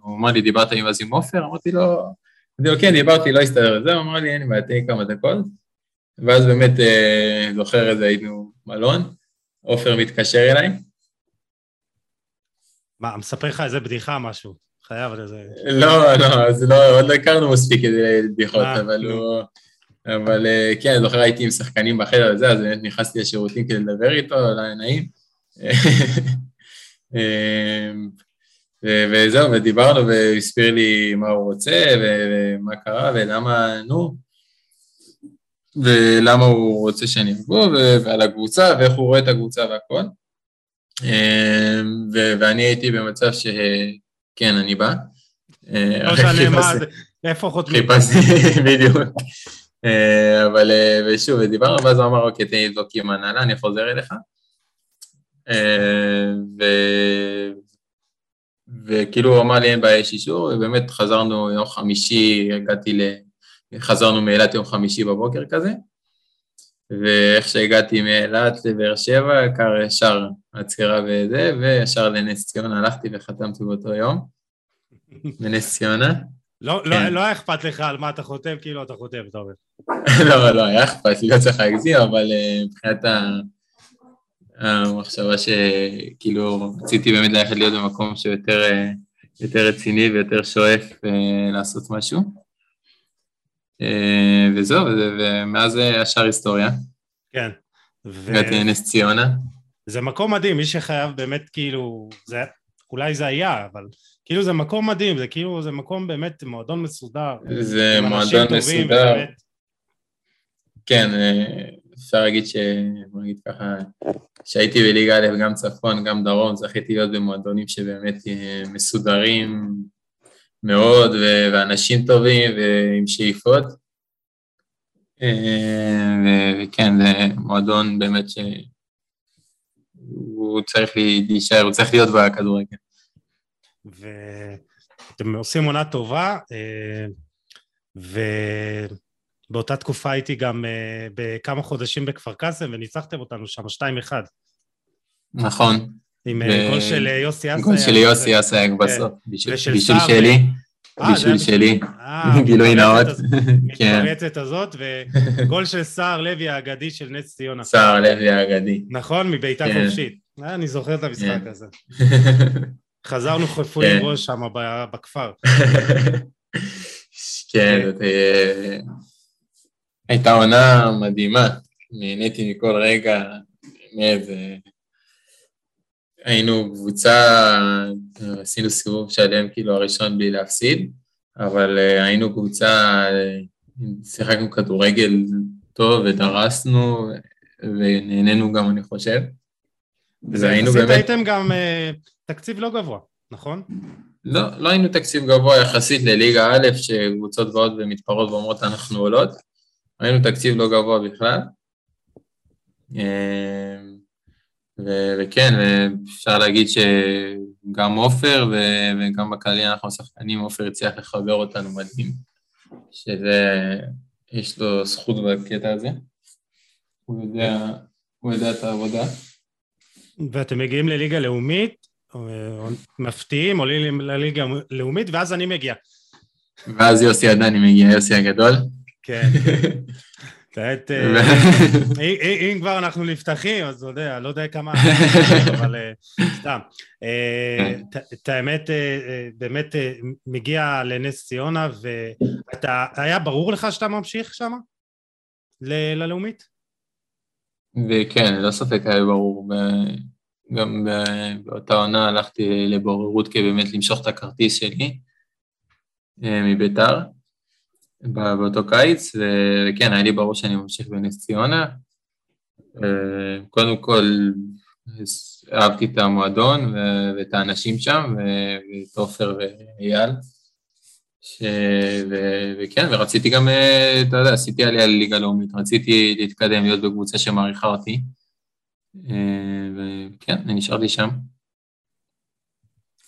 הוא 0.00 0.16
אמר 0.16 0.32
לי, 0.32 0.40
דיברת 0.40 0.72
עם 0.72 0.86
אז 0.86 1.02
עם 1.02 1.14
עופר? 1.14 1.44
אמרתי 1.44 1.72
לו, 1.72 1.82
אמרתי 2.60 2.74
לו, 2.74 2.80
כן, 2.80 2.92
דיברתי, 2.92 3.32
לא 3.32 3.40
הסתדר 3.40 3.78
את 3.78 3.84
זה, 3.84 3.92
הוא 3.92 4.02
אמר 4.02 4.14
לי, 4.14 4.30
אין 4.30 4.42
לי 4.42 4.48
בעיה, 4.48 4.62
תן 4.62 4.74
לי 4.74 4.84
כמה 4.86 5.04
דקות, 5.04 5.46
ואז 6.18 6.46
באמת, 6.46 6.80
אה, 6.80 7.50
זוכר 7.54 7.90
איזה 7.90 8.06
היינו 8.06 8.52
מלון, 8.66 9.14
עופר 9.64 9.96
מתקשר 9.96 10.50
אליי. 10.50 10.70
מה, 13.00 13.16
מספר 13.16 13.48
לך 13.48 13.60
איזה 13.60 13.80
בדיחה, 13.80 14.18
משהו. 14.18 14.71
חייב 14.92 15.12
לזה. 15.12 15.44
לא, 15.64 16.14
לא, 16.16 16.48
אז 16.48 16.62
לא, 16.62 16.98
עוד 16.98 17.08
לא 17.08 17.14
הכרנו 17.14 17.50
מספיק 17.50 17.82
בדיחות, 18.24 18.64
אה, 18.64 18.80
אבל 18.80 19.04
הוא... 19.04 19.42
אבל 20.06 20.46
אה, 20.46 20.72
כן, 20.80 20.90
אני 20.90 21.00
זוכר 21.00 21.18
הייתי 21.18 21.44
עם 21.44 21.50
שחקנים 21.50 21.98
בחדר 21.98 22.32
וזה, 22.34 22.50
אז 22.50 22.60
באמת 22.60 22.78
נכנסתי 22.82 23.20
לשירותים 23.20 23.68
כדי 23.68 23.78
לדבר 23.78 24.12
איתו, 24.12 24.34
לא 24.34 24.60
היה 24.60 24.74
נעים. 24.74 25.06
אמ, 27.14 28.10
וזהו, 28.84 29.52
ודיברנו 29.52 30.06
והוא 30.06 30.36
הסביר 30.36 30.74
לי 30.74 31.14
מה 31.14 31.28
הוא 31.28 31.52
רוצה 31.52 31.94
ומה 32.02 32.76
קרה 32.76 33.12
ולמה, 33.14 33.82
נו, 33.82 34.16
ולמה 35.76 36.44
הוא 36.44 36.80
רוצה 36.80 37.06
שאני 37.06 37.32
אבוא, 37.32 37.66
ועל 38.04 38.20
הקבוצה, 38.20 38.74
ואיך 38.78 38.92
הוא 38.92 39.06
רואה 39.06 39.18
את 39.18 39.28
הקבוצה 39.28 39.66
והכל. 39.66 40.02
אמ, 41.02 42.10
ואני 42.40 42.62
הייתי 42.62 42.90
במצב 42.90 43.32
ש... 43.32 43.46
כן, 44.36 44.54
אני 44.54 44.74
בא. 44.74 44.94
לא 46.02 46.12
משנה 46.12 46.50
מה, 46.50 46.72
איפה 47.24 47.50
חותמים? 47.50 47.82
חיפשתי, 47.82 48.60
בדיוק. 48.66 48.96
אה, 49.84 50.46
אבל, 50.46 50.70
אה, 50.70 51.00
ושוב, 51.06 51.42
דיברנו, 51.42 51.82
ואז 51.82 51.98
הוא 51.98 52.06
אמר, 52.06 52.28
אוקיי, 52.28 52.46
תן 52.46 52.56
לי 52.56 52.68
לבדוק 52.68 52.88
עם 52.94 53.10
הנהלה, 53.10 53.42
אני 53.42 53.56
חוזר 53.56 53.90
אליך. 53.90 54.14
אה, 55.48 56.32
ו... 56.58 56.64
וכאילו 58.86 59.34
הוא 59.34 59.42
אמר 59.42 59.58
לי, 59.58 59.70
אין 59.70 59.80
בעיה, 59.80 59.98
יש 59.98 60.12
אישור, 60.12 60.42
ובאמת 60.42 60.90
חזרנו 60.90 61.50
יום 61.50 61.66
חמישי, 61.66 62.48
הגעתי 62.52 62.92
ל... 62.92 63.00
חזרנו 63.78 64.20
מאילת 64.22 64.54
יום 64.54 64.64
חמישי 64.64 65.04
בבוקר 65.04 65.42
כזה, 65.50 65.72
ואיך 67.00 67.48
שהגעתי 67.48 68.02
מאילת 68.02 68.64
לבאר 68.64 68.96
שבע, 68.96 69.48
קר 69.56 69.82
ישר 69.86 70.28
עצירה 70.52 71.00
וזה, 71.06 71.52
וישר 71.60 72.08
לנס 72.08 72.46
ציונה 72.46 72.78
הלכתי 72.78 73.08
וחתמתי 73.12 73.64
באותו 73.64 73.94
יום, 73.94 74.26
בנס 75.40 75.78
ציונה. 75.78 76.14
לא, 76.60 76.82
לא, 76.84 77.08
לא 77.08 77.20
היה 77.20 77.32
אכפת 77.32 77.64
לך 77.64 77.80
על 77.80 77.98
מה 77.98 78.10
אתה 78.10 78.22
חותם, 78.22 78.56
כאילו 78.60 78.82
אתה 78.82 78.94
חותם, 78.94 79.18
אתה 79.30 79.38
אומר. 79.38 79.52
לא, 80.28 80.50
לא, 80.50 80.64
היה 80.64 80.84
אכפת 80.84 81.22
לי, 81.22 81.28
לא 81.28 81.38
צריך 81.38 81.60
להגזים, 81.60 81.96
אבל 81.96 82.26
uh, 82.26 82.66
מבחינת 82.66 83.04
המחשבה 84.58 85.38
שכאילו 85.38 86.74
רציתי 86.82 87.12
באמת 87.12 87.30
ללכת 87.32 87.56
להיות 87.56 87.72
במקום 87.74 88.16
שיותר 88.16 88.62
uh, 88.70 88.96
יותר 89.40 89.66
רציני 89.66 90.10
ויותר 90.10 90.42
שואף 90.42 90.92
uh, 90.92 91.08
לעשות 91.52 91.90
משהו. 91.90 92.41
Uh, 93.82 94.58
וזהו, 94.58 94.86
ומאז 95.18 95.76
השאר 95.76 96.22
היסטוריה. 96.22 96.68
כן. 97.32 97.50
הגעתי 98.04 98.50
לנס 98.50 98.84
ציונה. 98.84 99.30
זה 99.86 100.00
מקום 100.00 100.34
מדהים, 100.34 100.56
מי 100.56 100.64
שחייב 100.64 101.10
באמת 101.16 101.42
כאילו, 101.52 102.08
זה, 102.26 102.44
אולי 102.90 103.14
זה 103.14 103.26
היה, 103.26 103.66
אבל 103.72 103.84
כאילו 104.24 104.42
זה 104.42 104.52
מקום 104.52 104.90
מדהים, 104.90 105.18
זה 105.18 105.26
כאילו, 105.26 105.62
זה 105.62 105.70
מקום 105.70 106.06
באמת 106.06 106.42
מועדון 106.42 106.82
מסודר. 106.82 107.36
זה 107.60 107.98
מועדון 108.02 108.56
מסודר. 108.56 108.84
ובאמת... 108.84 109.42
כן, 110.86 111.14
אה, 111.14 111.64
אפשר 111.94 112.20
להגיד 112.20 112.46
ש... 112.46 112.56
בוא 113.10 113.22
נגיד 113.22 113.40
ככה, 113.48 113.76
שהייתי 114.44 114.82
בליגה 114.82 115.18
א', 115.18 115.36
גם 115.40 115.54
צפון, 115.54 116.04
גם 116.04 116.24
דרום, 116.24 116.56
זכיתי 116.56 116.94
להיות 116.94 117.12
במועדונים 117.12 117.68
שבאמת 117.68 118.14
אה, 118.26 118.62
מסודרים 118.72 119.74
מאוד, 120.62 121.10
ואנשים 121.52 122.06
טובים 122.06 122.50
ועם 122.56 123.06
שאיפות. 123.06 123.64
אה, 125.22 126.54
וכן, 126.62 126.98
זה 126.98 127.34
מועדון 127.36 127.98
באמת 127.98 128.24
שהוא 128.30 130.62
צריך 130.66 130.96
להישאר, 130.96 131.62
הוא 131.62 131.72
צריך 131.72 131.94
להיות 131.94 132.08
בכדורגל. 132.08 132.76
ואתם 133.84 135.34
עושים 135.34 135.64
עונה 135.64 135.84
טובה, 135.84 136.38
ובאותה 137.96 139.76
תקופה 139.76 140.10
הייתי 140.10 140.34
גם 140.34 140.64
אה, 140.64 141.08
בכמה 141.14 141.62
חודשים 141.62 142.06
בכפר 142.06 142.34
קאסם 142.34 142.70
וניצחתם 142.72 143.20
אותנו 143.20 143.46
שם 143.46 143.62
2-1. 143.62 143.66
נכון. 145.34 145.92
עם 146.26 146.42
אה, 146.42 146.68
גול 146.70 146.80
של 146.80 147.06
אה, 147.06 147.18
יוסי 147.18 147.48
אסייג. 147.48 147.64
גול 147.64 147.78
של 147.78 147.96
יוסי 147.96 148.40
אסייג 148.40 148.70
כן. 148.70 148.78
בסוף, 148.78 149.12
בישול 149.26 149.56
שלי. 149.56 150.42
בישול 151.08 151.38
שלי, 151.38 151.80
גילוי 152.44 152.74
נאות. 152.74 153.06
כן. 153.78 154.02
מתפרצת 154.02 154.36
הזאת, 154.36 154.76
וגול 155.36 155.64
של 155.64 155.82
סער 155.82 156.20
לוי 156.20 156.48
האגדי 156.48 156.90
של 156.90 157.08
נס 157.08 157.36
ציונה. 157.36 157.64
סער 157.64 158.00
לוי 158.00 158.30
האגדי. 158.30 158.84
נכון, 158.90 159.30
מבעיטה 159.30 159.64
כן. 159.64 159.84
חופשית. 159.84 160.18
אני 160.42 160.68
זוכר 160.68 160.94
את 160.94 161.04
המשחק 161.04 161.40
הזה. 161.46 161.66
חזרנו 163.06 163.46
חפויים 163.46 164.00
כן. 164.00 164.06
ראש 164.06 164.24
שם 164.24 164.40
בכפר. 164.92 165.32
כן, 167.52 167.80
זאת 167.84 168.02
אה, 168.02 168.78
הייתה 170.08 170.32
עונה 170.32 170.90
מדהימה, 171.00 171.48
נהניתי 171.92 172.50
מכל 172.50 172.80
רגע, 172.82 173.22
באמת, 173.96 174.20
היינו 176.24 176.72
קבוצה, 176.74 177.58
עשינו 178.40 178.70
סיבוב 178.70 179.10
שלם 179.10 179.48
כאילו 179.52 179.74
הראשון 179.74 180.18
בלי 180.18 180.30
להפסיד, 180.30 180.92
אבל 181.36 181.78
אה, 181.78 182.04
היינו 182.04 182.32
קבוצה, 182.32 183.04
שיחקנו 184.04 184.50
כדורגל 184.50 185.24
טוב 185.72 186.04
ודרסנו 186.04 187.10
ונהנינו 187.62 188.52
גם 188.52 188.70
אני 188.70 188.82
חושב. 188.82 189.20
והיינו 190.22 190.72
באמת... 190.72 190.90
הייתם 190.90 191.24
גם 191.24 191.52
אה, 191.52 191.90
תקציב 192.26 192.60
לא 192.60 192.70
גבוה, 192.70 192.98
נכון? 193.30 193.62
לא, 194.24 194.40
לא 194.58 194.68
היינו 194.68 194.88
תקציב 194.88 195.24
גבוה 195.24 195.56
יחסית 195.56 196.02
לליגה 196.02 196.52
א', 196.52 196.72
שקבוצות 196.74 197.52
באות 197.52 197.72
ומתפרעות 197.78 198.30
ואומרות 198.30 198.62
אנחנו 198.62 198.98
עולות, 198.98 199.30
היינו 200.00 200.30
תקציב 200.30 200.56
לא 200.56 200.68
גבוה 200.68 200.98
בכלל. 200.98 201.38
ו- 204.78 205.14
וכן, 205.20 205.54
אפשר 206.04 206.38
להגיד 206.38 206.66
שגם 206.68 207.94
עופר 207.94 208.46
ו- 208.50 208.90
וגם 209.00 209.30
בכללי 209.30 209.66
אנחנו 209.66 209.90
שחקנים, 209.90 210.40
עופר 210.40 210.66
הצליח 210.66 210.92
לחבר 210.98 211.34
אותנו 211.34 211.70
מדהים, 211.70 212.12
שזה, 212.90 213.76
יש 214.32 214.58
לו 214.58 214.84
זכות 214.86 215.16
בקטע 215.24 215.72
הזה, 215.72 215.88
הוא 217.04 217.22
יודע, 217.24 217.66
הוא 218.18 218.32
יודע 218.32 218.50
את 218.50 218.64
העבודה. 218.64 219.04
ואתם 220.32 220.58
מגיעים 220.58 220.88
לליגה 220.88 221.18
לאומית, 221.18 221.86
מפתיעים, 222.98 223.58
עולים 223.58 224.00
לליגה 224.00 224.44
לאומית, 224.70 225.06
ואז 225.10 225.32
אני 225.32 225.46
מגיע. 225.46 225.74
ואז 226.78 227.02
יוסי 227.02 227.28
עדני 227.28 227.58
מגיע, 227.58 227.90
יוסי 227.90 228.14
הגדול. 228.14 228.52
כן. 229.02 229.30
כעת, 230.52 230.90
אה, 232.00 232.52
אם 232.52 232.58
כבר 232.60 232.78
אנחנו 232.78 233.04
נפתחים, 233.04 233.64
אז 233.64 233.76
אתה 233.76 233.86
יודע, 233.86 234.20
לא 234.20 234.28
יודע 234.28 234.48
כמה, 234.48 234.72
אבל 235.54 235.76
אה, 235.76 235.92
סתם. 236.40 236.58
אה, 237.02 237.80
את 238.12 238.28
האמת, 238.28 238.70
באמת 239.38 239.76
מגיע 240.26 240.82
לנס 240.84 241.26
ציונה, 241.26 241.68
ואתה, 241.82 242.86
היה 242.96 243.18
ברור 243.18 243.52
לך 243.52 243.66
שאתה 243.70 243.88
ממשיך 243.88 244.34
שם? 244.34 244.52
ללאומית? 245.60 246.44
וכן, 247.88 248.34
ללא 248.34 248.50
ספק 248.50 248.82
היה 248.84 249.04
ברור. 249.04 249.48
גם 250.52 250.86
באותה 251.44 251.74
עונה 251.74 252.08
הלכתי 252.08 252.66
לבוררות 252.68 253.28
כדי 253.28 253.42
באמת 253.42 253.72
למשוך 253.72 254.00
את 254.00 254.06
הכרטיס 254.06 254.54
שלי 254.54 254.98
מביתר. 256.18 256.98
באותו 258.02 258.66
קיץ, 258.66 259.12
וכן, 259.16 259.92
היה 259.92 260.02
לי 260.02 260.12
ברור 260.12 260.34
שאני 260.34 260.56
ממשיך 260.56 260.88
בנס 260.88 261.18
ציונה. 261.18 261.66
קודם 263.50 263.76
כל, 263.80 264.04
אהבתי 265.52 265.84
את 265.84 265.98
המועדון 265.98 266.74
ואת 267.16 267.34
האנשים 267.34 267.78
שם, 267.78 268.16
ואת 268.16 268.96
עופר 268.96 269.38
ואייל. 269.38 270.10
ש... 271.20 271.42
ו... 272.10 272.16
וכן, 272.58 272.86
ורציתי 272.90 273.30
גם, 273.30 273.48
אתה 274.08 274.16
יודע, 274.16 274.32
עשיתי 274.32 274.64
עלייה 274.64 274.86
לליגה 274.86 275.18
לאומית, 275.18 275.50
רציתי 275.54 276.16
להתקדם, 276.18 276.62
להיות 276.62 276.80
בקבוצה 276.80 277.18
שמעריכה 277.18 277.66
אותי. 277.66 278.00
וכן, 279.76 280.36
אני 280.44 280.54
נשארתי 280.54 280.88
שם. 280.88 281.08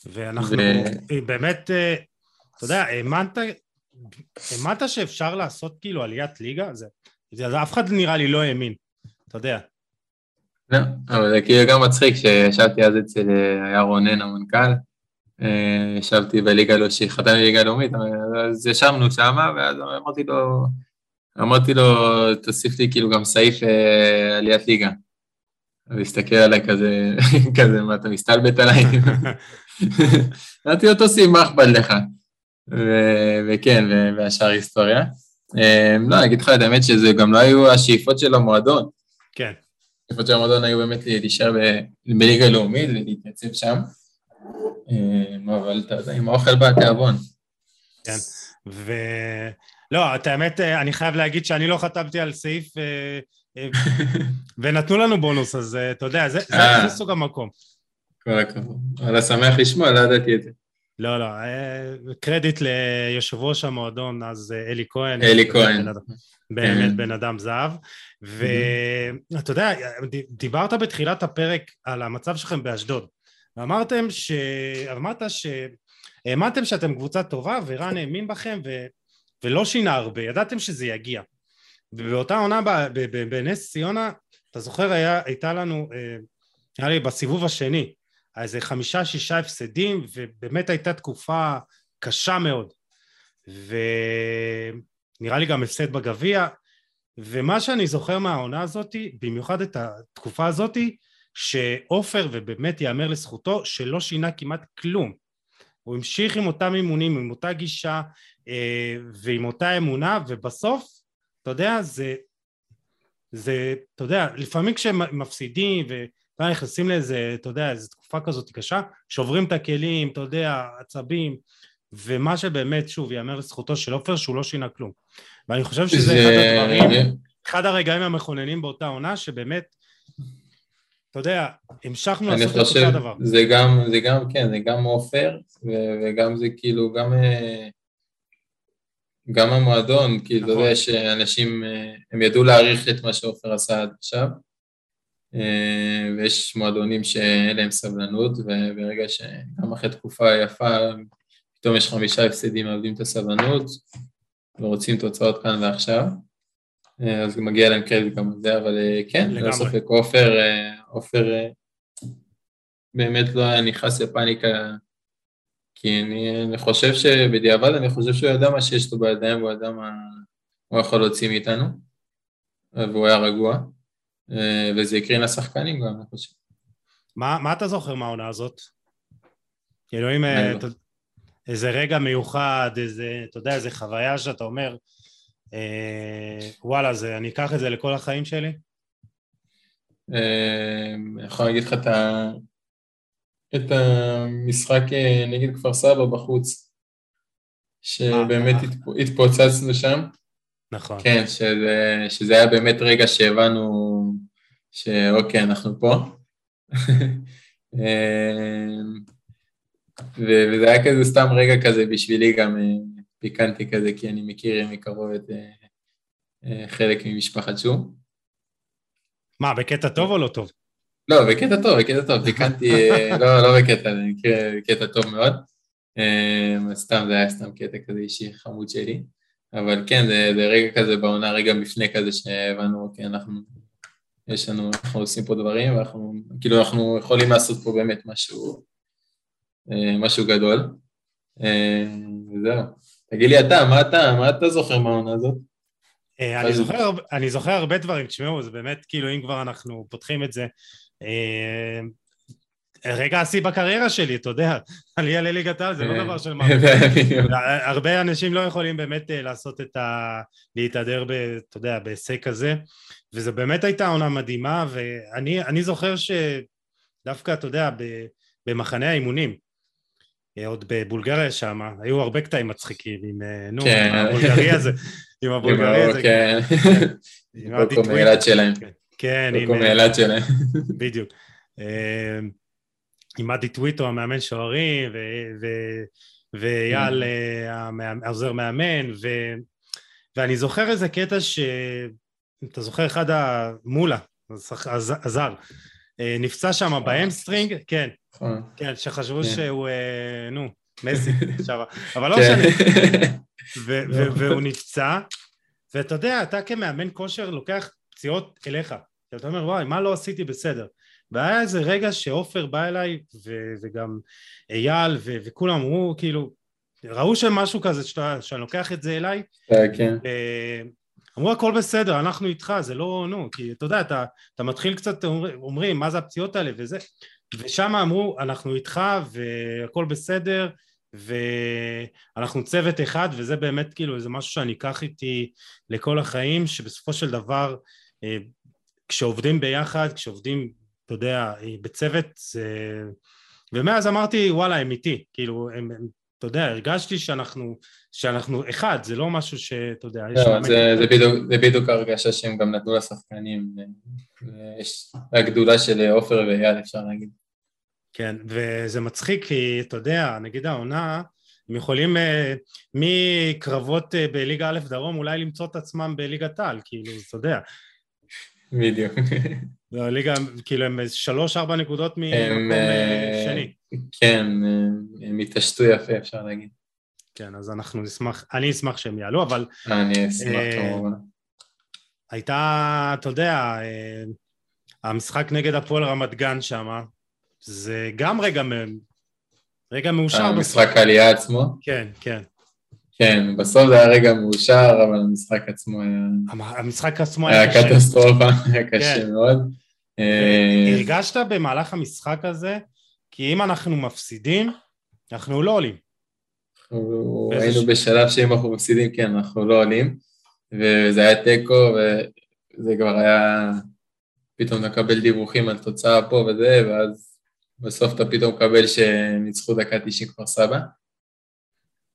ואנחנו 0.07 0.57
ו... 0.59 0.82
באמת, 1.26 1.70
אתה 2.57 2.64
יודע, 2.64 2.82
האמנת 2.82 3.38
האמנת 4.53 4.88
שאפשר 4.88 5.34
לעשות 5.34 5.76
כאילו 5.80 6.03
עליית 6.03 6.40
ליגה? 6.40 6.74
זה, 6.74 6.86
זה 7.32 7.62
אף 7.62 7.72
אחד 7.72 7.92
נראה 7.92 8.16
לי 8.16 8.28
לא 8.28 8.42
האמין, 8.42 8.74
אתה 9.28 9.38
יודע. 9.38 9.59
לא, 10.70 10.78
אבל 11.09 11.30
זה 11.30 11.40
כאילו 11.40 11.70
גם 11.70 11.82
מצחיק 11.82 12.16
שישבתי 12.16 12.84
אז 12.84 12.95
אצל, 12.99 13.30
אה, 13.30 13.66
היה 13.66 13.80
רונן 13.80 14.22
המנכ"ל, 14.22 14.72
אה, 15.42 15.95
ישבתי 15.99 16.42
בליגה, 16.42 16.76
לא, 16.76 16.90
שחתם 16.90 17.24
בליגה 17.24 17.62
לאומית, 17.62 17.92
אז 18.51 18.66
ישבנו 18.66 19.11
שם, 19.11 19.36
ואז 19.57 19.76
אמרתי 19.76 20.24
לו, 20.24 20.66
אמרתי 21.40 21.74
לו, 21.74 21.84
תוסיף 22.34 22.78
לי 22.78 22.88
כאילו 22.90 23.11
גם 23.11 23.24
סעיף 23.24 23.62
אה, 23.62 24.38
עליית 24.38 24.68
ליגה. 24.68 24.90
הוא 25.90 26.01
הסתכל 26.01 26.34
עליי 26.36 26.66
כזה, 26.68 27.14
כזה, 27.59 27.82
מה 27.82 27.95
אתה 27.95 28.09
מסתלבט 28.09 28.59
עליי? 28.59 28.84
אמרתי 30.66 30.86
לו, 30.86 30.95
תוסיף, 30.95 31.26
מה 31.30 31.42
אכפת 31.42 31.66
לך? 31.66 31.95
וכן, 33.48 33.84
והשאר 34.16 34.46
היסטוריה. 34.46 35.04
אמ, 35.56 36.10
לא, 36.10 36.18
אני 36.18 36.26
אגיד 36.26 36.40
לך 36.40 36.48
את 36.48 36.62
האמת 36.62 36.84
שזה 36.84 37.12
גם 37.12 37.32
לא 37.32 37.38
היו 37.38 37.70
השאיפות 37.70 38.18
של 38.18 38.34
המועדון. 38.34 38.88
כן. 39.32 39.52
השאיפות 40.04 40.26
של 40.26 40.32
המועדון 40.32 40.64
היו 40.64 40.78
באמת 40.78 41.06
להישאר 41.06 41.52
בליגה 42.06 42.48
לאומית 42.48 42.90
ולהתייצב 42.90 43.52
שם. 43.52 43.78
אמ, 44.90 45.50
אבל 45.50 45.82
אתה 45.86 45.94
יודע, 45.94 46.12
עם 46.12 46.28
האוכל 46.28 46.54
בא 46.54 46.68
התיאבון. 46.68 47.14
כן, 48.04 48.16
ו... 48.68 48.92
לא, 49.90 50.14
את 50.14 50.26
האמת, 50.26 50.60
אני 50.60 50.92
חייב 50.92 51.14
להגיד 51.14 51.44
שאני 51.44 51.66
לא 51.66 51.76
חתמתי 51.76 52.20
על 52.20 52.32
סעיף 52.32 52.78
אה, 52.78 53.18
אה, 53.56 53.68
ונתנו 54.58 54.98
לנו 54.98 55.20
בונוס, 55.20 55.54
אז 55.54 55.76
אה, 55.76 55.90
אתה 55.90 56.06
יודע, 56.06 56.28
זה 56.28 56.40
סוג 56.88 57.10
המקום. 57.10 57.48
כל 58.22 58.38
הכבוד. 58.38 58.76
אבל 59.00 59.20
שמח 59.20 59.58
לשמוע, 59.58 59.90
לא 59.90 60.00
ידעתי 60.00 60.34
את 60.34 60.42
זה. 60.42 60.50
לא, 60.99 61.18
לא, 61.18 61.24
אה, 61.24 61.95
קרדיט 62.20 62.59
ליושב 62.61 63.36
ראש 63.36 63.64
המועדון, 63.64 64.22
אז 64.22 64.53
אה, 64.57 64.70
אלי 64.70 64.84
כהן. 64.90 65.22
אלי 65.22 65.51
כהן. 65.51 65.88
אדם- 65.88 66.01
באמת 66.51 66.97
בן 66.97 67.11
אדם 67.11 67.38
זהב. 67.38 67.72
ואתה 68.22 69.53
יודע, 69.53 69.72
ד- 70.05 70.22
דיברת 70.30 70.72
בתחילת 70.72 71.22
הפרק 71.22 71.62
על 71.84 72.03
המצב 72.03 72.36
שלכם 72.36 72.62
באשדוד. 72.62 73.07
ואמרתם 73.57 74.07
ש... 74.11 74.32
אמרת 74.92 75.22
שהאמנתם 75.28 76.64
שאתם 76.64 76.95
קבוצה 76.95 77.22
טובה, 77.22 77.59
ורן 77.66 77.97
האמין 77.97 78.26
בכם, 78.26 78.61
ו... 78.64 78.86
ולא 79.45 79.64
שינה 79.64 79.95
הרבה, 79.95 80.22
ידעתם 80.22 80.59
שזה 80.59 80.86
יגיע. 80.86 81.22
ובאותה 81.92 82.38
עונה 82.38 82.61
בנס 83.28 83.70
ציונה, 83.72 84.11
אתה 84.51 84.61
זוכר, 84.61 84.92
היה, 84.92 85.22
הייתה 85.24 85.53
לנו, 85.53 85.88
אה, 85.95 86.16
היה 86.78 86.88
לי 86.88 87.01
בסיבוב 87.01 87.45
השני, 87.45 87.92
איזה 88.37 88.61
חמישה 88.61 89.05
שישה 89.05 89.39
הפסדים, 89.39 90.07
ובאמת 90.14 90.70
הייתה 90.70 90.93
תקופה 90.93 91.57
קשה 91.99 92.39
מאוד. 92.39 92.72
ונראה 93.47 95.39
לי 95.39 95.47
גם 95.47 95.62
הפסד 95.62 95.93
בגביע, 95.93 96.47
ומה 97.18 97.61
שאני 97.61 97.87
זוכר 97.87 98.18
מהעונה 98.18 98.62
הזאתי, 98.62 99.16
במיוחד 99.20 99.61
את 99.61 99.76
התקופה 99.76 100.47
הזאתי, 100.47 100.97
שעופר, 101.35 102.28
ובאמת 102.32 102.80
ייאמר 102.80 103.09
לזכותו, 103.09 103.64
שלא 103.64 104.01
שינה 104.01 104.32
כמעט 104.32 104.64
כלום. 104.78 105.12
הוא 105.82 105.97
המשיך 105.97 106.37
עם 106.37 106.47
אותם 106.47 106.74
אימונים, 106.74 107.18
עם 107.18 107.30
אותה 107.30 107.53
גישה 107.53 108.03
אה, 108.49 108.97
ועם 109.12 109.45
אותה 109.45 109.76
אמונה, 109.76 110.18
ובסוף, 110.28 110.89
אתה 111.43 111.51
יודע, 111.51 111.82
זה, 111.82 112.14
זה, 113.32 113.74
אתה 113.95 114.05
יודע, 114.05 114.28
לפעמים 114.37 114.74
כשמפסידים 114.74 115.87
ואתה 116.39 116.51
נכנסים 116.51 116.89
לאיזה, 116.89 117.32
אתה 117.35 117.49
יודע, 117.49 117.70
איזו 117.70 117.89
תקופה 117.89 118.20
כזאת 118.20 118.51
קשה, 118.53 118.80
שוברים 119.09 119.45
את 119.45 119.53
הכלים, 119.53 120.09
אתה 120.12 120.20
יודע, 120.20 120.64
עצבים, 120.80 121.37
ומה 121.93 122.37
שבאמת, 122.37 122.89
שוב, 122.89 123.12
ייאמר 123.12 123.37
לזכותו 123.37 123.76
של 123.76 123.93
עופר, 123.93 124.16
שהוא 124.16 124.37
לא 124.37 124.43
שינה 124.43 124.68
כלום. 124.68 124.91
ואני 125.49 125.64
חושב 125.64 125.89
שזה 125.89 126.03
זה- 126.07 126.59
אחד 126.61 126.70
הדברים, 126.70 127.16
אחד 127.47 127.66
הרגעים 127.66 128.03
המכוננים 128.03 128.62
באותה 128.62 128.87
עונה, 128.87 129.16
שבאמת, 129.16 129.64
אתה 131.11 131.18
יודע, 131.20 131.47
המשכנו 131.85 132.30
לעשות 132.30 132.51
את 132.57 132.76
אותו 132.76 132.87
הדבר. 132.87 133.14
זה 133.20 133.45
גם, 133.51 133.80
זה 133.91 134.01
גם, 134.01 134.32
כן, 134.32 134.49
זה 134.51 134.59
גם 134.59 134.85
עופר, 134.85 135.37
וגם 136.05 136.37
זה 136.37 136.47
כאילו, 136.57 136.93
גם, 136.93 137.12
אה, 137.12 137.68
גם 139.32 139.51
המועדון, 139.53 140.24
כאילו, 140.24 140.45
אתה 140.47 140.53
נכון. 140.53 140.62
יודע 140.64 140.76
שאנשים, 140.76 141.64
אה, 141.64 141.93
הם 142.12 142.22
ידעו 142.22 142.45
להעריך 142.45 142.89
את 142.89 143.03
מה 143.05 143.12
שעופר 143.12 143.53
עשה 143.53 143.82
עד 143.82 143.91
עכשיו, 143.99 144.28
ויש 146.18 146.57
מועדונים 146.57 147.05
שאין 147.05 147.57
להם 147.57 147.70
סבלנות, 147.70 148.39
וברגע 148.39 149.09
שגם 149.09 149.72
אחרי 149.72 149.91
תקופה 149.91 150.35
יפה, 150.35 150.76
פתאום 151.55 151.76
יש 151.76 151.89
חמישה 151.89 152.26
הפסדים, 152.26 152.66
מאבדים 152.66 152.95
את 152.95 153.01
הסבלנות, 153.01 153.66
ורוצים 154.61 154.97
תוצאות 154.97 155.43
כאן 155.43 155.62
ועכשיו. 155.62 156.05
אה, 157.03 157.22
אז 157.22 157.37
מגיע 157.37 157.70
להם 157.70 157.82
קרדיט 157.82 158.14
גם 158.14 158.32
על 158.32 158.39
זה, 158.43 158.59
אבל 158.59 158.78
אה, 158.78 159.01
כן, 159.09 159.30
ללא. 159.30 159.53
ספק, 159.53 159.82
עופר, 159.87 160.37
אה, 160.37 160.74
עופר 160.89 161.32
אה, 161.32 161.49
באמת 162.95 163.35
לא 163.35 163.43
היה 163.43 163.61
נכנס 163.61 164.01
לפאניקה, 164.01 164.49
כי 165.74 166.03
אני, 166.03 166.45
אני 166.45 166.59
חושב 166.59 166.95
שבדיעבד, 166.95 167.74
אני 167.74 167.91
חושב 167.91 168.12
שהוא 168.12 168.30
ידע 168.30 168.51
מה 168.51 168.62
שיש 168.62 168.93
לו 168.93 168.99
בידיים, 168.99 169.43
והוא 169.43 169.53
ידע 169.53 169.70
מה 169.70 169.91
הוא 170.68 170.80
יכול 170.80 171.01
להוציא 171.01 171.28
מאיתנו, 171.28 171.64
והוא 172.72 173.07
היה 173.07 173.18
רגוע, 173.18 173.55
אה, 173.55 173.61
וזה 174.77 174.97
הקרין 174.97 175.20
לשחקנים 175.20 175.81
גם, 175.81 175.97
אני 175.97 176.05
חושב. 176.11 176.35
מה, 177.16 177.39
מה 177.39 177.53
אתה 177.53 177.68
זוכר 177.68 177.95
מהעונה 177.95 178.29
הזאת? 178.29 178.61
כאילו 179.89 180.16
אם 180.16 180.25
אה, 180.25 180.53
לא. 180.53 180.59
אתה- 180.59 180.66
איזה 181.49 181.70
רגע 181.70 181.99
מיוחד, 181.99 182.70
איזה, 182.77 183.25
אתה 183.31 183.39
יודע, 183.39 183.55
איזה 183.55 183.70
חוויה 183.70 184.18
שאתה 184.18 184.45
אומר, 184.45 184.77
אה, 185.55 186.51
וואלה, 186.62 186.95
זה, 186.95 187.16
אני 187.16 187.29
אקח 187.29 187.55
את 187.55 187.59
זה 187.61 187.70
לכל 187.70 187.95
החיים 187.95 188.25
שלי? 188.25 188.53
אה, 190.14 190.95
יכול 191.27 191.47
להגיד 191.47 191.62
לך 191.64 191.72
את, 191.72 191.87
ה... 191.87 192.31
את 193.55 193.70
המשחק 193.70 194.83
אה, 194.93 195.25
נגד 195.29 195.55
כפר 195.57 195.75
סבא 195.75 196.05
בחוץ, 196.12 196.70
שבאמת 197.81 198.55
אה. 198.55 198.61
התפ- 198.61 199.01
התפוצצנו 199.03 199.75
שם. 199.75 200.01
נכון. 200.72 200.98
כן, 201.02 201.26
שזה, 201.26 202.06
שזה 202.08 202.34
היה 202.34 202.46
באמת 202.46 202.76
רגע 202.80 203.06
שהבנו 203.06 203.94
שאוקיי, 204.70 205.42
אנחנו 205.42 205.80
פה. 205.80 205.94
אמ, 207.74 208.98
וזה 210.18 210.70
היה 210.70 210.84
כזה 210.84 211.04
סתם 211.04 211.26
רגע 211.36 211.54
כזה 211.64 211.86
בשבילי 211.86 212.32
גם 212.32 212.56
אה, 212.58 212.62
פיקנטי 213.18 213.70
כזה, 213.70 213.90
כי 213.96 214.08
אני 214.08 214.22
מכיר 214.22 214.68
מקרוב 214.68 215.10
את 215.10 215.30
אה, 215.30 215.50
אה, 216.44 216.68
חלק 216.68 217.06
ממשפחת 217.06 217.58
שום. 217.58 217.94
מה, 219.40 219.54
בקטע 219.54 219.88
טוב 219.88 220.10
או 220.10 220.18
לא 220.18 220.28
טוב? 220.28 220.50
לא, 221.08 221.16
בקטע 221.30 221.62
טוב, 221.62 221.78
בקטע 221.78 222.02
טוב, 222.06 222.24
פיקנטי, 222.30 222.88
לא, 223.20 223.42
לא 223.42 223.60
בקטע, 223.60 223.90
בקטע 224.56 224.86
טוב 224.86 225.06
מאוד. 225.06 225.32
אמ, 225.96 226.74
סתם, 226.74 227.04
זה 227.08 227.14
היה 227.14 227.30
סתם 227.30 227.52
קטע 227.52 227.78
כזה 227.86 227.98
אישי 227.98 228.32
חמוד 228.32 228.68
שלי. 228.68 229.02
אבל 229.55 229.84
כן, 229.86 230.07
זה, 230.07 230.32
זה 230.36 230.46
רגע 230.46 230.80
כזה 230.80 230.96
בעונה, 230.96 231.32
רגע 231.32 231.55
מפנה 231.55 231.88
כזה 231.88 232.12
שהבנו, 232.12 232.82
אוקיי, 232.82 233.07
אנחנו, 233.07 233.40
יש 234.28 234.48
לנו, 234.48 234.70
אנחנו 234.84 235.00
עושים 235.00 235.24
פה 235.24 235.34
דברים, 235.34 235.76
ואנחנו, 235.76 236.14
כאילו, 236.40 236.59
אנחנו 236.59 236.98
יכולים 236.98 237.30
לעשות 237.30 237.64
פה 237.64 237.72
באמת 237.72 238.02
משהו, 238.07 238.62
אה, 239.72 239.98
משהו 239.98 240.26
גדול. 240.26 240.68
אה, 241.42 241.84
וזהו. 242.28 242.62
תגיד 243.11 243.30
לי 243.30 243.40
אתה, 243.40 243.64
מה 243.70 243.80
אתה, 243.80 244.16
מה 244.18 244.30
אתה 244.30 244.48
זוכר 244.48 244.78
מהעונה 244.78 245.12
הזאת? 245.12 245.34
אה, 246.20 246.40
אני 246.40 246.52
זוכר, 246.52 246.90
אני 247.12 247.30
זוכר 247.30 247.50
הרבה 247.50 247.78
דברים, 247.78 248.07
תשמעו, 248.07 248.42
זה 248.42 248.50
באמת, 248.50 248.86
כאילו, 248.88 249.14
אם 249.14 249.20
כבר 249.22 249.42
אנחנו 249.42 249.86
פותחים 249.90 250.24
את 250.24 250.32
זה, 250.32 250.46
רגע 252.87 253.20
השיא 253.20 253.43
בקריירה 253.43 253.91
שלי, 253.91 254.14
אתה 254.14 254.28
יודע, 254.28 254.59
עלייה 254.97 255.20
לליגת 255.20 255.61
העל 255.61 255.74
זה 255.74 255.85
לא 255.85 256.05
דבר 256.05 256.18
של 256.18 256.35
מה. 256.39 256.47
הרבה 257.64 258.01
אנשים 258.01 258.35
לא 258.35 258.41
יכולים 258.41 258.76
באמת 258.76 259.11
אה, 259.11 259.22
לעשות 259.22 259.61
את 259.61 259.76
ה... 259.76 260.20
להתהדר, 260.57 261.05
אתה 261.49 261.57
יודע, 261.57 261.78
בהישג 261.78 262.20
כזה, 262.20 262.55
וזו 263.14 263.32
באמת 263.32 263.64
הייתה 263.64 263.89
עונה 263.89 264.09
מדהימה, 264.09 264.66
ואני 264.68 265.43
אני 265.43 265.62
זוכר 265.62 265.95
שדווקא, 265.97 267.32
אתה 267.32 267.46
יודע, 267.46 267.71
במחנה 268.46 268.91
האימונים, 268.91 269.37
אה, 270.38 270.46
עוד 270.46 270.64
בבולגריה 270.68 271.30
שם, 271.30 271.61
היו 271.83 272.00
הרבה 272.00 272.21
קטעים 272.21 272.49
מצחיקים 272.49 273.00
עם, 273.04 273.22
אה, 273.22 273.50
נו, 273.53 273.63
כן. 273.63 273.91
עם 273.95 274.07
הבולגרי 274.07 274.50
הזה, 274.50 274.72
עם 275.22 275.33
הבולגרי 275.33 275.83
הזה, 275.83 276.03
כן, 276.03 276.38
עם 277.34 277.53
קוקו 277.57 277.75
טוויטר. 277.75 277.92
מאילת 277.92 278.22
שלהם, 278.22 278.53
כן, 278.99 279.33
עם. 279.37 279.49
בדיוק. 280.79 281.08
אה, 283.18 283.22
עם 283.24 283.30
אדי 283.30 283.49
טוויטו, 283.49 283.86
המאמן 283.88 284.20
שוערים, 284.20 284.92
ואייל, 286.32 287.03
אה, 287.03 287.53
המאמן- 287.54 288.04
העוזר 288.04 288.32
מאמן, 288.32 288.91
ו- 289.03 289.34
ואני 290.16 290.36
זוכר 290.36 290.70
איזה 290.70 290.88
קטע 290.88 291.20
ש... 291.20 291.38
אתה 292.53 292.61
זוכר 292.62 292.86
אחד 292.86 293.07
המולה, 293.11 293.99
הז- 294.30 294.53
הז- 294.66 295.07
הזר, 295.07 295.34
אה, 296.00 296.16
נפצע 296.20 296.53
שם 296.53 296.82
ב 296.84 296.91
hamstring, 296.91 297.57
כן, 297.66 297.88
נכון. 298.14 298.42
כן, 298.57 298.76
שחשבו 298.76 299.22
כן. 299.22 299.28
שהוא, 299.28 299.68
אה, 299.68 300.28
נו, 300.32 300.49
מסי, 300.84 301.11
אבל 301.96 302.11
לא 302.11 302.16
כן. 302.16 302.34
משנה, 302.41 303.08
ו- 303.66 304.12
והוא 304.16 304.41
נפצע, 304.41 304.99
ואתה 305.74 305.95
יודע, 305.95 306.22
אתה 306.22 306.42
כמאמן 306.42 306.88
כושר 306.92 307.30
לוקח 307.30 307.70
פציעות 307.91 308.41
אליך, 308.46 308.74
כי 309.11 309.16
אתה 309.16 309.28
אומר, 309.28 309.45
וואי, 309.45 309.64
מה 309.64 309.80
לא 309.80 309.92
עשיתי 309.92 310.24
בסדר? 310.24 310.66
והיה 311.13 311.41
איזה 311.41 311.61
רגע 311.61 311.93
שעופר 311.93 312.47
בא 312.47 312.64
אליי, 312.64 313.01
ו- 313.26 313.55
וגם 313.63 313.99
אייל, 314.51 314.97
ו- 314.99 315.17
וכולם 315.25 315.61
אמרו, 315.61 315.95
כאילו, 315.99 316.33
ראו 316.85 317.17
שמשהו 317.17 317.61
כזה, 317.61 317.83
שאתה, 317.85 318.22
שאני 318.22 318.41
לוקח 318.41 318.72
את 318.72 318.83
זה 318.83 318.97
אליי, 318.97 319.22
כן, 319.76 319.97
אה, 320.07 320.63
אמרו 321.18 321.33
הכל 321.33 321.53
בסדר, 321.57 322.01
אנחנו 322.01 322.29
איתך, 322.29 322.55
זה 322.61 322.75
לא, 322.75 323.07
נו, 323.11 323.29
כי 323.31 323.53
אתה 323.53 323.67
יודע, 323.67 323.81
אתה, 323.81 324.05
אתה 324.35 324.43
מתחיל 324.43 324.75
קצת, 324.75 325.05
אומר- 325.05 325.37
אומרים, 325.37 325.76
מה 325.76 325.91
זה 325.91 325.99
הפציעות 325.99 326.37
האלה 326.37 326.51
וזה, 326.57 326.79
ושם 327.39 327.76
אמרו, 327.76 328.17
אנחנו 328.21 328.55
איתך 328.55 328.81
והכל 329.11 329.85
בסדר, 329.85 330.49
ואנחנו 332.17 332.45
צוות 332.45 332.81
אחד, 332.81 333.09
וזה 333.13 333.37
באמת 333.37 333.75
כאילו 333.75 333.97
איזה 333.97 334.09
משהו 334.09 334.33
שאני 334.33 334.53
אקח 334.53 334.83
איתי 334.83 335.33
לכל 335.71 335.99
החיים, 335.99 336.47
שבסופו 336.47 336.93
של 336.93 337.11
דבר, 337.11 337.57
אה, 338.05 338.17
כשעובדים 338.89 339.41
ביחד, 339.41 339.93
כשעובדים, 339.93 340.63
אתה 340.86 340.94
יודע, 340.94 341.32
אה, 341.42 341.54
בצוות, 341.61 342.06
זה... 342.16 342.82
ומאז 343.52 343.86
אמרתי, 343.86 344.30
וואלה, 344.30 344.56
הם 344.56 344.70
איתי, 344.70 345.04
כאילו, 345.12 345.50
הם, 345.50 345.70
הם, 345.70 345.88
אתה 346.18 346.26
יודע, 346.26 346.44
הרגשתי 346.44 346.98
שאנחנו, 346.98 347.58
שאנחנו 347.92 348.48
אחד, 348.50 348.78
זה 348.82 348.96
לא 348.96 349.11
משהו 349.11 349.38
שאתה 349.38 349.86
יודע, 349.86 350.04
יש 350.12 350.26
לא, 350.26 350.42
זה. 350.42 350.76
זה, 350.78 350.86
בדיוק, 350.86 351.14
זה 351.28 351.38
בדיוק 351.38 351.68
הרגשה 351.68 352.12
שהם 352.12 352.36
גם 352.36 352.54
נתנו 352.54 352.76
לשחקנים. 352.76 353.54
יש 354.61 354.92
הגדולה 355.12 355.58
של 355.58 355.90
עופר 355.90 356.24
ואייל, 356.28 356.58
אפשר 356.58 356.78
להגיד. 356.88 357.08
כן, 357.92 358.16
וזה 358.26 358.80
מצחיק 358.80 359.24
כי 359.24 359.61
אתה 359.61 359.76
יודע, 359.76 360.18
נגיד 360.18 360.46
העונה, 360.46 361.02
הם 361.48 361.56
יכולים 361.56 361.96
אה, 361.96 362.34
מקרבות 362.74 363.94
אה, 363.94 364.06
בליגה 364.12 364.50
א' 364.50 364.58
דרום 364.68 364.96
אולי 364.96 365.18
למצוא 365.18 365.46
את 365.46 365.56
עצמם 365.56 365.94
בליגת 365.96 366.40
העל, 366.40 366.61
כאילו, 366.64 366.92
אתה 367.08 367.16
יודע. 367.16 367.38
בדיוק. 368.52 368.92
לא, 369.75 369.88
ליגה, 369.88 370.14
כאילו 370.45 370.64
הם 370.64 370.80
שלוש-ארבע 370.88 371.57
נקודות 371.57 371.95
ממקום 371.96 372.53
אה, 372.53 372.57
אה, 372.57 373.25
שני. 373.25 373.53
כן, 374.01 374.26
אה, 374.45 375.09
הם 375.09 375.18
התעשתו 375.18 375.64
יפה, 375.64 375.99
אפשר 375.99 376.22
להגיד. 376.22 376.49
כן, 377.14 377.34
אז 377.34 377.51
אנחנו 377.51 377.83
נשמח, 377.83 378.25
אני 378.34 378.51
אשמח 378.51 378.76
שהם 378.76 378.99
יעלו, 378.99 379.22
אבל 379.22 379.46
אני 379.67 380.09
אשמח 380.09 380.55
כמובן. 380.55 380.91
הייתה, 382.11 382.95
אתה 382.99 383.09
יודע, 383.09 383.59
המשחק 384.84 385.33
נגד 385.33 385.55
הפועל 385.55 385.84
רמת 385.84 386.14
גן 386.14 386.41
שם, 386.41 386.67
זה 387.41 387.91
גם 387.96 388.21
רגע, 388.21 388.42
רגע 389.72 389.92
מאושר. 389.92 390.22
המשחק 390.25 390.76
העלייה 390.76 391.11
עצמו? 391.11 391.57
כן, 391.63 391.88
כן. 392.01 392.22
כן, 392.99 393.37
בסוף 393.37 393.68
זה 393.68 393.75
היה 393.80 393.88
רגע 393.88 394.14
מאושר, 394.14 394.71
אבל 394.88 395.01
המשחק 395.01 395.42
עצמו 395.49 395.83
היה... 395.83 395.91
המ- 396.29 396.42
המשחק 396.42 397.01
עצמו 397.01 397.29
היה 397.29 397.41
היה 397.41 397.51
קשה. 397.51 397.68
קטסטרופה, 397.71 398.29
היה 398.53 398.71
קשה 398.71 398.95
כן. 399.01 399.13
מאוד. 399.13 399.53
הרגשת 399.99 401.16
במהלך 401.29 401.72
המשחק 401.72 402.25
הזה, 402.25 402.58
כי 403.11 403.33
אם 403.33 403.42
אנחנו 403.42 403.76
מפסידים, 403.76 404.53
אנחנו 405.12 405.42
לא 405.42 405.50
עולים. 405.50 405.76
אנחנו 406.62 407.30
היינו 407.33 407.66
בשלב 407.66 408.08
שאם 408.08 408.33
אנחנו 408.33 408.53
מפסידים, 408.53 408.91
כן, 408.96 409.16
אנחנו 409.16 409.46
לא 409.46 409.61
עולים, 409.61 409.96
וזה 410.53 411.00
היה 411.00 411.25
תיקו, 411.25 411.76
וזה 412.58 412.75
כבר 412.79 412.96
היה... 412.99 413.50
פתאום 414.37 414.64
נקבל 414.64 415.00
דיווחים 415.00 415.49
על 415.49 415.58
תוצאה 415.58 416.11
פה 416.11 416.16
וזה, 416.16 416.62
ואז 416.68 417.18
בסוף 417.58 417.95
אתה 417.95 418.04
פתאום 418.04 418.34
מקבל 418.34 418.66
שניצחו 418.66 419.54
דקה 419.54 419.79
90 419.87 420.11
כפר 420.11 420.26
סבא. 420.26 420.58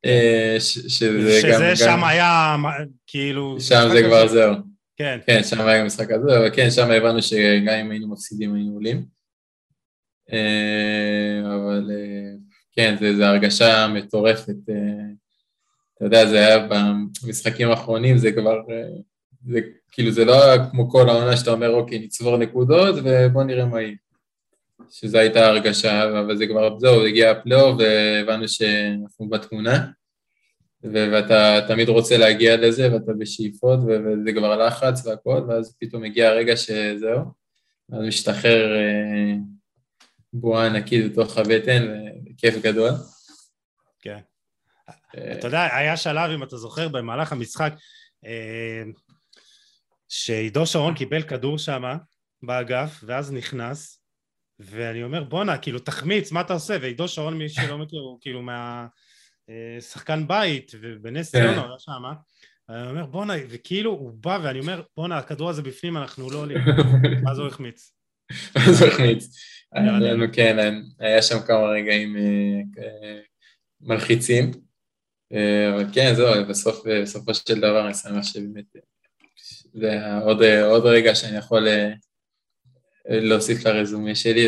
אה, 0.05 0.55
שזה 0.59 1.39
גם... 1.43 1.57
שזה 1.57 1.69
גם- 1.69 1.75
שם 1.75 2.03
היה, 2.03 2.55
כאילו... 3.07 3.57
שם 3.59 3.87
זה 3.91 4.03
כבר 4.03 4.27
זהו. 4.27 4.53
כן, 4.99 5.19
כן, 5.25 5.43
שם 5.43 5.61
היה 5.61 5.83
משחק 5.83 6.11
הזה, 6.11 6.37
אבל 6.37 6.49
כן, 6.55 6.71
שם 6.71 6.91
הבנו 6.91 7.21
שגם 7.21 7.73
אם 7.81 7.91
היינו 7.91 8.07
מפסידים 8.07 8.55
היינו 8.55 8.73
עולים. 8.73 9.05
אה, 10.33 11.39
אבל 11.45 11.91
אה, 11.91 12.31
כן, 12.71 12.95
זו 13.17 13.23
הרגשה 13.23 13.87
מטורפת. 13.87 14.69
אה, 14.69 14.75
אתה 15.95 16.05
יודע, 16.05 16.25
זה 16.25 16.37
היה 16.37 16.67
במשחקים 17.23 17.69
האחרונים, 17.69 18.17
זה 18.17 18.31
כבר, 18.31 18.61
זה 19.45 19.59
כאילו, 19.91 20.11
זה 20.11 20.25
לא 20.25 20.43
היה 20.43 20.69
כמו 20.71 20.89
כל 20.89 21.09
העונה 21.09 21.37
שאתה 21.37 21.51
אומר, 21.51 21.69
אוקיי, 21.69 21.99
נצבור 21.99 22.37
נקודות 22.37 22.95
ובוא 23.03 23.43
נראה 23.43 23.65
מה 23.65 23.81
יהיה. 23.81 23.95
שזו 24.91 25.17
הייתה 25.17 25.45
הרגשה, 25.45 26.19
אבל 26.19 26.37
זה 26.37 26.47
כבר, 26.47 26.79
זהו, 26.79 27.05
הגיע 27.05 27.31
הפלייאוף 27.31 27.79
והבנו 27.79 28.47
שאנחנו 28.47 29.29
בתמונה. 29.29 29.87
ואתה 30.83 31.59
תמיד 31.67 31.89
רוצה 31.89 32.17
להגיע 32.17 32.57
לזה, 32.57 32.93
ואתה 32.93 33.11
בשאיפות, 33.19 33.79
וזה 33.79 34.31
כבר 34.33 34.67
לחץ 34.67 35.05
והכל, 35.05 35.41
ואז 35.47 35.77
פתאום 35.79 36.01
מגיע 36.01 36.29
הרגע 36.29 36.57
שזהו, 36.57 37.19
ואז 37.89 38.01
משתחרר 38.07 38.75
אה, 38.75 39.33
בועה 40.33 40.65
ענקית 40.65 41.11
בתוך 41.11 41.37
הבטן, 41.37 41.87
וכיף 42.25 42.55
גדול. 42.61 42.91
כן. 44.01 44.19
אה, 45.17 45.33
אתה 45.33 45.47
יודע, 45.47 45.75
היה 45.75 45.97
שלב, 45.97 46.31
אם 46.31 46.43
אתה 46.43 46.57
זוכר, 46.57 46.87
במהלך 46.87 47.31
המשחק, 47.31 47.73
אה, 48.25 48.83
שעידו 50.09 50.65
שרון 50.65 50.95
קיבל 50.95 51.21
כדור 51.21 51.57
שם 51.57 51.83
באגף, 52.43 53.03
ואז 53.03 53.31
נכנס, 53.31 54.01
ואני 54.59 55.03
אומר, 55.03 55.23
בואנה, 55.23 55.57
כאילו, 55.57 55.79
תחמיץ, 55.79 56.31
מה 56.31 56.41
אתה 56.41 56.53
עושה? 56.53 56.77
ועידו 56.81 57.07
שרון, 57.07 57.37
מי 57.37 57.49
שלא 57.49 57.77
מכיר, 57.77 57.99
הוא 57.99 58.17
כאילו 58.21 58.41
מה... 58.41 58.87
אה, 59.49 59.81
שחקן 59.81 60.27
בית, 60.27 60.71
ובנס 60.81 61.31
כן. 61.31 61.41
ציונה 61.41 61.61
הוא 61.61 61.69
היה 61.69 61.79
שם, 61.79 62.03
אני 62.69 62.89
אומר, 62.89 63.05
בואנה, 63.05 63.33
וכאילו, 63.49 63.91
הוא 63.91 64.11
בא, 64.13 64.39
ואני 64.43 64.59
אומר, 64.59 64.81
בואנה, 64.97 65.17
הכדור 65.17 65.49
הזה 65.49 65.61
בפנים, 65.61 65.97
אנחנו 65.97 66.29
לא 66.29 66.37
עולים. 66.37 66.57
אז 67.31 67.39
הוא 67.39 67.47
החמיץ. 67.47 67.93
אז 68.55 68.81
הוא 68.81 68.91
החמיץ. 68.91 69.37
כן, 70.33 70.73
היה 70.99 71.21
שם 71.21 71.39
כמה 71.47 71.63
רגעים 71.63 72.17
אה, 72.17 72.83
אה, 72.83 73.19
מלחיצים, 73.81 74.51
אה, 75.33 75.73
אבל 75.73 75.85
כן, 75.93 76.13
זהו, 76.15 76.47
בסוף, 76.49 76.87
בסופו 76.87 77.33
של 77.33 77.59
דבר 77.59 77.85
אני 77.85 77.93
שמח 77.93 78.23
שבאמת, 78.23 78.75
אה, 78.75 78.81
זה 79.73 80.15
עוד, 80.23 80.41
אה, 80.41 80.65
עוד 80.65 80.85
רגע 80.85 81.15
שאני 81.15 81.37
יכול 81.37 81.67
אה, 81.67 81.91
להוסיף 83.09 83.65
לרזומה 83.65 84.15
שלי, 84.15 84.47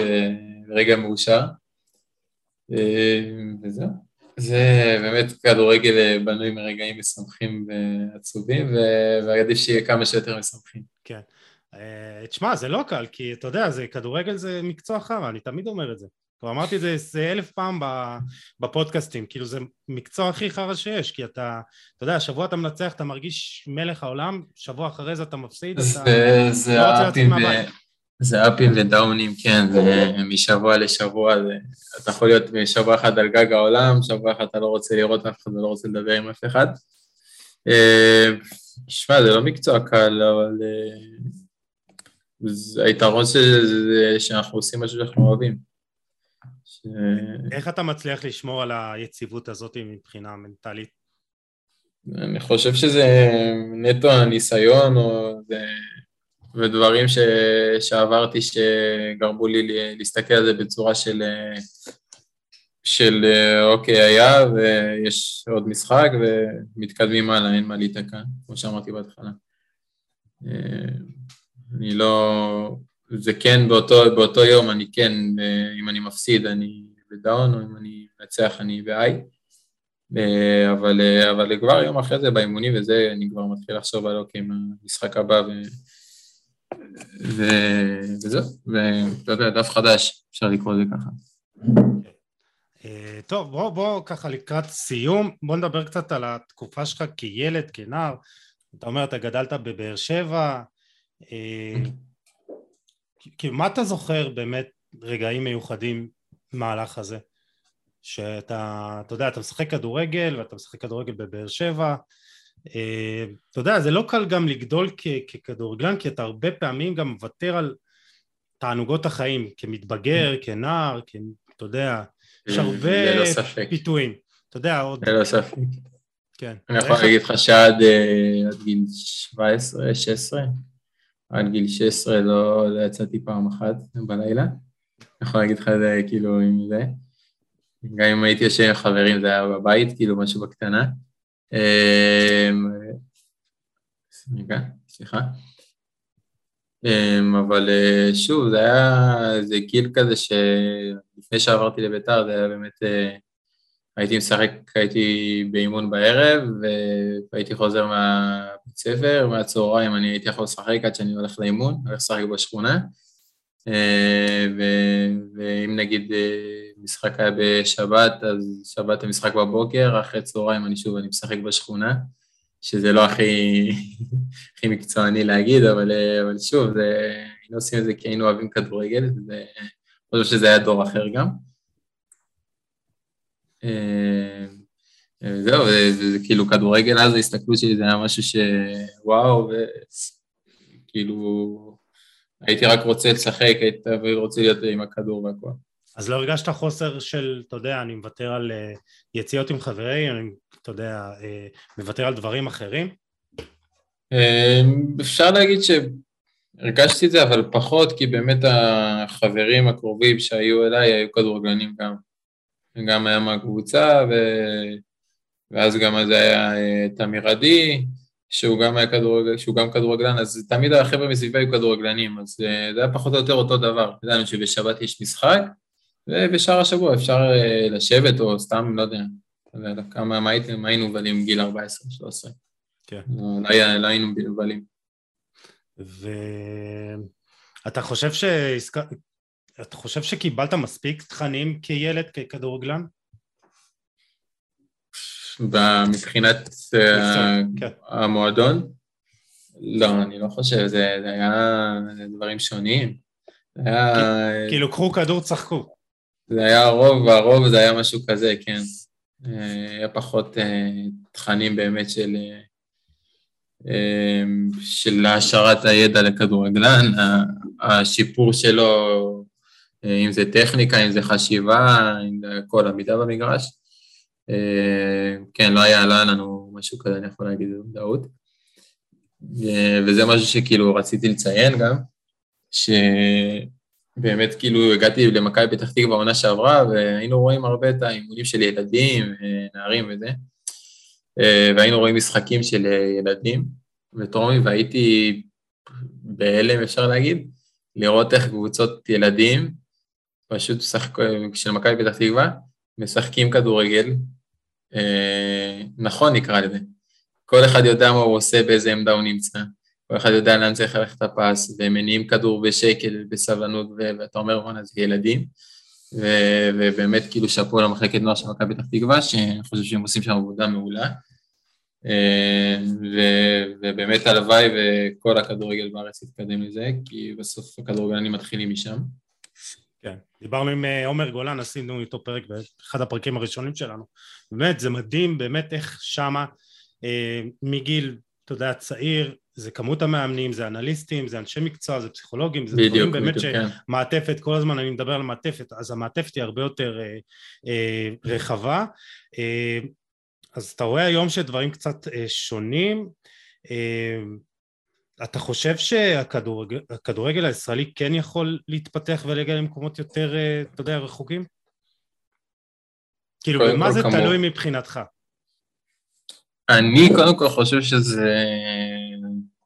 ורגע 0.68 0.95
מאושר. 0.95 1.41
אה, 2.73 3.22
וזהו. 3.64 4.11
זה 4.41 4.97
באמת 5.01 5.26
כדורגל 5.43 5.97
אה, 5.97 6.18
בנוי 6.26 6.51
מרגעים 6.51 6.99
משמחים 6.99 7.68
ועצובים, 7.68 8.76
ועדיף 9.27 9.57
שיהיה 9.57 9.85
כמה 9.85 10.05
שיותר 10.05 10.38
משמחים. 10.38 10.81
אה, 11.73 12.27
תשמע, 12.27 12.55
זה 12.55 12.68
לא 12.68 12.84
קל, 12.88 13.05
כי 13.11 13.34
אתה 13.34 13.47
יודע, 13.47 13.69
זה, 13.69 13.88
כדורגל 13.88 14.35
זה 14.35 14.61
מקצוע 14.63 14.99
חרא, 14.99 15.30
אני 15.30 15.39
תמיד 15.39 15.68
אומר 15.68 15.91
את 15.91 15.99
זה. 15.99 16.07
כבר 16.39 16.51
אמרתי 16.51 16.76
את 16.76 16.81
זה 16.81 16.91
איזה 16.91 17.31
אלף 17.31 17.51
פעם 17.51 17.80
בפודקאסטים, 18.59 19.26
כאילו 19.30 19.45
זה 19.45 19.59
מקצוע 19.88 20.30
הכי 20.30 20.49
חרא 20.49 20.76
שיש, 20.76 21.11
כי 21.11 21.23
אתה, 21.23 21.61
אתה 21.97 22.03
יודע, 22.03 22.19
שבוע 22.19 22.45
אתה 22.45 22.55
מנצח, 22.55 22.93
אתה 22.93 23.03
מרגיש 23.03 23.65
מלך 23.68 24.03
העולם, 24.03 24.43
שבוע 24.55 24.88
אחרי 24.88 25.15
זה 25.15 25.23
אתה 25.23 25.38
מפסיד, 25.38 25.80
אתה... 25.80 25.81
זה, 25.88 26.49
זה 26.51 26.76
לא 26.76 26.91
רוצה 26.91 27.09
לצאת 27.09 27.23
מהבית. 27.27 27.69
זה 28.22 28.48
אפים 28.48 28.72
ודאונים, 28.76 29.34
כן, 29.43 29.72
זה 29.72 30.11
משבוע 30.30 30.77
לשבוע, 30.77 31.35
זה... 31.43 31.57
אתה 32.02 32.11
יכול 32.11 32.27
להיות 32.27 32.43
משבוע 32.53 32.95
אחד 32.95 33.19
על 33.19 33.27
גג 33.27 33.53
העולם, 33.53 34.02
שבוע 34.02 34.31
אחד 34.31 34.43
אתה 34.43 34.60
לא 34.60 34.65
רוצה 34.65 34.95
לראות 34.95 35.26
אף 35.26 35.38
אחד 35.41 35.52
ולא 35.52 35.68
רוצה 35.68 35.88
לדבר 35.88 36.11
עם 36.11 36.30
אף 36.30 36.45
אחד. 36.45 36.68
אה, 37.68 38.30
שמע, 38.88 39.22
זה 39.22 39.30
לא 39.30 39.41
מקצוע 39.41 39.80
קל, 39.80 40.23
אבל 40.23 40.57
אה, 40.64 40.98
היתרון 42.85 43.26
של 43.26 43.65
זה 43.65 44.19
שאנחנו 44.19 44.57
עושים 44.57 44.80
משהו 44.80 44.99
שאנחנו 44.99 45.27
אוהבים. 45.27 45.57
ש... 46.65 46.80
איך 47.52 47.68
אתה 47.68 47.84
מצליח 47.84 48.26
לשמור 48.26 48.61
על 48.61 48.72
היציבות 48.72 49.49
הזאת 49.49 49.77
מבחינה 49.85 50.35
מנטלית? 50.35 50.89
אני 52.15 52.39
חושב 52.39 52.73
שזה 52.73 53.31
נטו 53.76 54.11
הניסיון, 54.11 54.98
או 54.98 55.39
זה... 55.48 55.65
ודברים 56.56 57.07
ש... 57.07 57.18
שעברתי 57.80 58.40
שגרמו 58.41 59.48
לי 59.48 59.95
להסתכל 59.98 60.34
על 60.34 60.45
זה 60.45 60.53
בצורה 60.53 60.95
של, 60.95 61.23
של 62.84 63.26
אוקיי, 63.64 64.02
היה, 64.02 64.45
ויש 64.53 65.45
עוד 65.52 65.68
משחק, 65.68 66.11
ומתקדמים 66.76 67.30
הלאה, 67.30 67.56
אין 67.56 67.64
מה 67.64 67.76
להיתקע, 67.76 68.22
כמו 68.45 68.57
שאמרתי 68.57 68.91
בהתחלה. 68.91 69.32
אני 71.78 71.94
לא... 71.94 72.78
זה 73.18 73.34
כן, 73.34 73.68
באותו, 73.68 74.15
באותו 74.15 74.45
יום 74.45 74.69
אני 74.69 74.91
כן, 74.91 75.11
אם 75.80 75.90
אני 75.90 75.99
מפסיד 75.99 76.45
אני 76.45 76.84
בדאון, 77.11 77.53
או 77.53 77.60
אם 77.60 77.78
אני 77.78 78.07
מנצח 78.19 78.56
אני 78.60 78.82
ב-I. 78.82 79.11
אה, 80.18 80.72
אבל, 80.72 81.02
אה, 81.02 81.32
אבל 81.32 81.60
כבר 81.60 81.84
יום 81.84 81.98
אחרי 81.98 82.19
זה 82.19 82.32
באימונים 82.32 82.73
וזה, 82.76 83.10
אני 83.11 83.30
כבר 83.32 83.45
מתחיל 83.45 83.78
לחשוב 83.78 84.06
על 84.07 84.18
אוקיי, 84.18 84.41
מה 84.41 84.56
המשחק 84.84 85.18
הבא 85.18 85.41
וזהו, 87.19 88.43
ואתה 88.68 89.31
יודע, 89.31 89.49
דף 89.49 89.69
חדש, 89.69 90.26
אפשר 90.31 90.47
לקרוא 90.47 90.73
לזה 90.73 90.84
ככה. 90.91 91.09
אה, 92.85 93.19
טוב, 93.27 93.51
בוא, 93.51 93.69
בוא 93.69 94.01
ככה 94.05 94.30
לקראת 94.30 94.65
סיום, 94.65 95.35
בוא 95.43 95.57
נדבר 95.57 95.84
קצת 95.84 96.11
על 96.11 96.23
התקופה 96.23 96.85
שלך 96.85 97.03
כילד, 97.18 97.72
כנער. 97.72 98.15
אתה 98.77 98.88
אומר, 98.88 99.03
אתה 99.03 99.18
גדלת 99.18 99.53
בבאר 99.53 99.95
שבע, 99.95 100.61
אה, 101.31 101.73
כאילו, 103.38 103.53
מה 103.53 103.68
אתה 103.68 103.84
זוכר 103.84 104.30
באמת 104.30 104.68
רגעים 105.01 105.43
מיוחדים 105.43 106.09
במהלך 106.53 106.97
הזה? 106.97 107.18
שאתה, 108.01 109.01
אתה 109.05 109.13
יודע, 109.13 109.27
אתה 109.27 109.39
משחק 109.39 109.69
כדורגל 109.69 110.35
ואתה 110.38 110.55
משחק 110.55 110.81
כדורגל 110.81 111.13
בבאר 111.13 111.47
שבע, 111.47 111.95
אתה 112.66 113.60
יודע, 113.60 113.80
זה 113.80 113.92
לא 113.92 114.06
קל 114.08 114.26
גם 114.26 114.48
לגדול 114.48 114.90
כ- 114.98 115.34
ככדורגלן, 115.34 115.96
כי 115.98 116.08
אתה 116.08 116.24
הרבה 116.24 116.52
פעמים 116.52 116.96
גם 116.96 117.08
מוותר 117.08 117.58
על 117.58 117.76
תענוגות 118.58 119.06
החיים, 119.06 119.50
כמתבגר, 119.58 120.36
כנער, 120.42 121.00
כ... 121.08 121.16
אתה 121.56 121.66
יודע, 121.66 122.04
יש 122.48 122.58
הרבה 122.58 123.16
ללא 123.16 123.26
ספק, 123.26 123.68
פיתויים. 123.70 124.14
אתה 124.50 124.58
יודע, 124.58 124.82
עוד... 124.82 125.10
ללא 125.10 125.24
ספק. 125.24 125.58
כן. 126.38 126.58
אני 126.70 126.78
יכול 126.78 126.96
להגיד 126.96 127.22
לך 127.22 127.38
שעד 127.38 127.82
אה, 127.82 128.42
עד 128.48 128.64
גיל 128.64 128.84
17, 128.88 129.96
16, 129.96 130.42
עד 131.30 131.52
גיל 131.52 131.68
16 131.68 132.22
לא 132.22 132.70
לא 132.76 132.86
יצאתי 132.86 133.20
פעם 133.26 133.48
אחת 133.48 133.76
בלילה. 134.08 134.44
אני 134.44 135.30
יכול 135.30 135.42
להגיד 135.42 135.60
לך 135.60 135.68
את 135.68 135.80
זה 135.80 136.02
כאילו 136.08 136.40
עם 136.40 136.68
זה. 136.70 136.84
גם 137.96 138.08
אם 138.08 138.24
הייתי 138.24 138.44
יושב 138.44 138.64
עם 138.64 138.74
חברים 138.74 139.22
זה 139.22 139.28
היה 139.28 139.48
בבית, 139.48 139.98
כאילו 139.98 140.18
משהו 140.18 140.42
בקטנה. 140.42 140.86
אה, 141.53 142.49
רגע, 144.38 144.60
סליחה. 144.88 145.19
אמ, 146.86 147.36
אבל 147.36 147.69
אה, 147.69 148.15
שוב, 148.15 148.49
זה 148.49 148.60
היה, 148.60 149.18
זה 149.41 149.60
גיל 149.60 149.91
כזה 149.94 150.15
שלפני 150.15 151.40
שעברתי 151.40 151.82
לביתר, 151.82 152.26
זה 152.26 152.32
היה 152.32 152.48
באמת, 152.48 152.84
אה, 152.84 153.15
הייתי 153.98 154.18
משחק, 154.18 154.52
הייתי 154.76 155.49
באימון 155.52 155.90
בערב, 155.90 156.44
והייתי 157.34 157.56
חוזר 157.56 157.88
מהבית 157.88 158.78
ספר, 158.78 159.28
מהצהריים 159.28 159.95
אני 159.95 160.07
הייתי 160.10 160.30
יכול 160.30 160.44
לשחק 160.44 160.80
עד 160.84 160.95
שאני 160.95 161.14
הולך 161.14 161.40
לאימון, 161.40 161.73
הולך 161.86 161.98
לשחק 161.98 162.23
בשכונה. 162.34 162.80
אה, 163.68 164.48
ואם 165.38 165.76
נגיד 165.76 166.11
משחק 166.84 167.20
היה 167.20 167.32
בשבת, 167.38 168.24
אז 168.24 168.62
שבת 168.76 169.03
המשחק 169.03 169.36
בבוקר, 169.36 169.99
אחרי 170.02 170.22
צהריים 170.22 170.66
אני 170.66 170.78
שוב, 170.78 170.98
אני 170.98 171.08
משחק 171.08 171.38
בשכונה. 171.38 171.94
שזה 172.62 172.94
לא 172.94 173.06
הכי, 173.06 173.70
הכי 174.56 174.68
מקצועני 174.68 175.24
להגיד, 175.24 175.64
אבל, 175.64 175.91
אבל 176.24 176.40
שוב, 176.40 176.74
זה, 176.74 177.14
היינו 177.41 177.58
עושים 177.58 177.80
את 177.80 177.84
זה 177.84 177.94
כי 177.94 178.08
היינו 178.08 178.26
אוהבים 178.26 178.49
כדורגל, 178.49 179.03
ואני 179.28 180.24
חושב 180.24 180.38
שזה 180.38 180.48
היה 180.48 180.60
דור 180.60 180.84
אחר 180.84 181.08
גם. 181.14 181.28
אה, 183.64 184.48
זהו, 185.40 185.66
וזה 185.66 186.18
כאילו 186.24 186.48
כדורגל 186.48 186.99
אז 186.99 187.14
ההסתכלות 187.14 187.58
שלי 187.58 187.78
זה 187.78 187.84
היה 187.84 187.98
משהו 187.98 188.24
שוואו, 188.24 189.49
וכאילו 190.88 191.78
הייתי 192.41 192.66
רק 192.66 192.86
רוצה 192.86 193.14
לשחק, 193.14 193.56
הייתי 193.62 194.14
רוצה 194.16 194.41
להיות 194.41 194.58
עם 194.64 194.82
הכדור 194.82 195.24
והכל. 195.24 195.52
אז 195.97 196.09
לא 196.09 196.15
הרגשת 196.15 196.49
חוסר 196.49 196.99
של, 196.99 197.43
אתה 197.47 197.55
יודע, 197.55 197.81
אני 197.81 197.95
מוותר 197.95 198.31
על 198.31 198.51
אה, 198.51 198.73
יציאות 199.15 199.49
עם 199.49 199.59
חברים, 199.59 200.15
אני, 200.15 200.30
אתה 200.61 200.72
יודע, 200.72 201.11
אה, 201.22 201.47
מוותר 201.77 202.05
על 202.05 202.13
דברים 202.13 202.47
אחרים? 202.47 202.89
אה, 204.13 204.61
אפשר 205.01 205.31
להגיד 205.31 205.59
שהרגשתי 205.61 207.05
את 207.05 207.11
זה, 207.11 207.23
אבל 207.23 207.49
פחות, 207.51 207.97
כי 207.97 208.07
באמת 208.07 208.38
החברים 208.43 209.68
הקרובים 209.68 210.19
שהיו 210.19 210.68
אליי 210.68 210.93
היו 210.93 211.11
כדורגלנים 211.11 211.76
גם. 211.80 211.95
גם 212.88 213.07
היה 213.07 213.19
מהקבוצה, 213.19 214.05
ו... 214.09 214.13
ואז 215.51 215.77
גם 215.77 215.95
אז 215.95 216.09
היה 216.09 216.53
תמיר 216.95 217.27
עדי, 217.27 217.85
שהוא 218.30 218.59
גם 218.59 218.77
היה 218.77 218.88
כדורגל, 218.88 219.38
שהוא 219.38 219.55
גם 219.55 219.72
כדורגלן, 219.72 220.18
אז 220.18 220.45
תמיד 220.49 220.73
החבר'ה 220.73 221.07
מסביבי 221.07 221.39
היו 221.39 221.51
כדורגלנים, 221.51 222.19
אז 222.19 222.35
זה 222.76 222.81
היה 222.81 222.93
פחות 222.93 223.13
או 223.13 223.19
יותר 223.19 223.34
אותו 223.34 223.57
דבר. 223.57 223.93
ידענו 224.03 224.27
שבשבת 224.27 224.81
יש 224.81 225.01
משחק, 225.01 225.41
ובשאר 226.07 226.60
השבוע 226.60 226.95
אפשר 226.95 227.18
אה, 227.18 227.68
לשבת 227.69 228.19
או 228.19 228.40
סתם, 228.40 228.76
לא 228.76 228.82
יודע, 228.82 228.99
לא 229.53 229.82
כמה, 229.91 230.19
מה 230.19 230.30
היינו 230.69 230.88
מבלים 230.88 231.26
גיל 231.26 231.41
14-13. 231.41 231.44
כן. 232.88 233.02
לא, 233.18 233.49
לא, 233.49 233.78
לא 233.78 233.88
היינו 233.88 234.07
מבלים. 234.07 234.64
ואתה 237.65 237.82
חושב 237.82 238.14
שעסק... 238.14 238.78
אתה 239.61 239.78
חושב 239.78 240.03
שקיבלת 240.03 240.53
מספיק 240.53 241.03
תכנים 241.03 241.60
כילד, 241.60 242.10
ככדורגלן? 242.10 242.86
מבחינת 245.90 246.49
אה, 246.73 247.41
כן. 247.57 247.69
המועדון? 247.88 248.72
לא, 249.61 250.02
אני 250.02 250.19
לא 250.19 250.28
חושב, 250.28 250.68
זה, 250.68 250.88
היה 251.03 251.73
דברים 252.15 252.40
שונים. 252.40 252.98
כאילו, 254.49 254.72
קחו 254.72 254.91
כדור, 254.91 255.22
צחקו. 255.22 255.73
זה 256.34 256.45
היה 256.45 256.62
הרוב, 256.62 257.06
והרוב 257.06 257.48
זה 257.48 257.60
היה 257.60 257.74
משהו 257.74 257.99
כזה, 258.08 258.34
כן. 258.45 258.62
אה, 259.26 259.72
היה 259.78 259.90
פחות 259.90 260.38
אה, 260.38 260.72
תכנים 261.12 261.56
באמת 261.56 261.90
של, 261.90 262.16
אה, 263.68 264.24
של 264.62 265.06
העשרת 265.06 265.66
הידע 265.66 266.02
לכדורגלן, 266.02 266.91
השיפור 267.62 268.34
שלו, 268.34 269.26
אם 269.84 270.12
זה 270.12 270.32
טכניקה, 270.32 270.86
אם 270.86 270.91
זה 270.91 271.02
חשיבה, 271.02 271.94
אם 272.10 272.20
זה 272.22 272.40
כל 272.48 272.68
עמידה 272.68 272.98
במגרש. 272.98 273.52
כן, 275.34 275.53
לא 275.53 275.60
היה, 275.60 275.86
לא 275.86 275.94
היה 275.94 276.03
לנו 276.03 276.52
משהו 276.53 276.80
כזה, 276.80 276.98
אני 276.98 277.08
יכול 277.08 277.30
להגיד 277.30 277.48
בוודאות. 277.58 278.08
וזה 279.88 280.06
משהו 280.06 280.28
שכאילו 280.28 280.76
רציתי 280.76 281.10
לציין 281.10 281.58
גם, 281.58 281.76
ש... 282.52 282.70
באמת 283.97 284.35
כאילו 284.39 284.73
הגעתי 284.73 285.11
למכבי 285.11 285.57
פתח 285.57 285.72
תקווה 285.72 285.88
בעונה 285.88 286.13
שעברה, 286.13 286.65
והיינו 286.69 287.19
רואים 287.19 287.45
הרבה 287.45 287.69
את 287.69 287.81
האימונים 287.81 288.26
של 288.26 288.41
ילדים, 288.41 289.13
נערים 289.55 289.89
וזה, 289.89 290.09
אה, 291.19 291.51
והיינו 291.57 291.80
רואים 291.80 291.95
משחקים 291.95 292.43
של 292.43 292.65
אה, 292.65 292.99
ילדים 292.99 293.45
וטרומי, 293.93 294.39
והייתי 294.39 295.22
בהלם, 296.03 296.63
אפשר 296.63 296.88
להגיד, 296.88 297.27
לראות 297.76 298.13
איך 298.13 298.27
קבוצות 298.27 298.89
ילדים, 298.89 299.51
פשוט 300.27 300.57
משחק, 300.57 300.97
של 301.34 301.51
מכבי 301.51 301.84
פתח 301.84 301.97
תקווה, 301.97 302.31
משחקים 302.77 303.31
כדורגל, 303.31 303.93
אה, 304.76 305.61
נכון 305.77 306.13
נקרא 306.13 306.39
לזה. 306.39 306.59
כל 307.26 307.45
אחד 307.45 307.65
יודע 307.65 307.91
מה 307.91 307.97
הוא 307.97 308.15
עושה, 308.15 308.43
באיזה 308.43 308.72
עמדה 308.72 308.91
הוא 308.91 309.01
נמצא. 309.01 309.39
כל 309.91 309.97
אחד 309.97 310.09
יודע 310.09 310.38
לאן 310.38 310.53
צריך 310.53 310.76
ללכת 310.76 311.01
הפס, 311.01 311.55
והם 311.59 311.73
מניעים 311.73 312.07
כדור 312.07 312.41
בשקל, 312.41 313.03
בסבלנות, 313.09 313.68
ואתה 313.99 314.19
אומר, 314.19 314.39
וואנה, 314.43 314.63
זה 314.63 314.81
ילדים. 314.81 315.26
ו- 315.93 316.49
ובאמת, 316.53 317.03
כאילו, 317.11 317.30
שאפו 317.30 317.61
למחלקת 317.61 318.01
נוער 318.01 318.15
של 318.15 318.27
מכבי 318.30 318.55
פתח 318.55 318.63
תקווה, 318.72 319.01
שאני 319.01 319.43
חושב 319.43 319.63
שהם 319.63 319.81
עושים 319.81 320.01
שם 320.01 320.11
עבודה 320.11 320.47
מעולה. 320.47 320.89
אה, 321.85 322.57
ו- 322.81 323.45
ובאמת 323.61 324.07
הלוואי 324.07 324.47
וכל 324.55 325.18
הכדורגל 325.18 325.69
בארץ 325.73 326.03
יתקדם 326.03 326.41
לזה, 326.41 326.72
כי 326.85 327.13
בסוף 327.19 327.59
הכדורגלנים 327.59 328.11
מתחילים 328.11 328.49
משם. 328.49 328.77
כן, 329.84 329.95
דיברנו 330.22 330.49
עם 330.49 330.65
אה, 330.65 330.85
עומר 330.85 331.09
גולן, 331.09 331.39
עשינו 331.39 331.80
איתו 331.80 332.03
פרק 332.03 332.23
באחד 332.27 332.81
הפרקים 332.81 333.18
הראשונים 333.18 333.55
שלנו. 333.55 333.85
באמת, 334.31 334.59
זה 334.59 334.69
מדהים 334.69 335.18
באמת 335.18 335.53
איך 335.53 335.80
שמה, 335.81 336.26
אה, 336.84 337.22
מגיל, 337.41 337.97
אתה 338.26 338.34
יודע, 338.34 338.53
צעיר, 338.53 339.15
זה 339.34 339.52
כמות 339.52 339.82
המאמנים, 339.82 340.34
זה 340.34 340.48
אנליסטים, 340.48 341.08
זה 341.08 341.20
אנשי 341.20 341.40
מקצוע, 341.40 341.80
זה 341.80 341.90
פסיכולוגים, 341.90 342.48
זה 342.48 342.56
בדיוק, 342.56 342.76
דברים 342.76 342.91
באמת 342.91 343.16
בדיוק, 343.16 343.36
שמעטפת, 343.68 344.16
כן. 344.18 344.24
כל 344.24 344.34
הזמן 344.34 344.60
אני 344.60 344.70
מדבר 344.70 344.94
על 344.94 345.02
מעטפת, 345.02 345.53
אז 345.53 345.72
המעטפת 345.72 346.16
היא 346.16 346.24
הרבה 346.24 346.41
יותר 346.41 346.80
אה, 346.80 346.98
אה, 347.48 347.90
רחבה. 348.06 348.66
אה, 349.20 349.60
אז 350.36 350.52
אתה 350.52 350.64
רואה 350.64 350.86
היום 350.86 351.10
שדברים 351.10 351.52
קצת 351.52 351.88
אה, 351.88 352.06
שונים. 352.08 352.90
אה, 353.52 353.99
אתה 355.03 355.20
חושב 355.20 355.58
שהכדורגל 355.58 357.26
הישראלי 357.26 357.72
כן 357.76 357.95
יכול 357.95 358.40
להתפתח 358.48 359.03
ולהגיע 359.08 359.36
למקומות 359.36 359.80
יותר, 359.80 360.16
אה, 360.16 360.41
אתה 360.41 360.62
יודע, 360.62 360.78
רחוקים? 360.78 361.26
כאילו, 363.24 363.40
במה 363.40 363.72
זה 363.72 363.82
כמו... 363.82 363.91
תלוי 363.91 364.18
מבחינתך? 364.18 364.80
אני 366.49 366.90
קודם 366.95 367.18
כל 367.18 367.30
חושב 367.30 367.62
שזה 367.62 368.16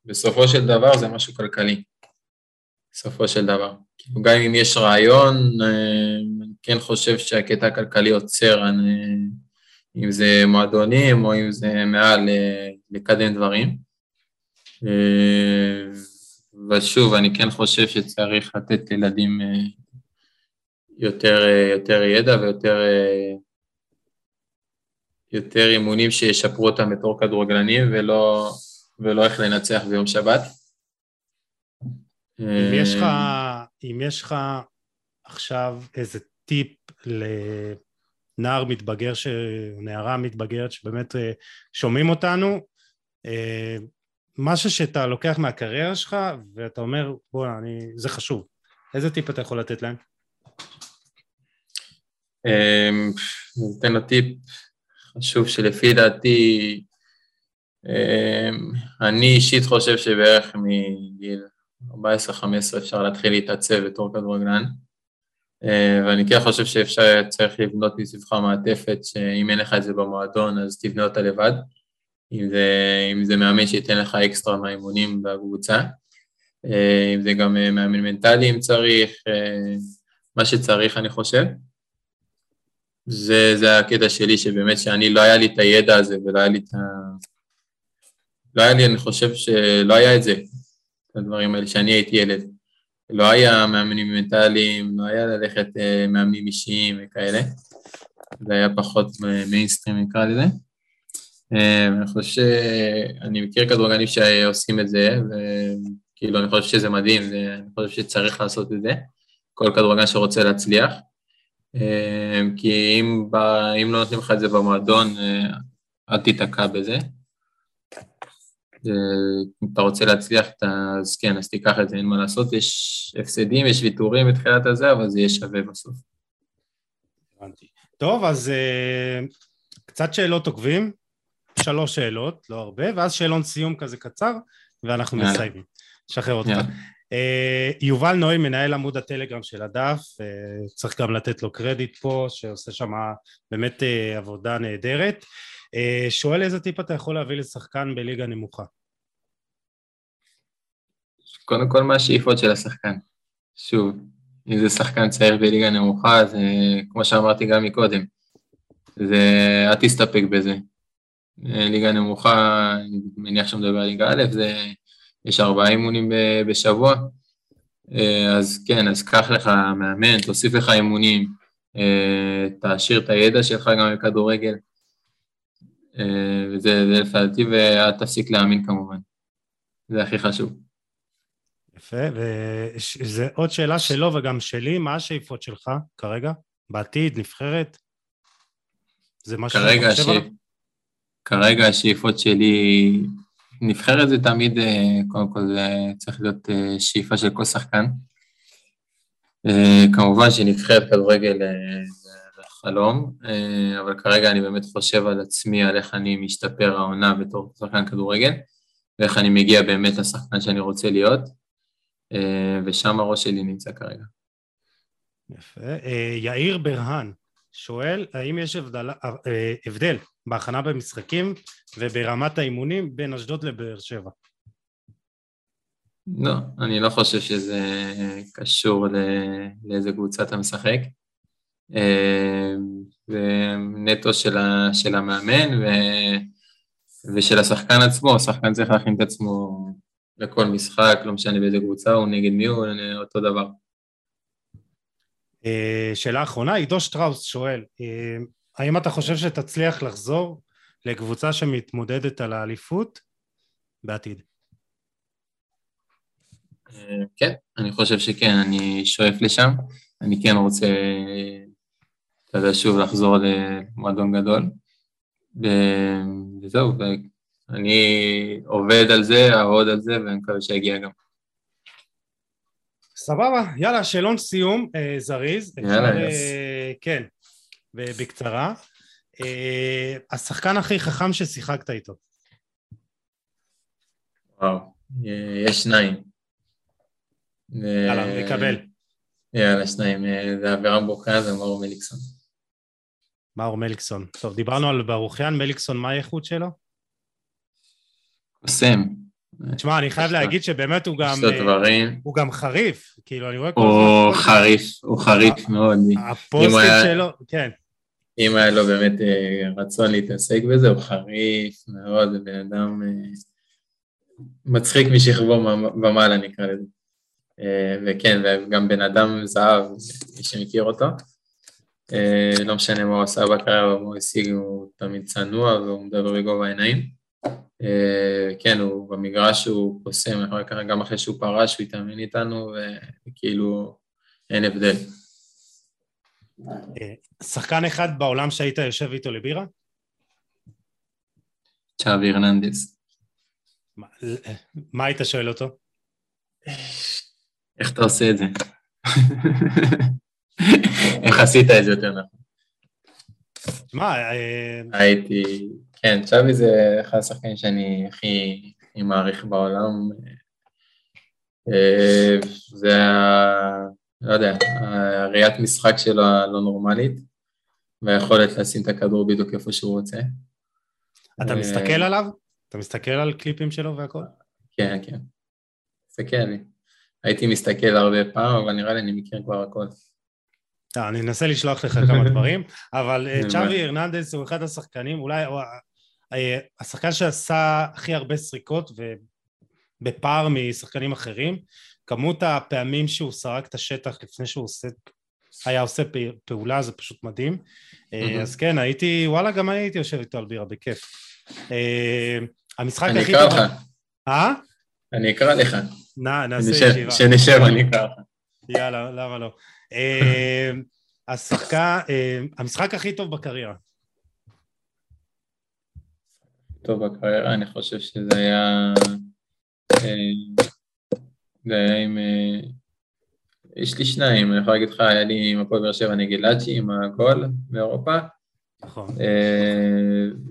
בסופו 0.05 0.47
של 0.47 0.65
דבר 0.65 0.97
זה 0.97 1.07
משהו 1.07 1.33
כלכלי, 1.33 1.83
בסופו 2.93 3.27
של 3.27 3.45
דבר. 3.45 3.73
כאילו 3.97 4.21
גם 4.21 4.37
אם 4.37 4.55
יש 4.55 4.77
רעיון, 4.77 5.35
אה, 5.61 6.15
אני 6.41 6.53
כן 6.63 6.79
חושב 6.79 7.17
שהקטע 7.17 7.67
הכלכלי 7.67 8.09
עוצר, 8.09 8.69
אני, 8.69 9.15
אם 9.95 10.11
זה 10.11 10.43
מועדונים 10.47 11.25
או 11.25 11.33
אם 11.33 11.51
זה 11.51 11.85
מעל 11.85 12.29
אה, 12.29 12.69
לקדם 12.91 13.33
דברים. 13.35 13.77
אה, 14.87 15.99
ושוב, 16.69 17.13
אני 17.13 17.35
כן 17.35 17.49
חושב 17.49 17.87
שצריך 17.87 18.55
לתת 18.55 18.91
לילדים 18.91 19.41
יותר, 20.97 21.47
יותר 21.71 22.03
ידע 22.03 22.37
ויותר 22.41 22.77
יותר 25.31 25.69
אימונים 25.69 26.11
שישפרו 26.11 26.65
אותם 26.65 26.89
בתור 26.89 27.19
כדורגלנים 27.19 27.89
ולא 27.91 28.51
ולא 28.99 29.25
איך 29.25 29.39
לנצח 29.39 29.83
ביום 29.89 30.07
שבת. 30.07 30.41
אם 32.39 32.73
יש 32.73 32.95
לך, 32.95 33.05
אם 33.83 34.01
יש 34.01 34.21
לך 34.21 34.35
עכשיו 35.25 35.81
איזה 35.95 36.19
טיפ 36.45 36.77
לנער 37.05 38.65
מתבגר, 38.65 39.13
ש... 39.13 39.27
נערה 39.77 40.17
מתבגרת 40.17 40.71
שבאמת 40.71 41.15
אה, 41.15 41.31
שומעים 41.73 42.09
אותנו, 42.09 42.67
אה, 43.25 43.77
משהו 44.37 44.71
שאתה 44.71 45.07
לוקח 45.07 45.37
מהקריירה 45.37 45.95
שלך 45.95 46.15
ואתה 46.55 46.81
אומר 46.81 47.13
בוא 47.33 47.47
אני, 47.59 47.79
זה 47.95 48.09
חשוב, 48.09 48.47
איזה 48.93 49.09
טיפ 49.09 49.29
אתה 49.29 49.41
יכול 49.41 49.59
לתת 49.59 49.81
להם? 49.81 49.95
אני 52.45 53.79
אתן 53.79 53.93
לו 53.93 54.01
טיפ 54.01 54.37
חשוב 55.17 55.47
שלפי 55.47 55.93
דעתי 55.93 56.84
אני 59.01 59.35
אישית 59.35 59.63
חושב 59.65 59.97
שבערך 59.97 60.55
מגיל 60.55 61.43
14-15 61.91 62.77
אפשר 62.77 63.03
להתחיל 63.03 63.31
להתעצב 63.31 63.79
בתור 63.79 64.13
כדורגלן, 64.13 64.63
אמ, 65.63 66.05
ואני 66.05 66.27
כן 66.27 66.39
חושב 66.39 66.65
שאפשר, 66.65 67.23
צריך 67.29 67.59
לבנות 67.59 67.93
מסביבך 67.97 68.33
מעטפת, 68.33 68.97
שאם 69.03 69.49
אין 69.49 69.59
לך 69.59 69.73
את 69.73 69.83
זה 69.83 69.93
במועדון 69.93 70.57
אז 70.57 70.79
תבנה 70.79 71.03
אותה 71.03 71.21
לבד, 71.21 71.51
אם 72.31 72.49
זה, 72.49 72.69
אם 73.11 73.23
זה 73.23 73.37
מאמן 73.37 73.67
שייתן 73.67 73.97
לך 73.97 74.15
אקסטרה 74.15 74.57
מהאימונים 74.57 75.23
בקבוצה. 75.23 75.81
אה, 76.65 77.13
אם 77.15 77.21
זה 77.21 77.33
גם 77.33 77.57
אה, 77.57 77.71
מאמן 77.71 77.99
מנטלי 77.99 78.49
אם 78.49 78.59
צריך, 78.59 79.11
אה, 79.27 79.75
מה 80.35 80.45
שצריך 80.45 80.97
אני 80.97 81.09
חושב. 81.09 81.45
זה, 83.05 83.57
זה 83.57 83.79
הקטע 83.79 84.09
שלי, 84.09 84.37
שבאמת 84.37 84.77
שאני 84.77 85.09
לא 85.09 85.21
היה 85.21 85.37
לי 85.37 85.45
את 85.45 85.59
הידע 85.59 85.97
הזה 85.97 86.17
ולא 86.25 86.39
היה 86.39 86.47
לי 86.47 86.57
את 86.57 86.73
ה... 86.73 86.77
לא 88.55 88.63
היה 88.63 88.73
לי, 88.73 88.85
אני 88.85 88.97
חושב 88.97 89.35
שלא 89.35 89.93
היה 89.93 90.15
את 90.15 90.23
זה, 90.23 90.31
את 90.31 91.15
הדברים 91.15 91.55
האלה, 91.55 91.67
שאני 91.67 91.91
הייתי 91.91 92.15
ילד. 92.15 92.55
לא 93.09 93.29
היה 93.29 93.67
מאמנים 93.67 94.13
מנטליים, 94.13 94.99
לא 94.99 95.03
היה 95.05 95.25
ללכת 95.25 95.67
אה, 95.79 96.05
מאמנים 96.07 96.47
אישיים 96.47 96.99
וכאלה. 97.03 97.41
זה 98.47 98.53
היה 98.53 98.69
פחות 98.75 99.07
מיינסטרים 99.49 99.97
נקרא 99.97 100.25
לזה. 100.25 100.43
אה, 101.53 101.87
אני 101.87 102.07
חושב 102.07 102.31
שאני 102.31 103.41
מכיר 103.41 103.69
כדורגלנים 103.69 104.07
שעושים 104.07 104.79
את 104.79 104.87
זה, 104.87 105.19
וכאילו 105.25 106.39
אני 106.39 106.49
חושב 106.49 106.63
שזה 106.69 106.89
מדהים, 106.89 107.21
אני 107.23 107.69
חושב 107.75 107.89
שצריך 107.89 108.41
לעשות 108.41 108.73
את 108.73 108.81
זה, 108.81 108.93
כל 109.53 109.71
כדורגלן 109.75 110.07
שרוצה 110.07 110.43
להצליח. 110.43 110.93
אה, 111.75 112.41
כי 112.57 112.99
אם, 112.99 113.29
אם 113.81 113.91
לא 113.91 113.99
נותנים 113.99 114.19
לך 114.19 114.31
את 114.31 114.39
זה 114.39 114.47
במועדון, 114.47 115.15
אל 116.09 116.17
תיתקע 116.17 116.67
בזה. 116.67 116.97
אם 119.63 119.67
אתה 119.73 119.81
רוצה 119.81 120.05
להצליח, 120.05 120.47
אז 121.01 121.17
כן, 121.17 121.37
אז 121.37 121.49
תיקח 121.49 121.79
את 121.81 121.89
זה, 121.89 121.95
אין 121.95 122.05
מה 122.05 122.17
לעשות, 122.17 122.53
יש 122.53 123.15
הפסדים, 123.19 123.65
יש 123.65 123.81
ויתורים 123.81 124.27
בתחילת 124.27 124.65
הזה, 124.65 124.91
אבל 124.91 125.09
זה 125.09 125.19
יהיה 125.19 125.29
שווה 125.29 125.61
בסוף. 125.61 125.95
הבנתי. 127.37 127.67
טוב, 127.97 128.23
אז 128.23 128.51
uh, 128.51 129.33
קצת 129.85 130.13
שאלות 130.13 130.47
עוקבים, 130.47 130.91
שלוש 131.59 131.95
שאלות, 131.95 132.47
לא 132.49 132.59
הרבה, 132.59 132.85
ואז 132.95 133.13
שאלון 133.13 133.43
סיום 133.43 133.75
כזה 133.75 133.97
קצר, 133.97 134.33
ואנחנו 134.83 135.17
מסיימים. 135.17 135.63
נשחרר 136.09 136.33
אותך. 136.33 136.57
Uh, 137.13 137.77
יובל 137.81 138.15
נוי, 138.15 138.37
מנהל 138.37 138.73
עמוד 138.73 138.97
הטלגרם 138.97 139.43
של 139.43 139.61
הדף, 139.61 139.99
uh, 139.99 140.73
צריך 140.75 141.01
גם 141.01 141.13
לתת 141.13 141.43
לו 141.43 141.51
קרדיט 141.51 141.97
פה, 141.97 142.27
שעושה 142.29 142.71
שם 142.71 142.91
באמת 143.51 143.83
uh, 143.83 144.17
עבודה 144.17 144.57
נהדרת. 144.57 145.25
אה, 145.75 146.07
שואל 146.09 146.43
איזה 146.43 146.59
טיפ 146.59 146.79
אתה 146.79 146.93
יכול 146.93 147.15
להביא 147.15 147.35
לשחקן 147.35 147.95
בליגה 147.95 148.25
נמוכה? 148.25 148.63
קודם 151.45 151.69
כל 151.69 151.83
מה 151.83 151.95
השאיפות 151.95 152.37
של 152.37 152.51
השחקן. 152.51 152.95
שוב, 153.55 153.95
אם 154.47 154.57
זה 154.57 154.69
שחקן 154.69 155.09
צעיר 155.09 155.37
בליגה 155.37 155.69
נמוכה, 155.69 156.25
זה 156.25 156.41
כמו 156.89 157.05
שאמרתי 157.05 157.45
גם 157.45 157.63
מקודם, 157.63 158.05
זה 158.95 159.17
אל 159.69 159.75
תסתפק 159.75 160.23
בזה. 160.29 160.57
אה, 161.45 161.69
ליגה 161.69 161.91
נמוכה, 161.91 162.73
אני 162.75 163.01
מניח 163.17 163.47
שמדבר 163.47 163.77
על 163.77 163.85
ליגה 163.85 164.09
א', 164.09 164.23
זה, 164.31 164.65
יש 165.25 165.39
ארבעה 165.39 165.69
אימונים 165.69 166.11
בשבוע, 166.47 166.95
אה, 167.91 168.37
אז 168.37 168.63
כן, 168.67 168.87
אז 168.87 169.03
קח 169.03 169.31
לך 169.31 169.47
מאמן, 169.77 170.21
תוסיף 170.21 170.53
לך 170.53 170.69
אימונים, 170.69 171.27
תעשיר 172.61 172.99
את 172.99 173.09
הידע 173.09 173.43
שלך 173.43 173.69
גם 173.77 173.95
בכדורגל. 173.95 174.55
אה, 175.99 176.45
וזה 176.51 176.85
לפי 176.85 177.43
ואל 177.43 177.91
תפסיק 177.91 178.31
להאמין 178.31 178.65
כמובן. 178.65 178.97
זה 179.87 180.03
הכי 180.03 180.19
חשוב. 180.19 180.64
יפה, 181.77 181.97
וזה 182.13 183.27
עוד 183.33 183.51
שאלה 183.51 183.79
שלו 183.79 184.13
וגם 184.13 184.39
שלי, 184.39 184.77
מה 184.77 184.95
השאיפות 184.95 185.41
שלך 185.41 185.69
כרגע? 185.97 186.31
בעתיד, 186.69 187.19
נבחרת? 187.19 187.77
זה 189.23 189.37
משהו 189.37 189.59
שאתה 189.59 189.89
חושב 189.91 190.09
עליו? 190.09 190.21
כרגע 191.25 191.67
השאיפות 191.67 192.19
שלי, 192.19 192.99
נבחרת 193.61 194.09
זה 194.09 194.17
תמיד, 194.23 194.57
אה, 194.57 194.99
קודם 195.07 195.33
כל 195.33 195.47
זה 195.47 195.67
צריך 195.97 196.21
להיות 196.21 196.49
אה, 196.49 196.75
שאיפה 196.79 197.17
של 197.17 197.29
כל 197.29 197.45
שחקן. 197.45 197.85
כמובן 199.93 200.31
שנבחרת 200.31 200.89
כדורגל 200.91 201.37
חלום, 202.65 203.11
אה, 203.25 203.81
אבל 203.81 203.93
כרגע 203.99 204.31
אני 204.31 204.41
באמת 204.41 204.65
חושב 204.73 205.07
על 205.07 205.21
עצמי, 205.21 205.63
על 205.63 205.77
איך 205.77 205.93
אני 205.93 206.17
משתפר 206.17 206.77
העונה 206.77 207.13
בתור 207.13 207.53
שחקן 207.59 207.85
כדורגל, 207.85 208.31
ואיך 208.99 209.17
אני 209.17 209.29
מגיע 209.29 209.61
באמת 209.61 209.97
לשחקן 209.97 210.41
שאני 210.41 210.59
רוצה 210.59 210.89
להיות, 210.89 211.19
אה, 211.19 211.44
ושם 212.65 212.99
הראש 212.99 213.23
שלי 213.23 213.43
נמצא 213.43 213.71
כרגע. 213.71 214.03
יפה. 215.29 215.61
אה, 215.61 216.15
יאיר 216.17 216.57
ברהן 216.57 217.13
שואל, 217.51 218.05
האם 218.13 218.37
יש 218.37 218.55
הבדל, 218.55 218.89
הבדל 219.65 219.97
בהכנה 220.25 220.61
במשחקים 220.61 221.33
וברמת 221.77 222.37
האימונים 222.37 222.95
בין 222.95 223.13
אשדוד 223.13 223.43
לבאר 223.43 223.79
שבע? 223.79 224.09
לא, 226.07 226.33
אני 226.59 226.79
לא 226.79 226.89
חושב 226.89 227.19
שזה 227.19 227.61
קשור 228.33 228.87
לאיזה 229.63 229.91
קבוצה 229.91 230.23
אתה 230.23 230.37
משחק. 230.37 230.79
ונטו 233.07 234.13
של, 234.13 234.37
ה, 234.37 234.69
של 234.73 234.95
המאמן 234.95 235.61
ו, 235.61 235.65
ושל 237.15 237.39
השחקן 237.39 237.81
עצמו, 237.81 238.15
השחקן 238.15 238.53
צריך 238.53 238.69
להכין 238.69 238.95
את 238.95 239.01
עצמו 239.01 239.64
לכל 240.17 240.45
משחק, 240.45 240.99
לא 241.05 241.13
משנה 241.13 241.39
באיזה 241.39 241.59
קבוצה 241.59 241.91
הוא, 241.91 242.07
נגד 242.07 242.31
מי 242.31 242.45
הוא, 242.45 242.65
אותו 242.99 243.19
דבר. 243.19 243.47
אה, 245.45 245.91
שאלה 245.93 246.23
אחרונה, 246.23 246.53
עידו 246.53 246.79
שטראוס 246.79 247.23
שואל, 247.23 247.63
אה, 247.81 248.17
האם 248.57 248.77
אתה 248.77 248.89
חושב 248.89 249.15
שתצליח 249.15 249.83
לחזור 249.83 250.41
לקבוצה 250.85 251.33
שמתמודדת 251.33 252.21
על 252.21 252.33
האליפות 252.33 252.99
בעתיד? 253.83 254.21
אה, 256.73 257.03
כן, 257.15 257.33
אני 257.57 257.71
חושב 257.71 257.99
שכן, 257.99 258.35
אני 258.47 258.85
שואף 258.85 259.21
לשם. 259.21 259.49
אני 260.01 260.19
כן 260.23 260.35
רוצה 260.35 260.67
אתה 262.29 262.43
יודע, 262.43 262.53
שוב 262.53 262.79
לחזור 262.79 263.17
למועדון 263.17 264.11
גדול. 264.11 264.43
וזהו, 265.35 266.71
ואני 267.49 268.39
עובד 268.45 268.91
על 268.91 269.03
זה, 269.03 269.33
אעבוד 269.33 269.69
על 269.69 269.81
זה, 269.81 269.91
ואני 269.91 270.15
מקווה 270.15 270.41
שיגיע 270.41 270.77
גם. 270.77 270.89
סבבה, 272.95 273.43
יאללה, 273.57 273.83
שאלון 273.83 274.17
סיום, 274.17 274.69
אה, 274.75 274.95
זריז. 274.97 275.57
יאללה, 275.57 276.09
יס. 276.09 276.15
אה, 276.15 276.73
כן, 276.81 277.03
בקצרה. 277.73 278.53
אה, 279.23 279.97
השחקן 280.11 280.57
הכי 280.57 280.79
חכם 280.79 281.13
ששיחקת 281.13 281.69
איתו. 281.69 281.93
וואו, 284.41 284.59
יש 285.45 285.63
שניים. 285.63 286.03
יאללה, 287.53 288.23
נקבל. 288.23 288.57
יאללה, 289.33 289.67
שניים, 289.67 290.05
אה, 290.05 290.35
זה 290.41 290.53
אבירם 290.53 290.87
בוקן 290.87 291.21
ומאור 291.27 291.59
מליקסון. 291.59 291.99
מאור 293.37 293.57
מליקסון. 293.57 294.05
טוב, 294.21 294.35
דיברנו 294.35 294.69
על 294.69 294.81
ברוחיאן, 294.81 295.37
מליקסון, 295.37 295.77
מה 295.77 295.89
האיכות 295.89 296.25
שלו? 296.25 296.64
קוסם. 298.45 298.83
תשמע, 299.55 299.77
אני 299.77 299.89
חייב 299.89 300.11
להגיד 300.11 300.43
שבאמת 300.43 300.87
הוא 300.87 300.97
גם... 300.97 301.17
הוא 302.03 302.15
גם 302.15 302.31
חריף, 302.31 302.95
כאילו, 303.05 303.29
אני 303.29 303.37
רואה 303.37 303.51
כל. 303.51 303.61
הוא 303.61 304.13
חריף, 304.13 304.83
הוא 304.83 304.97
חריף 304.97 305.49
מאוד. 305.49 305.79
הפוסטים 306.09 306.59
שלו, 306.83 307.09
כן. 307.27 307.49
אם 308.17 308.35
היה 308.35 308.51
לו 308.51 308.65
באמת 308.65 309.01
אה, 309.01 309.49
רצון 309.57 309.91
להתעסק 309.91 310.43
בזה, 310.43 310.69
הוא 310.69 310.81
חריף 310.81 311.55
מאוד, 311.67 312.11
זה 312.11 312.19
בן 312.19 312.39
אדם 312.39 312.81
אה, 312.83 312.87
מצחיק 314.45 314.87
משכבו 314.87 315.45
ומעלה 315.75 316.17
נקרא 316.17 316.45
לזה. 316.45 316.65
אה, 317.39 317.77
וכן, 317.85 318.21
וגם 318.25 318.67
בן 318.67 318.81
אדם 318.81 319.25
זהב, 319.25 319.63
מי 320.17 320.23
שמכיר 320.23 320.63
אותו. 320.63 320.85
אה, 321.93 322.31
לא 322.45 322.55
משנה 322.55 322.85
מה 322.85 322.95
הוא 322.95 323.03
עשה 323.03 323.25
בקריירה 323.25 323.75
ומה 323.75 323.85
הוא 323.85 323.97
השיג, 323.97 324.31
הוא 324.31 324.67
תמיד 324.75 325.05
צנוע 325.05 325.61
והוא 325.61 325.85
מדבר 325.85 326.13
בגובה 326.13 326.45
העיניים. 326.45 327.04
אה, 327.61 328.35
כן, 328.39 328.59
הוא 328.59 328.89
במגרש 328.89 329.47
הוא 329.47 329.83
קוסם, 329.83 330.19
גם 330.69 330.81
אחרי 330.81 330.97
שהוא 330.97 331.19
פרש 331.19 331.57
הוא 331.57 331.65
התאמן 331.65 331.99
איתנו, 331.99 332.53
וכאילו 333.07 333.77
אין 334.29 334.43
הבדל. 334.43 334.75
שחקן 337.23 337.65
אחד 337.65 337.87
בעולם 337.97 338.31
שהיית 338.31 338.57
יושב 338.57 338.91
איתו 338.91 339.11
לבירה? 339.11 339.45
צ'אבי 341.81 342.09
הרננדס. 342.09 342.77
מה 344.73 344.85
היית 344.85 344.97
שואל 345.03 345.29
אותו? 345.29 345.57
איך 347.59 347.71
אתה 347.73 347.81
עושה 347.81 348.09
את 348.09 348.17
זה? 348.17 348.25
איך 351.03 351.19
עשית 351.19 351.47
את 351.59 351.65
זה 351.65 351.71
יותר 351.71 351.91
נכון? 351.91 352.25
שמע, 353.71 353.83
אה, 353.83 354.61
הייתי, 354.73 355.49
כן, 355.85 356.03
צ'אבי 356.05 356.33
זה 356.33 356.77
אחד 356.81 356.97
השחקנים 356.97 357.37
שאני 357.37 357.87
הכי, 357.87 358.41
הכי 358.61 358.81
מעריך 358.81 359.25
בעולם. 359.25 359.89
אה, 361.53 362.17
זה 362.47 362.83
ה... 362.83 363.67
לא 364.01 364.13
יודע, 364.13 364.33
הראיית 364.61 365.39
משחק 365.39 365.73
שלו 365.77 366.03
הלא 366.03 366.41
נורמלית, 366.41 366.99
והיכולת 367.81 368.29
לשים 368.37 368.61
את 368.61 368.67
הכדור 368.67 369.07
בדיוק 369.07 369.33
איפה 369.33 369.51
שהוא 369.51 369.79
רוצה. 369.79 369.97
אתה 371.23 371.33
אה, 371.33 371.39
מסתכל 371.39 371.83
עליו? 371.83 372.05
אתה 372.49 372.57
מסתכל 372.57 372.91
על 372.91 373.13
קליפים 373.13 373.51
שלו 373.51 373.77
והכל? 373.77 374.03
כן, 374.51 374.79
כן. 374.81 374.99
מסתכל 375.89 376.17
לי. 376.17 376.43
הייתי 377.03 377.27
מסתכל 377.27 377.75
הרבה 377.75 378.11
פעם, 378.13 378.43
אבל 378.43 378.53
נראה 378.53 378.73
לי 378.73 378.79
אני 378.79 378.91
מכיר 378.91 379.21
כבר 379.23 379.41
הכל. 379.41 379.65
לא, 380.75 380.89
אני 380.89 381.01
אנסה 381.01 381.27
לשלוח 381.27 381.65
לך 381.65 381.79
כמה 381.87 382.03
דברים, 382.09 382.43
אבל 382.73 383.07
אה, 383.07 383.21
צ'אבי 383.29 383.63
הרננדס 383.63 384.13
הוא 384.13 384.23
אחד 384.23 384.43
השחקנים, 384.43 384.99
אולי 384.99 385.25
אה, 385.25 385.29
השחקן 386.59 386.91
שעשה 386.91 387.65
הכי 387.73 387.93
הרבה 387.93 388.17
סריקות 388.17 388.71
ובפער 389.81 390.27
משחקנים 390.29 390.91
אחרים, 390.91 391.37
כמות 391.87 392.23
הפעמים 392.23 392.87
שהוא 392.87 393.11
סרק 393.11 393.47
את 393.47 393.55
השטח 393.55 393.97
לפני 394.03 394.25
שהוא 394.25 394.43
עושה, 394.43 394.67
היה 395.45 395.61
עושה 395.61 395.83
פעולה 396.25 396.61
זה 396.61 396.71
פשוט 396.71 397.03
מדהים, 397.03 397.37
אה, 397.93 398.21
אז 398.21 398.35
כן 398.35 398.57
הייתי, 398.57 399.05
וואלה 399.07 399.31
גם 399.31 399.49
הייתי 399.49 399.77
יושב 399.77 399.99
איתו 399.99 400.17
על 400.17 400.25
בירה 400.25 400.45
בכיף. 400.45 400.81
המשחק 402.59 402.89
הכי 403.01 403.11
טוב... 403.11 403.21
אני 403.21 403.27
אקרא 403.27 403.45
לך. 403.45 403.51
אה? 404.07 404.33
אני 404.93 405.11
אקרא 405.11 405.33
לך. 405.33 405.57
נעשה 405.97 406.49
ישיבה. 406.51 406.91
שנשב 406.91 407.41
אני 407.45 407.69
אקרא 407.69 407.85
לך. 407.85 407.91
יאללה, 408.49 408.91
למה 408.91 409.17
לא? 409.17 409.35
אה, 409.73 410.51
השחקה, 411.07 411.81
אה, 411.89 412.19
המשחק 412.37 412.73
הכי 412.73 412.91
טוב 412.91 413.11
בקריירה. 413.11 413.53
טוב 416.65 416.85
בקריירה, 416.85 417.33
אני 417.33 417.45
חושב 417.45 417.79
שזה 417.79 418.09
היה... 418.15 418.73
אה, 419.73 420.11
זה 421.45 421.55
היה 421.55 421.83
עם... 421.83 421.97
יש 423.55 423.77
לי 423.77 423.85
שניים, 423.85 424.31
אני 424.31 424.41
יכול 424.41 424.53
להגיד 424.53 424.69
לך, 424.69 424.79
היה 424.79 425.03
לי 425.03 425.31
עם 425.31 425.39
הפועל 425.39 425.61
באר 425.61 425.71
שבע 425.71 425.95
נגד 425.95 426.19
לאצ'י, 426.19 426.57
עם 426.57 426.69
הגול 426.69 427.27
באירופה. 427.49 427.97
נכון. 428.63 428.95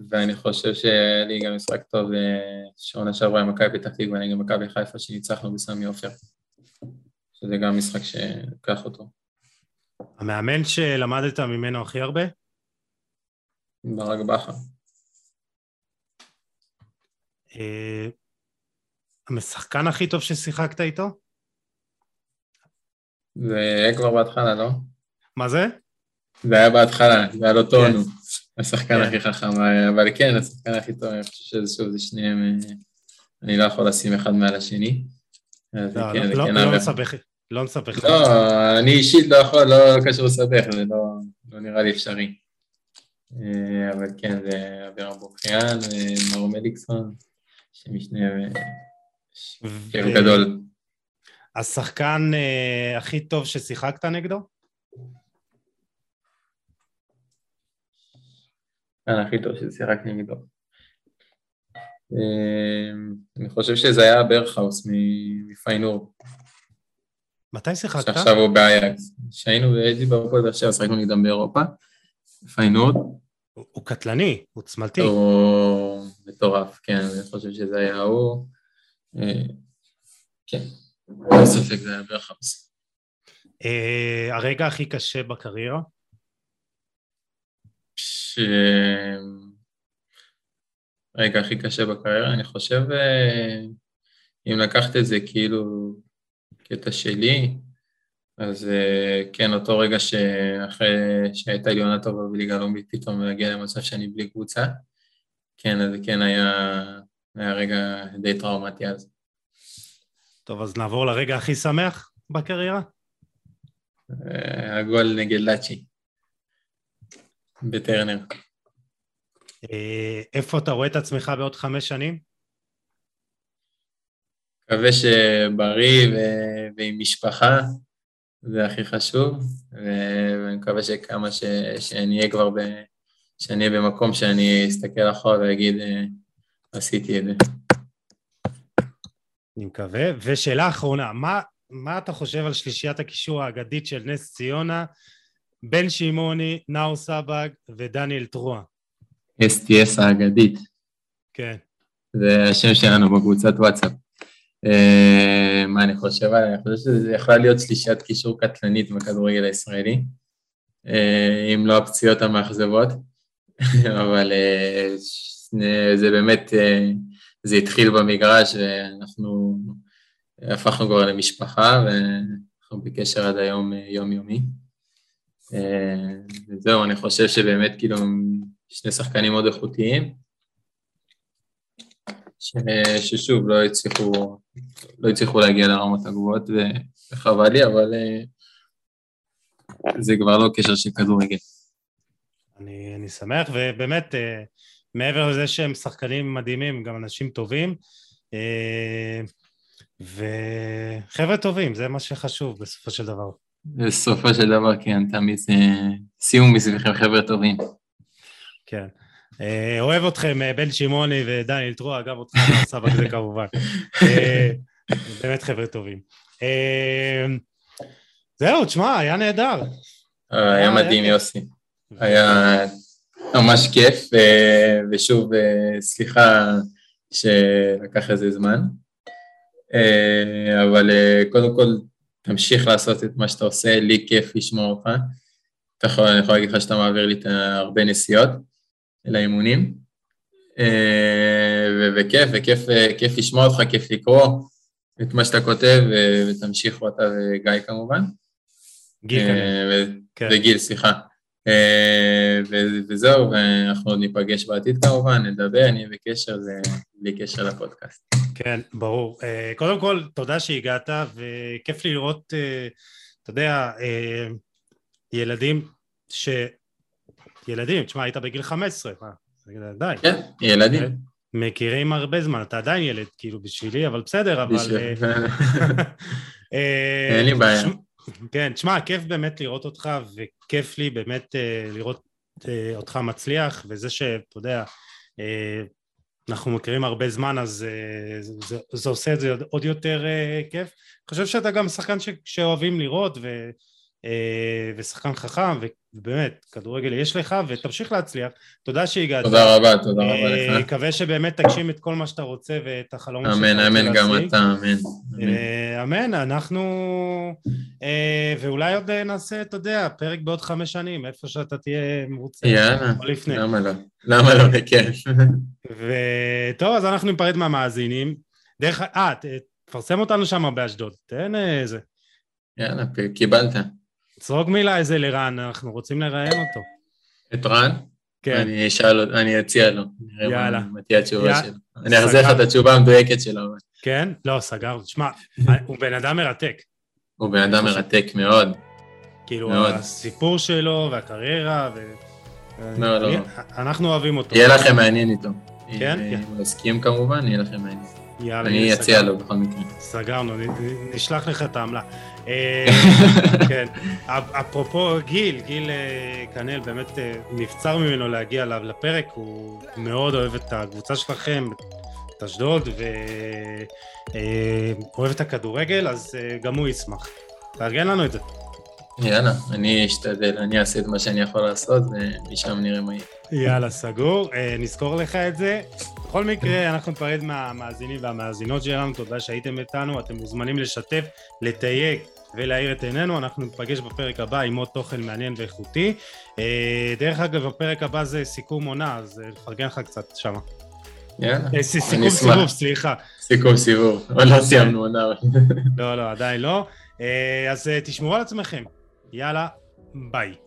ואני 0.08 0.34
חושב 0.34 0.74
שהיה 0.74 1.24
לי 1.24 1.40
גם 1.40 1.56
משחק 1.56 1.82
טוב 1.82 2.10
שעונה 2.76 3.14
שעברה 3.14 3.40
עם 3.40 3.48
מכבי 3.48 3.78
פתח 3.78 3.90
תקווה 3.90 4.18
נגד 4.18 4.34
מכבי 4.34 4.68
חיפה 4.68 4.98
שניצחנו 4.98 5.54
בסמי 5.54 5.84
עופר. 5.84 6.08
שזה 7.32 7.56
גם 7.56 7.78
משחק 7.78 8.02
שלקח 8.02 8.84
אותו. 8.84 9.10
המאמן 10.18 10.64
שלמדת 10.64 11.40
ממנו 11.40 11.82
הכי 11.82 12.00
הרבה? 12.00 12.22
ברק 13.84 14.26
בכר. 14.26 14.52
אה, 17.56 18.08
המשחקן 19.28 19.86
הכי 19.86 20.06
טוב 20.06 20.20
ששיחקת 20.20 20.80
איתו? 20.80 21.10
זה 23.34 23.56
היה 23.56 23.96
כבר 23.96 24.10
בהתחלה, 24.10 24.54
לא? 24.54 24.70
מה 25.36 25.48
זה? 25.48 25.66
זה 26.42 26.54
היה 26.56 26.70
בהתחלה, 26.70 27.26
זה 27.32 27.44
היה 27.44 27.54
לא 27.54 27.62
טונו. 27.62 28.00
השחקן 28.58 29.00
הכי 29.00 29.20
חכם, 29.20 29.50
אבל 29.88 30.06
כן, 30.14 30.36
השחקן 30.36 30.74
הכי 30.74 30.92
טוב, 30.92 31.04
אני 31.04 31.22
חושב 31.22 31.44
שזה 31.44 31.74
שוב, 31.76 31.90
זה 31.90 31.98
שניהם, 31.98 32.42
אה, 32.42 32.74
אני 33.42 33.56
לא 33.56 33.64
יכול 33.64 33.88
לשים 33.88 34.12
אחד 34.12 34.34
מעל 34.34 34.54
השני. 34.54 35.04
לא, 35.72 36.12
כן, 36.12 36.30
לא, 36.30 36.46
כן 36.46 36.54
לא 36.54 36.76
נסבך. 36.76 37.14
לא 37.50 37.64
נסבך. 37.64 38.04
לא, 38.04 38.78
אני 38.78 38.90
אישית 38.90 39.26
לא 39.28 39.36
יכול, 39.36 39.64
לא 39.64 39.76
קשור 40.04 40.24
לסבך, 40.24 40.64
זה 40.72 40.84
לא, 40.84 40.96
לא 41.52 41.60
נראה 41.60 41.82
לי 41.82 41.90
אפשרי. 41.90 42.34
אה, 43.36 43.92
אבל 43.92 44.06
כן, 44.18 44.40
זה 44.50 44.88
אביר 44.88 45.10
אבוכיאן 45.10 45.78
ומאור 45.90 46.48
מליקסון, 46.48 47.14
שמשנה 47.74 48.18
כיף 49.90 50.06
גדול. 50.16 50.60
השחקן 51.56 52.30
uh, 52.32 52.98
הכי 52.98 53.20
טוב 53.28 53.46
ששיחקת 53.46 54.04
נגדו? 54.04 54.40
השחקן 59.06 59.26
הכי 59.26 59.42
טוב 59.42 59.52
ששיחקתי 59.56 60.12
נגדו. 60.12 60.34
אה, 62.12 62.90
אני 63.36 63.48
חושב 63.48 63.76
שזה 63.76 64.02
היה 64.02 64.22
ברכהאוס 64.22 64.86
מפיינור. 65.46 66.12
מתי 67.52 67.76
שיחקת? 67.76 68.04
שעכשיו 68.06 68.36
הוא 68.36 68.54
באייקס. 68.54 69.12
כשהיינו, 69.30 69.76
הייתי 69.76 70.06
בהפועל 70.06 70.42
באר 70.42 70.52
שבע, 70.52 70.72
שחקנו 70.72 70.96
נגדם 70.96 71.22
באירופה, 71.22 71.60
פיינורד. 72.54 72.94
הוא 73.54 73.84
קטלני, 73.84 74.44
הוא 74.52 74.62
צמלתי. 74.62 75.00
הוא 75.00 76.03
מטורף, 76.26 76.80
כן, 76.82 76.96
אני 76.96 77.30
חושב 77.30 77.52
שזה 77.52 77.78
היה 77.78 77.96
הוא. 77.96 78.46
אה, 79.16 79.42
כן, 80.46 80.62
אין 81.08 81.46
ספק 81.46 81.76
זה 81.76 81.92
היה 81.92 82.02
בערך 82.02 82.24
חמש. 82.24 82.68
אה, 83.64 84.36
הרגע 84.36 84.66
הכי 84.66 84.86
קשה 84.86 85.22
בקריירה? 85.22 85.80
רגע 91.16 91.40
הכי 91.40 91.58
קשה 91.58 91.86
בקריירה, 91.86 92.34
אני 92.34 92.44
חושב, 92.44 92.82
אה, 92.92 93.60
אם 94.46 94.58
לקחת 94.58 94.96
את 94.96 95.06
זה 95.06 95.16
כאילו 95.26 95.94
קטע 96.64 96.92
שלי, 96.92 97.54
אז 98.38 98.68
כן, 99.32 99.52
אותו 99.52 99.78
רגע 99.78 99.98
שאחרי 99.98 100.88
שהייתה 101.34 101.70
לי 101.70 101.82
עונה 101.82 102.02
טובה 102.02 102.22
בליגה 102.32 102.56
הלאומית, 102.56 102.86
פתאום 102.90 103.22
להגיע 103.22 103.50
למצב 103.50 103.80
שאני 103.80 104.08
בלי 104.08 104.30
קבוצה, 104.30 104.66
כן, 105.58 105.80
אז 105.80 106.00
כן 106.06 106.22
היה, 106.22 106.52
היה 107.34 107.52
רגע 107.52 108.04
די 108.22 108.38
טראומטי 108.38 108.86
אז. 108.86 109.10
טוב, 110.44 110.62
אז 110.62 110.76
נעבור 110.76 111.06
לרגע 111.06 111.36
הכי 111.36 111.54
שמח 111.54 112.12
בקריירה? 112.30 112.80
אה, 114.10 114.78
הגול 114.78 115.16
נגד 115.16 115.40
לאצ'י, 115.40 115.84
בטרנר. 117.62 118.18
אה, 119.72 120.22
איפה 120.34 120.58
אתה 120.58 120.70
רואה 120.70 120.86
את 120.86 120.96
עצמך 120.96 121.32
בעוד 121.38 121.54
חמש 121.54 121.88
שנים? 121.88 122.18
מקווה 124.64 124.92
שבריא 124.92 126.08
ו... 126.08 126.16
ועם 126.76 126.98
משפחה, 126.98 127.58
זה 128.42 128.66
הכי 128.66 128.84
חשוב, 128.84 129.38
ואני 129.72 130.56
מקווה 130.56 130.82
שכמה 130.82 131.32
ש... 131.32 131.44
שאני 131.78 132.18
אהיה 132.18 132.30
כבר 132.30 132.50
ב... 132.50 132.58
שאני 133.38 133.68
אהיה 133.68 133.80
במקום 133.80 134.14
שאני 134.14 134.66
אסתכל 134.68 135.10
אחורה 135.10 135.38
ואגיד, 135.38 135.80
אה, 135.80 136.04
עשיתי 136.72 137.18
את 137.18 137.24
זה. 137.24 137.32
אני 139.56 139.64
מקווה. 139.64 140.10
ושאלה 140.22 140.68
אחרונה, 140.68 141.12
מה, 141.12 141.40
מה 141.70 141.98
אתה 141.98 142.12
חושב 142.12 142.46
על 142.46 142.52
שלישיית 142.52 143.00
הקישור 143.00 143.42
האגדית 143.42 143.86
של 143.86 144.02
נס 144.04 144.32
ציונה, 144.32 144.84
בן 145.62 145.90
שמעוני, 145.90 146.62
נאור 146.68 146.96
סבג 146.96 147.48
ודניאל 147.76 148.26
טרואה? 148.26 148.60
STS 149.42 150.02
האגדית. 150.02 150.58
כן. 151.34 151.56
זה 152.16 152.42
השם 152.42 152.74
שלנו 152.74 153.14
בקבוצת 153.14 153.54
וואטסאפ. 153.58 153.92
אה, 154.66 155.64
מה 155.68 155.84
אני 155.84 155.96
חושב 155.96 156.26
עליה? 156.26 156.54
אני 156.54 156.62
חושב 156.62 156.76
שזה 156.76 157.12
יכולה 157.12 157.38
להיות 157.38 157.60
שלישיית 157.60 158.02
קישור 158.02 158.40
קטלנית 158.40 158.90
בכדורגל 158.90 159.44
הישראלי, 159.44 160.04
אה, 160.86 161.54
אם 161.54 161.66
לא 161.66 161.76
הפציעות 161.76 162.22
המאכזבות, 162.22 162.88
אבל 164.00 164.32
אה, 164.32 164.94
זה 165.96 166.10
באמת, 166.10 166.52
זה 167.42 167.56
התחיל 167.56 167.90
במגרש 167.90 168.54
ואנחנו 168.54 169.58
הפכנו 170.42 170.86
כבר 170.86 171.06
למשפחה 171.06 171.84
ואנחנו 171.86 172.82
בקשר 172.82 173.26
עד 173.26 173.36
היום 173.36 173.72
יומיומי. 173.72 174.40
וזהו, 176.48 176.84
אני 176.84 176.96
חושב 176.96 177.28
שבאמת 177.28 177.74
כאילו 177.78 177.96
שני 178.68 178.92
שחקנים 178.92 179.32
מאוד 179.32 179.46
איכותיים, 179.46 180.14
ששוב 183.00 183.48
לא 183.48 183.64
הצליחו, 183.64 184.38
לא 184.98 185.08
הצליחו 185.08 185.40
להגיע 185.40 185.68
לרמות 185.68 186.06
הגבוהות 186.06 186.50
וחבל 187.12 187.48
לי, 187.48 187.64
אבל 187.64 187.94
אה, 187.94 188.22
זה 190.00 190.14
כבר 190.20 190.38
לא 190.38 190.50
קשר 190.54 190.74
של 190.74 190.90
כדורגל. 190.96 191.36
אני, 192.60 192.94
אני 192.94 193.08
שמח, 193.08 193.48
ובאמת, 193.52 194.14
אה, 194.14 194.42
מעבר 194.94 195.30
לזה 195.30 195.46
שהם 195.46 195.74
שחקנים 195.74 196.34
מדהימים, 196.34 196.82
גם 196.82 196.96
אנשים 196.96 197.30
טובים, 197.30 197.74
אה, 198.34 199.20
וחבר'ה 200.00 201.36
טובים, 201.36 201.74
זה 201.74 201.88
מה 201.88 202.00
שחשוב 202.00 202.58
בסופו 202.58 202.90
של 202.90 203.06
דבר. 203.06 203.30
בסופו 203.64 204.34
של 204.34 204.48
דבר, 204.48 204.82
כן, 204.82 205.10
תמיד 205.10 205.38
זה 205.38 205.52
סיום 206.20 206.52
מסביבכם 206.52 206.92
חבר'ה 206.92 207.22
טובים. 207.22 207.56
כן. 208.66 208.86
אה, 209.40 209.80
אוהב 209.80 210.04
אתכם, 210.04 210.42
אה, 210.42 210.52
בן 210.52 210.70
שמעוני 210.70 211.22
ודניאל 211.26 211.74
טרועה, 211.74 212.02
גם 212.02 212.16
אותך, 212.16 212.38
סבק 212.64 212.92
זה 212.92 213.08
כמובן. 213.08 213.46
אה, 214.02 214.50
באמת 215.22 215.42
חבר'ה 215.42 215.66
טובים. 215.66 216.00
זהו, 218.38 218.64
תשמע, 218.64 218.98
היה 218.98 219.16
נהדר. 219.16 219.62
היה 220.30 220.70
מדהים, 220.70 221.04
יוסי. 221.04 221.44
היה 222.00 222.58
ממש 223.34 223.68
כיף, 223.72 224.10
ושוב, 224.92 225.30
סליחה 225.80 226.54
שלקח 227.12 228.10
איזה 228.10 228.30
זמן, 228.30 228.60
אבל 230.62 230.90
קודם 231.30 231.56
כל, 231.56 231.76
תמשיך 232.22 232.66
לעשות 232.66 233.04
את 233.04 233.10
מה 233.16 233.28
שאתה 233.28 233.44
עושה, 233.44 233.80
לי 233.80 234.06
כיף 234.08 234.36
לשמוע 234.36 234.66
אותך. 234.66 234.90
אני 235.84 236.18
יכול 236.18 236.34
להגיד 236.34 236.50
לך 236.50 236.60
שאתה 236.60 236.76
מעביר 236.76 237.06
לי 237.06 237.20
הרבה 237.24 237.84
נסיעות. 237.84 238.30
לאימונים, 239.04 239.74
אה, 240.58 241.90
וכיף, 241.96 242.28
וכיף 242.66 243.18
לשמוע 243.18 243.46
אותך, 243.46 243.70
כיף 243.70 243.90
לקרוא, 243.90 244.26
את 245.02 245.14
מה 245.14 245.24
שאתה 245.24 245.40
כותב, 245.40 245.82
ותמשיכו 246.28 246.88
אתה 246.88 247.02
וגיא 247.02 247.60
כמובן. 247.66 248.00
גיל 249.04 249.20
אה, 249.20 249.84
כן. 250.14 250.28
וגיל, 250.32 250.58
סליחה. 250.58 250.92
אה, 251.48 252.40
וזהו, 252.88 253.30
ואנחנו 253.30 253.90
עוד 253.90 254.00
ניפגש 254.00 254.44
בעתיד 254.44 254.84
כמובן, 254.84 255.26
נדבר, 255.26 255.70
נהיה 255.70 255.88
בקשר, 255.88 256.40
זה 256.40 256.60
בלי 256.94 257.18
קשר 257.18 257.42
לפודקאסט. 257.42 258.14
כן, 258.34 258.60
ברור. 258.74 259.18
אה, 259.22 259.52
קודם 259.56 259.80
כל, 259.80 260.02
תודה 260.14 260.40
שהגעת, 260.40 260.90
וכיף 261.14 261.84
לי 261.84 261.92
לראות, 261.92 262.32
אה, 262.34 262.68
אתה 263.22 263.30
יודע, 263.30 263.72
ילדים 265.12 265.68
ש... 266.08 266.28
ילדים, 267.48 267.84
תשמע, 267.84 268.02
היית 268.02 268.16
בגיל 268.16 268.42
15, 268.42 268.92
מה? 269.00 269.10
די. 269.78 269.94
כן, 270.02 270.20
ילדים. 270.40 270.82
מכירים 271.34 271.92
הרבה 271.92 272.20
זמן, 272.20 272.42
אתה 272.42 272.58
עדיין 272.58 272.82
ילד, 272.82 273.06
כאילו, 273.18 273.42
בשבילי, 273.42 273.86
אבל 273.86 274.02
בסדר, 274.02 274.42
אבל... 274.42 274.56
אין 276.52 277.24
לי 277.24 277.34
בעיה. 277.34 277.62
כן, 278.32 278.52
תשמע, 278.52 278.80
כיף 278.80 279.02
באמת 279.02 279.40
לראות 279.40 279.64
אותך, 279.64 279.88
וכיף 280.16 280.78
לי 280.78 280.90
באמת 280.90 281.34
אה, 281.34 281.66
לראות 281.72 282.00
אה, 282.48 282.72
אותך 282.76 282.96
מצליח, 282.96 283.66
וזה 283.68 283.90
שאתה 283.90 284.38
יודע, 284.38 284.64
אה, 285.20 285.62
אנחנו 286.28 286.50
מכירים 286.50 286.84
הרבה 286.84 287.08
זמן, 287.08 287.38
אז 287.38 287.50
זה, 287.50 288.32
זה, 288.48 288.58
זה 288.72 288.88
עושה 288.88 289.12
את 289.14 289.20
זה 289.20 289.34
עוד- 289.50 289.64
יותר 289.64 290.04
כיף. 290.50 290.68
אני 290.68 291.10
חושב 291.10 291.26
שאתה 291.26 291.50
גם 291.50 291.68
שחקן 291.68 292.00
ש, 292.00 292.08
שאוהבים 292.24 292.80
לראות, 292.80 293.18
ו, 293.22 293.50
ושחקן 294.76 295.14
חכם, 295.14 295.58
ובאמת, 295.94 296.46
כדורגל 296.52 296.92
יש 296.92 297.16
לך, 297.16 297.34
ותמשיך 297.48 297.92
להצליח. 297.92 298.32
תודה 298.62 298.86
שהגעת. 298.86 299.24
תודה 299.24 299.56
רבה, 299.56 299.78
תודה 299.78 300.02
רבה 300.02 300.12
אה, 300.12 300.58
לך. 300.58 300.64
מקווה 300.64 300.92
שבאמת 300.92 301.40
תגשים 301.40 301.70
את 301.70 301.80
כל 301.80 301.94
מה 301.94 302.06
שאתה 302.06 302.22
רוצה 302.22 302.58
ואת 302.64 302.94
החלומות 302.94 303.34
שאתה 303.34 303.52
אמן, 303.52 303.58
אמן 303.58 303.92
גם. 303.92 304.26
אתה, 304.26 304.38
אמן. 304.38 304.76
אמן. 305.82 306.14
אה, 306.14 306.22
אנחנו... 306.22 306.60
אה, 307.82 308.34
ואולי 308.40 308.74
עוד 308.74 308.90
אה, 308.90 309.04
נעשה, 309.04 309.42
אתה 309.42 309.56
יודע, 309.56 309.88
פרק 309.98 310.18
בעוד 310.20 310.40
חמש 310.40 310.72
שנים, 310.72 311.06
איפה 311.06 311.28
שאתה 311.28 311.58
תהיה 311.58 312.06
מרוצה. 312.08 312.48
יאללה. 312.48 312.92
למה 313.26 313.60
לא? 313.60 313.70
למה 314.04 314.34
לא? 314.34 314.48
בכיף. 314.48 315.04
וטוב, 315.70 316.76
אז 316.76 316.84
אנחנו 316.84 317.10
ניפרד 317.10 317.36
מהמאזינים. 317.36 318.14
דרך 318.60 318.82
אה, 318.82 319.12
תפרסם 319.66 320.00
אותנו 320.00 320.26
שם 320.26 320.52
באשדוד, 320.54 320.92
תן 321.06 321.34
איזה... 321.34 321.78
יאללה, 322.58 322.84
קיבלת. 323.14 323.56
צרוק 324.20 324.48
מילה 324.48 324.78
איזה 324.78 324.98
לרן, 324.98 325.38
אנחנו 325.38 325.72
רוצים 325.72 326.00
לראיין 326.02 326.32
אותו. 326.32 326.60
את 327.34 327.46
רן? 327.46 327.70
כן, 328.22 328.36
אני 328.36 328.66
אשאל, 328.66 329.14
אני 329.14 329.40
אציע 329.40 329.70
לו. 329.70 329.82
יאללה. 330.30 330.60
מה 330.72 330.82
תהיה 330.82 330.98
התשובה 330.98 331.28
יאללה. 331.28 331.42
שלו. 331.42 331.54
אני 331.84 332.04
אחזיר 332.04 332.20
לך. 332.20 332.30
את 332.30 332.40
התשובה 332.40 332.74
המדויקת 332.74 333.20
שלו. 333.20 333.42
כן? 333.82 334.08
לא, 334.24 334.40
סגר. 334.40 334.78
תשמע, 334.84 335.08
הוא 335.66 335.76
בן 335.80 335.92
אדם 335.92 336.16
מרתק. 336.16 336.56
הוא 337.16 337.30
בן 337.30 337.54
אדם 337.54 337.64
מרתק 337.64 338.06
מאוד. 338.14 338.48
כאילו, 339.26 339.48
מאוד. 339.48 339.74
הסיפור 339.74 340.38
שלו 340.38 340.88
והקריירה, 340.92 341.70
ו... 341.74 341.80
לא, 342.78 342.98
לא. 342.98 343.08
אנחנו 343.58 343.88
אוהבים 343.88 344.16
אותו. 344.16 344.36
יהיה 344.36 344.48
לכם 344.48 344.76
מעניין 344.76 345.10
איתו. 345.10 345.28
כן? 345.78 346.00
אם 346.00 346.18
הוא 346.22 346.42
יסכים 346.42 346.80
כמובן, 346.80 347.26
יהיה 347.26 347.38
לכם 347.38 347.60
מעניין. 347.60 347.84
יאללה, 348.20 348.48
אני 348.48 348.74
אציע. 348.74 349.02
לו 349.02 349.18
בכל 349.18 349.34
מקרה. 349.34 349.62
סגרנו, 349.78 350.32
נשלח 350.94 351.28
לך 351.28 351.42
את 351.42 351.56
העמלה. 351.56 351.80
אה, 352.28 352.66
כן, 353.48 353.64
אפ- 354.06 354.34
אפרופו 354.34 354.96
גיל, 355.06 355.40
גיל 355.46 355.70
אה, 355.70 356.24
כנל, 356.34 356.60
באמת 356.60 356.98
אה, 356.98 357.12
נבצר 357.32 357.78
ממנו 357.78 358.08
להגיע 358.08 358.42
אליו 358.42 358.60
לפרק, 358.64 359.06
הוא 359.14 359.60
מאוד 359.76 360.14
אוהב 360.14 360.34
את 360.34 360.52
הקבוצה 360.52 360.96
שלכם, 360.96 361.48
את 362.16 362.22
אשדוד, 362.22 362.68
ואוהב 364.94 365.10
את 365.10 365.20
הכדורגל, 365.20 365.88
אז 365.88 366.14
אה, 366.18 366.36
גם 366.42 366.54
הוא 366.54 366.68
ישמח. 366.68 367.08
תארגן 367.58 367.86
לנו 367.86 368.04
את 368.04 368.12
זה. 368.12 368.18
יאללה, 368.98 369.32
אני 369.50 369.86
אשתדל, 369.86 370.38
אני 370.38 370.58
אעשה 370.58 370.78
את 370.78 370.86
מה 370.86 370.98
שאני 370.98 371.20
יכול 371.20 371.40
לעשות, 371.40 371.82
ומשם 371.82 372.58
נראה 372.60 372.80
מה 372.80 372.92
יהיה. 372.94 373.04
יאללה, 373.32 373.70
סגור. 373.70 374.30
אה, 374.34 374.56
נזכור 374.58 374.96
לך 374.96 375.16
את 375.16 375.36
זה. 375.36 375.62
בכל 376.04 376.24
מקרה, 376.24 376.70
אנחנו 376.70 376.92
ניפרד 376.92 377.18
מהמאזינים 377.22 377.98
והמאזינות 378.02 378.62
שלנו, 378.62 378.92
תודה 378.92 379.20
שהייתם 379.20 379.58
איתנו, 379.58 380.00
אתם 380.00 380.16
מוזמנים 380.16 380.58
לשתף, 380.58 381.04
לתייג 381.42 381.98
ולהאיר 382.36 382.72
את 382.72 382.84
עינינו, 382.84 383.18
אנחנו 383.18 383.44
ניפגש 383.44 383.80
בפרק 383.80 384.20
הבא 384.20 384.40
עם 384.40 384.56
עוד 384.56 384.68
תוכן 384.74 385.00
מעניין 385.00 385.34
ואיכותי. 385.36 385.94
אה, 386.38 386.94
דרך 386.98 387.20
אגב, 387.20 387.46
הפרק 387.46 387.82
הבא 387.82 388.04
זה 388.04 388.24
סיכום 388.24 388.64
עונה, 388.64 388.96
אז 388.98 389.20
אה, 389.24 389.28
נפרגן 389.30 389.66
לך 389.66 389.78
קצת 389.78 390.16
שמה. 390.16 390.38
יאללה, 391.18 391.62
סיכום 391.62 391.88
אני 391.94 392.08
אשמח. 392.08 392.32
סיבוב, 392.32 392.48
סליחה. 392.48 392.94
סיכום 393.20 393.56
סיבוב. 393.56 394.06
עוד 394.14 394.28
לא 394.28 394.40
סיימנו 394.42 394.80
עונה. 394.80 395.04
אבל- 395.04 395.16
לא, 395.76 395.94
לא, 395.96 396.10
עדיין 396.10 396.40
לא. 396.40 396.66
אז 397.50 397.70
תשמרו 397.84 398.14
על 398.14 398.20
עצמכם. 398.20 398.64
יאללה, 399.16 399.48
ביי. 399.94 400.43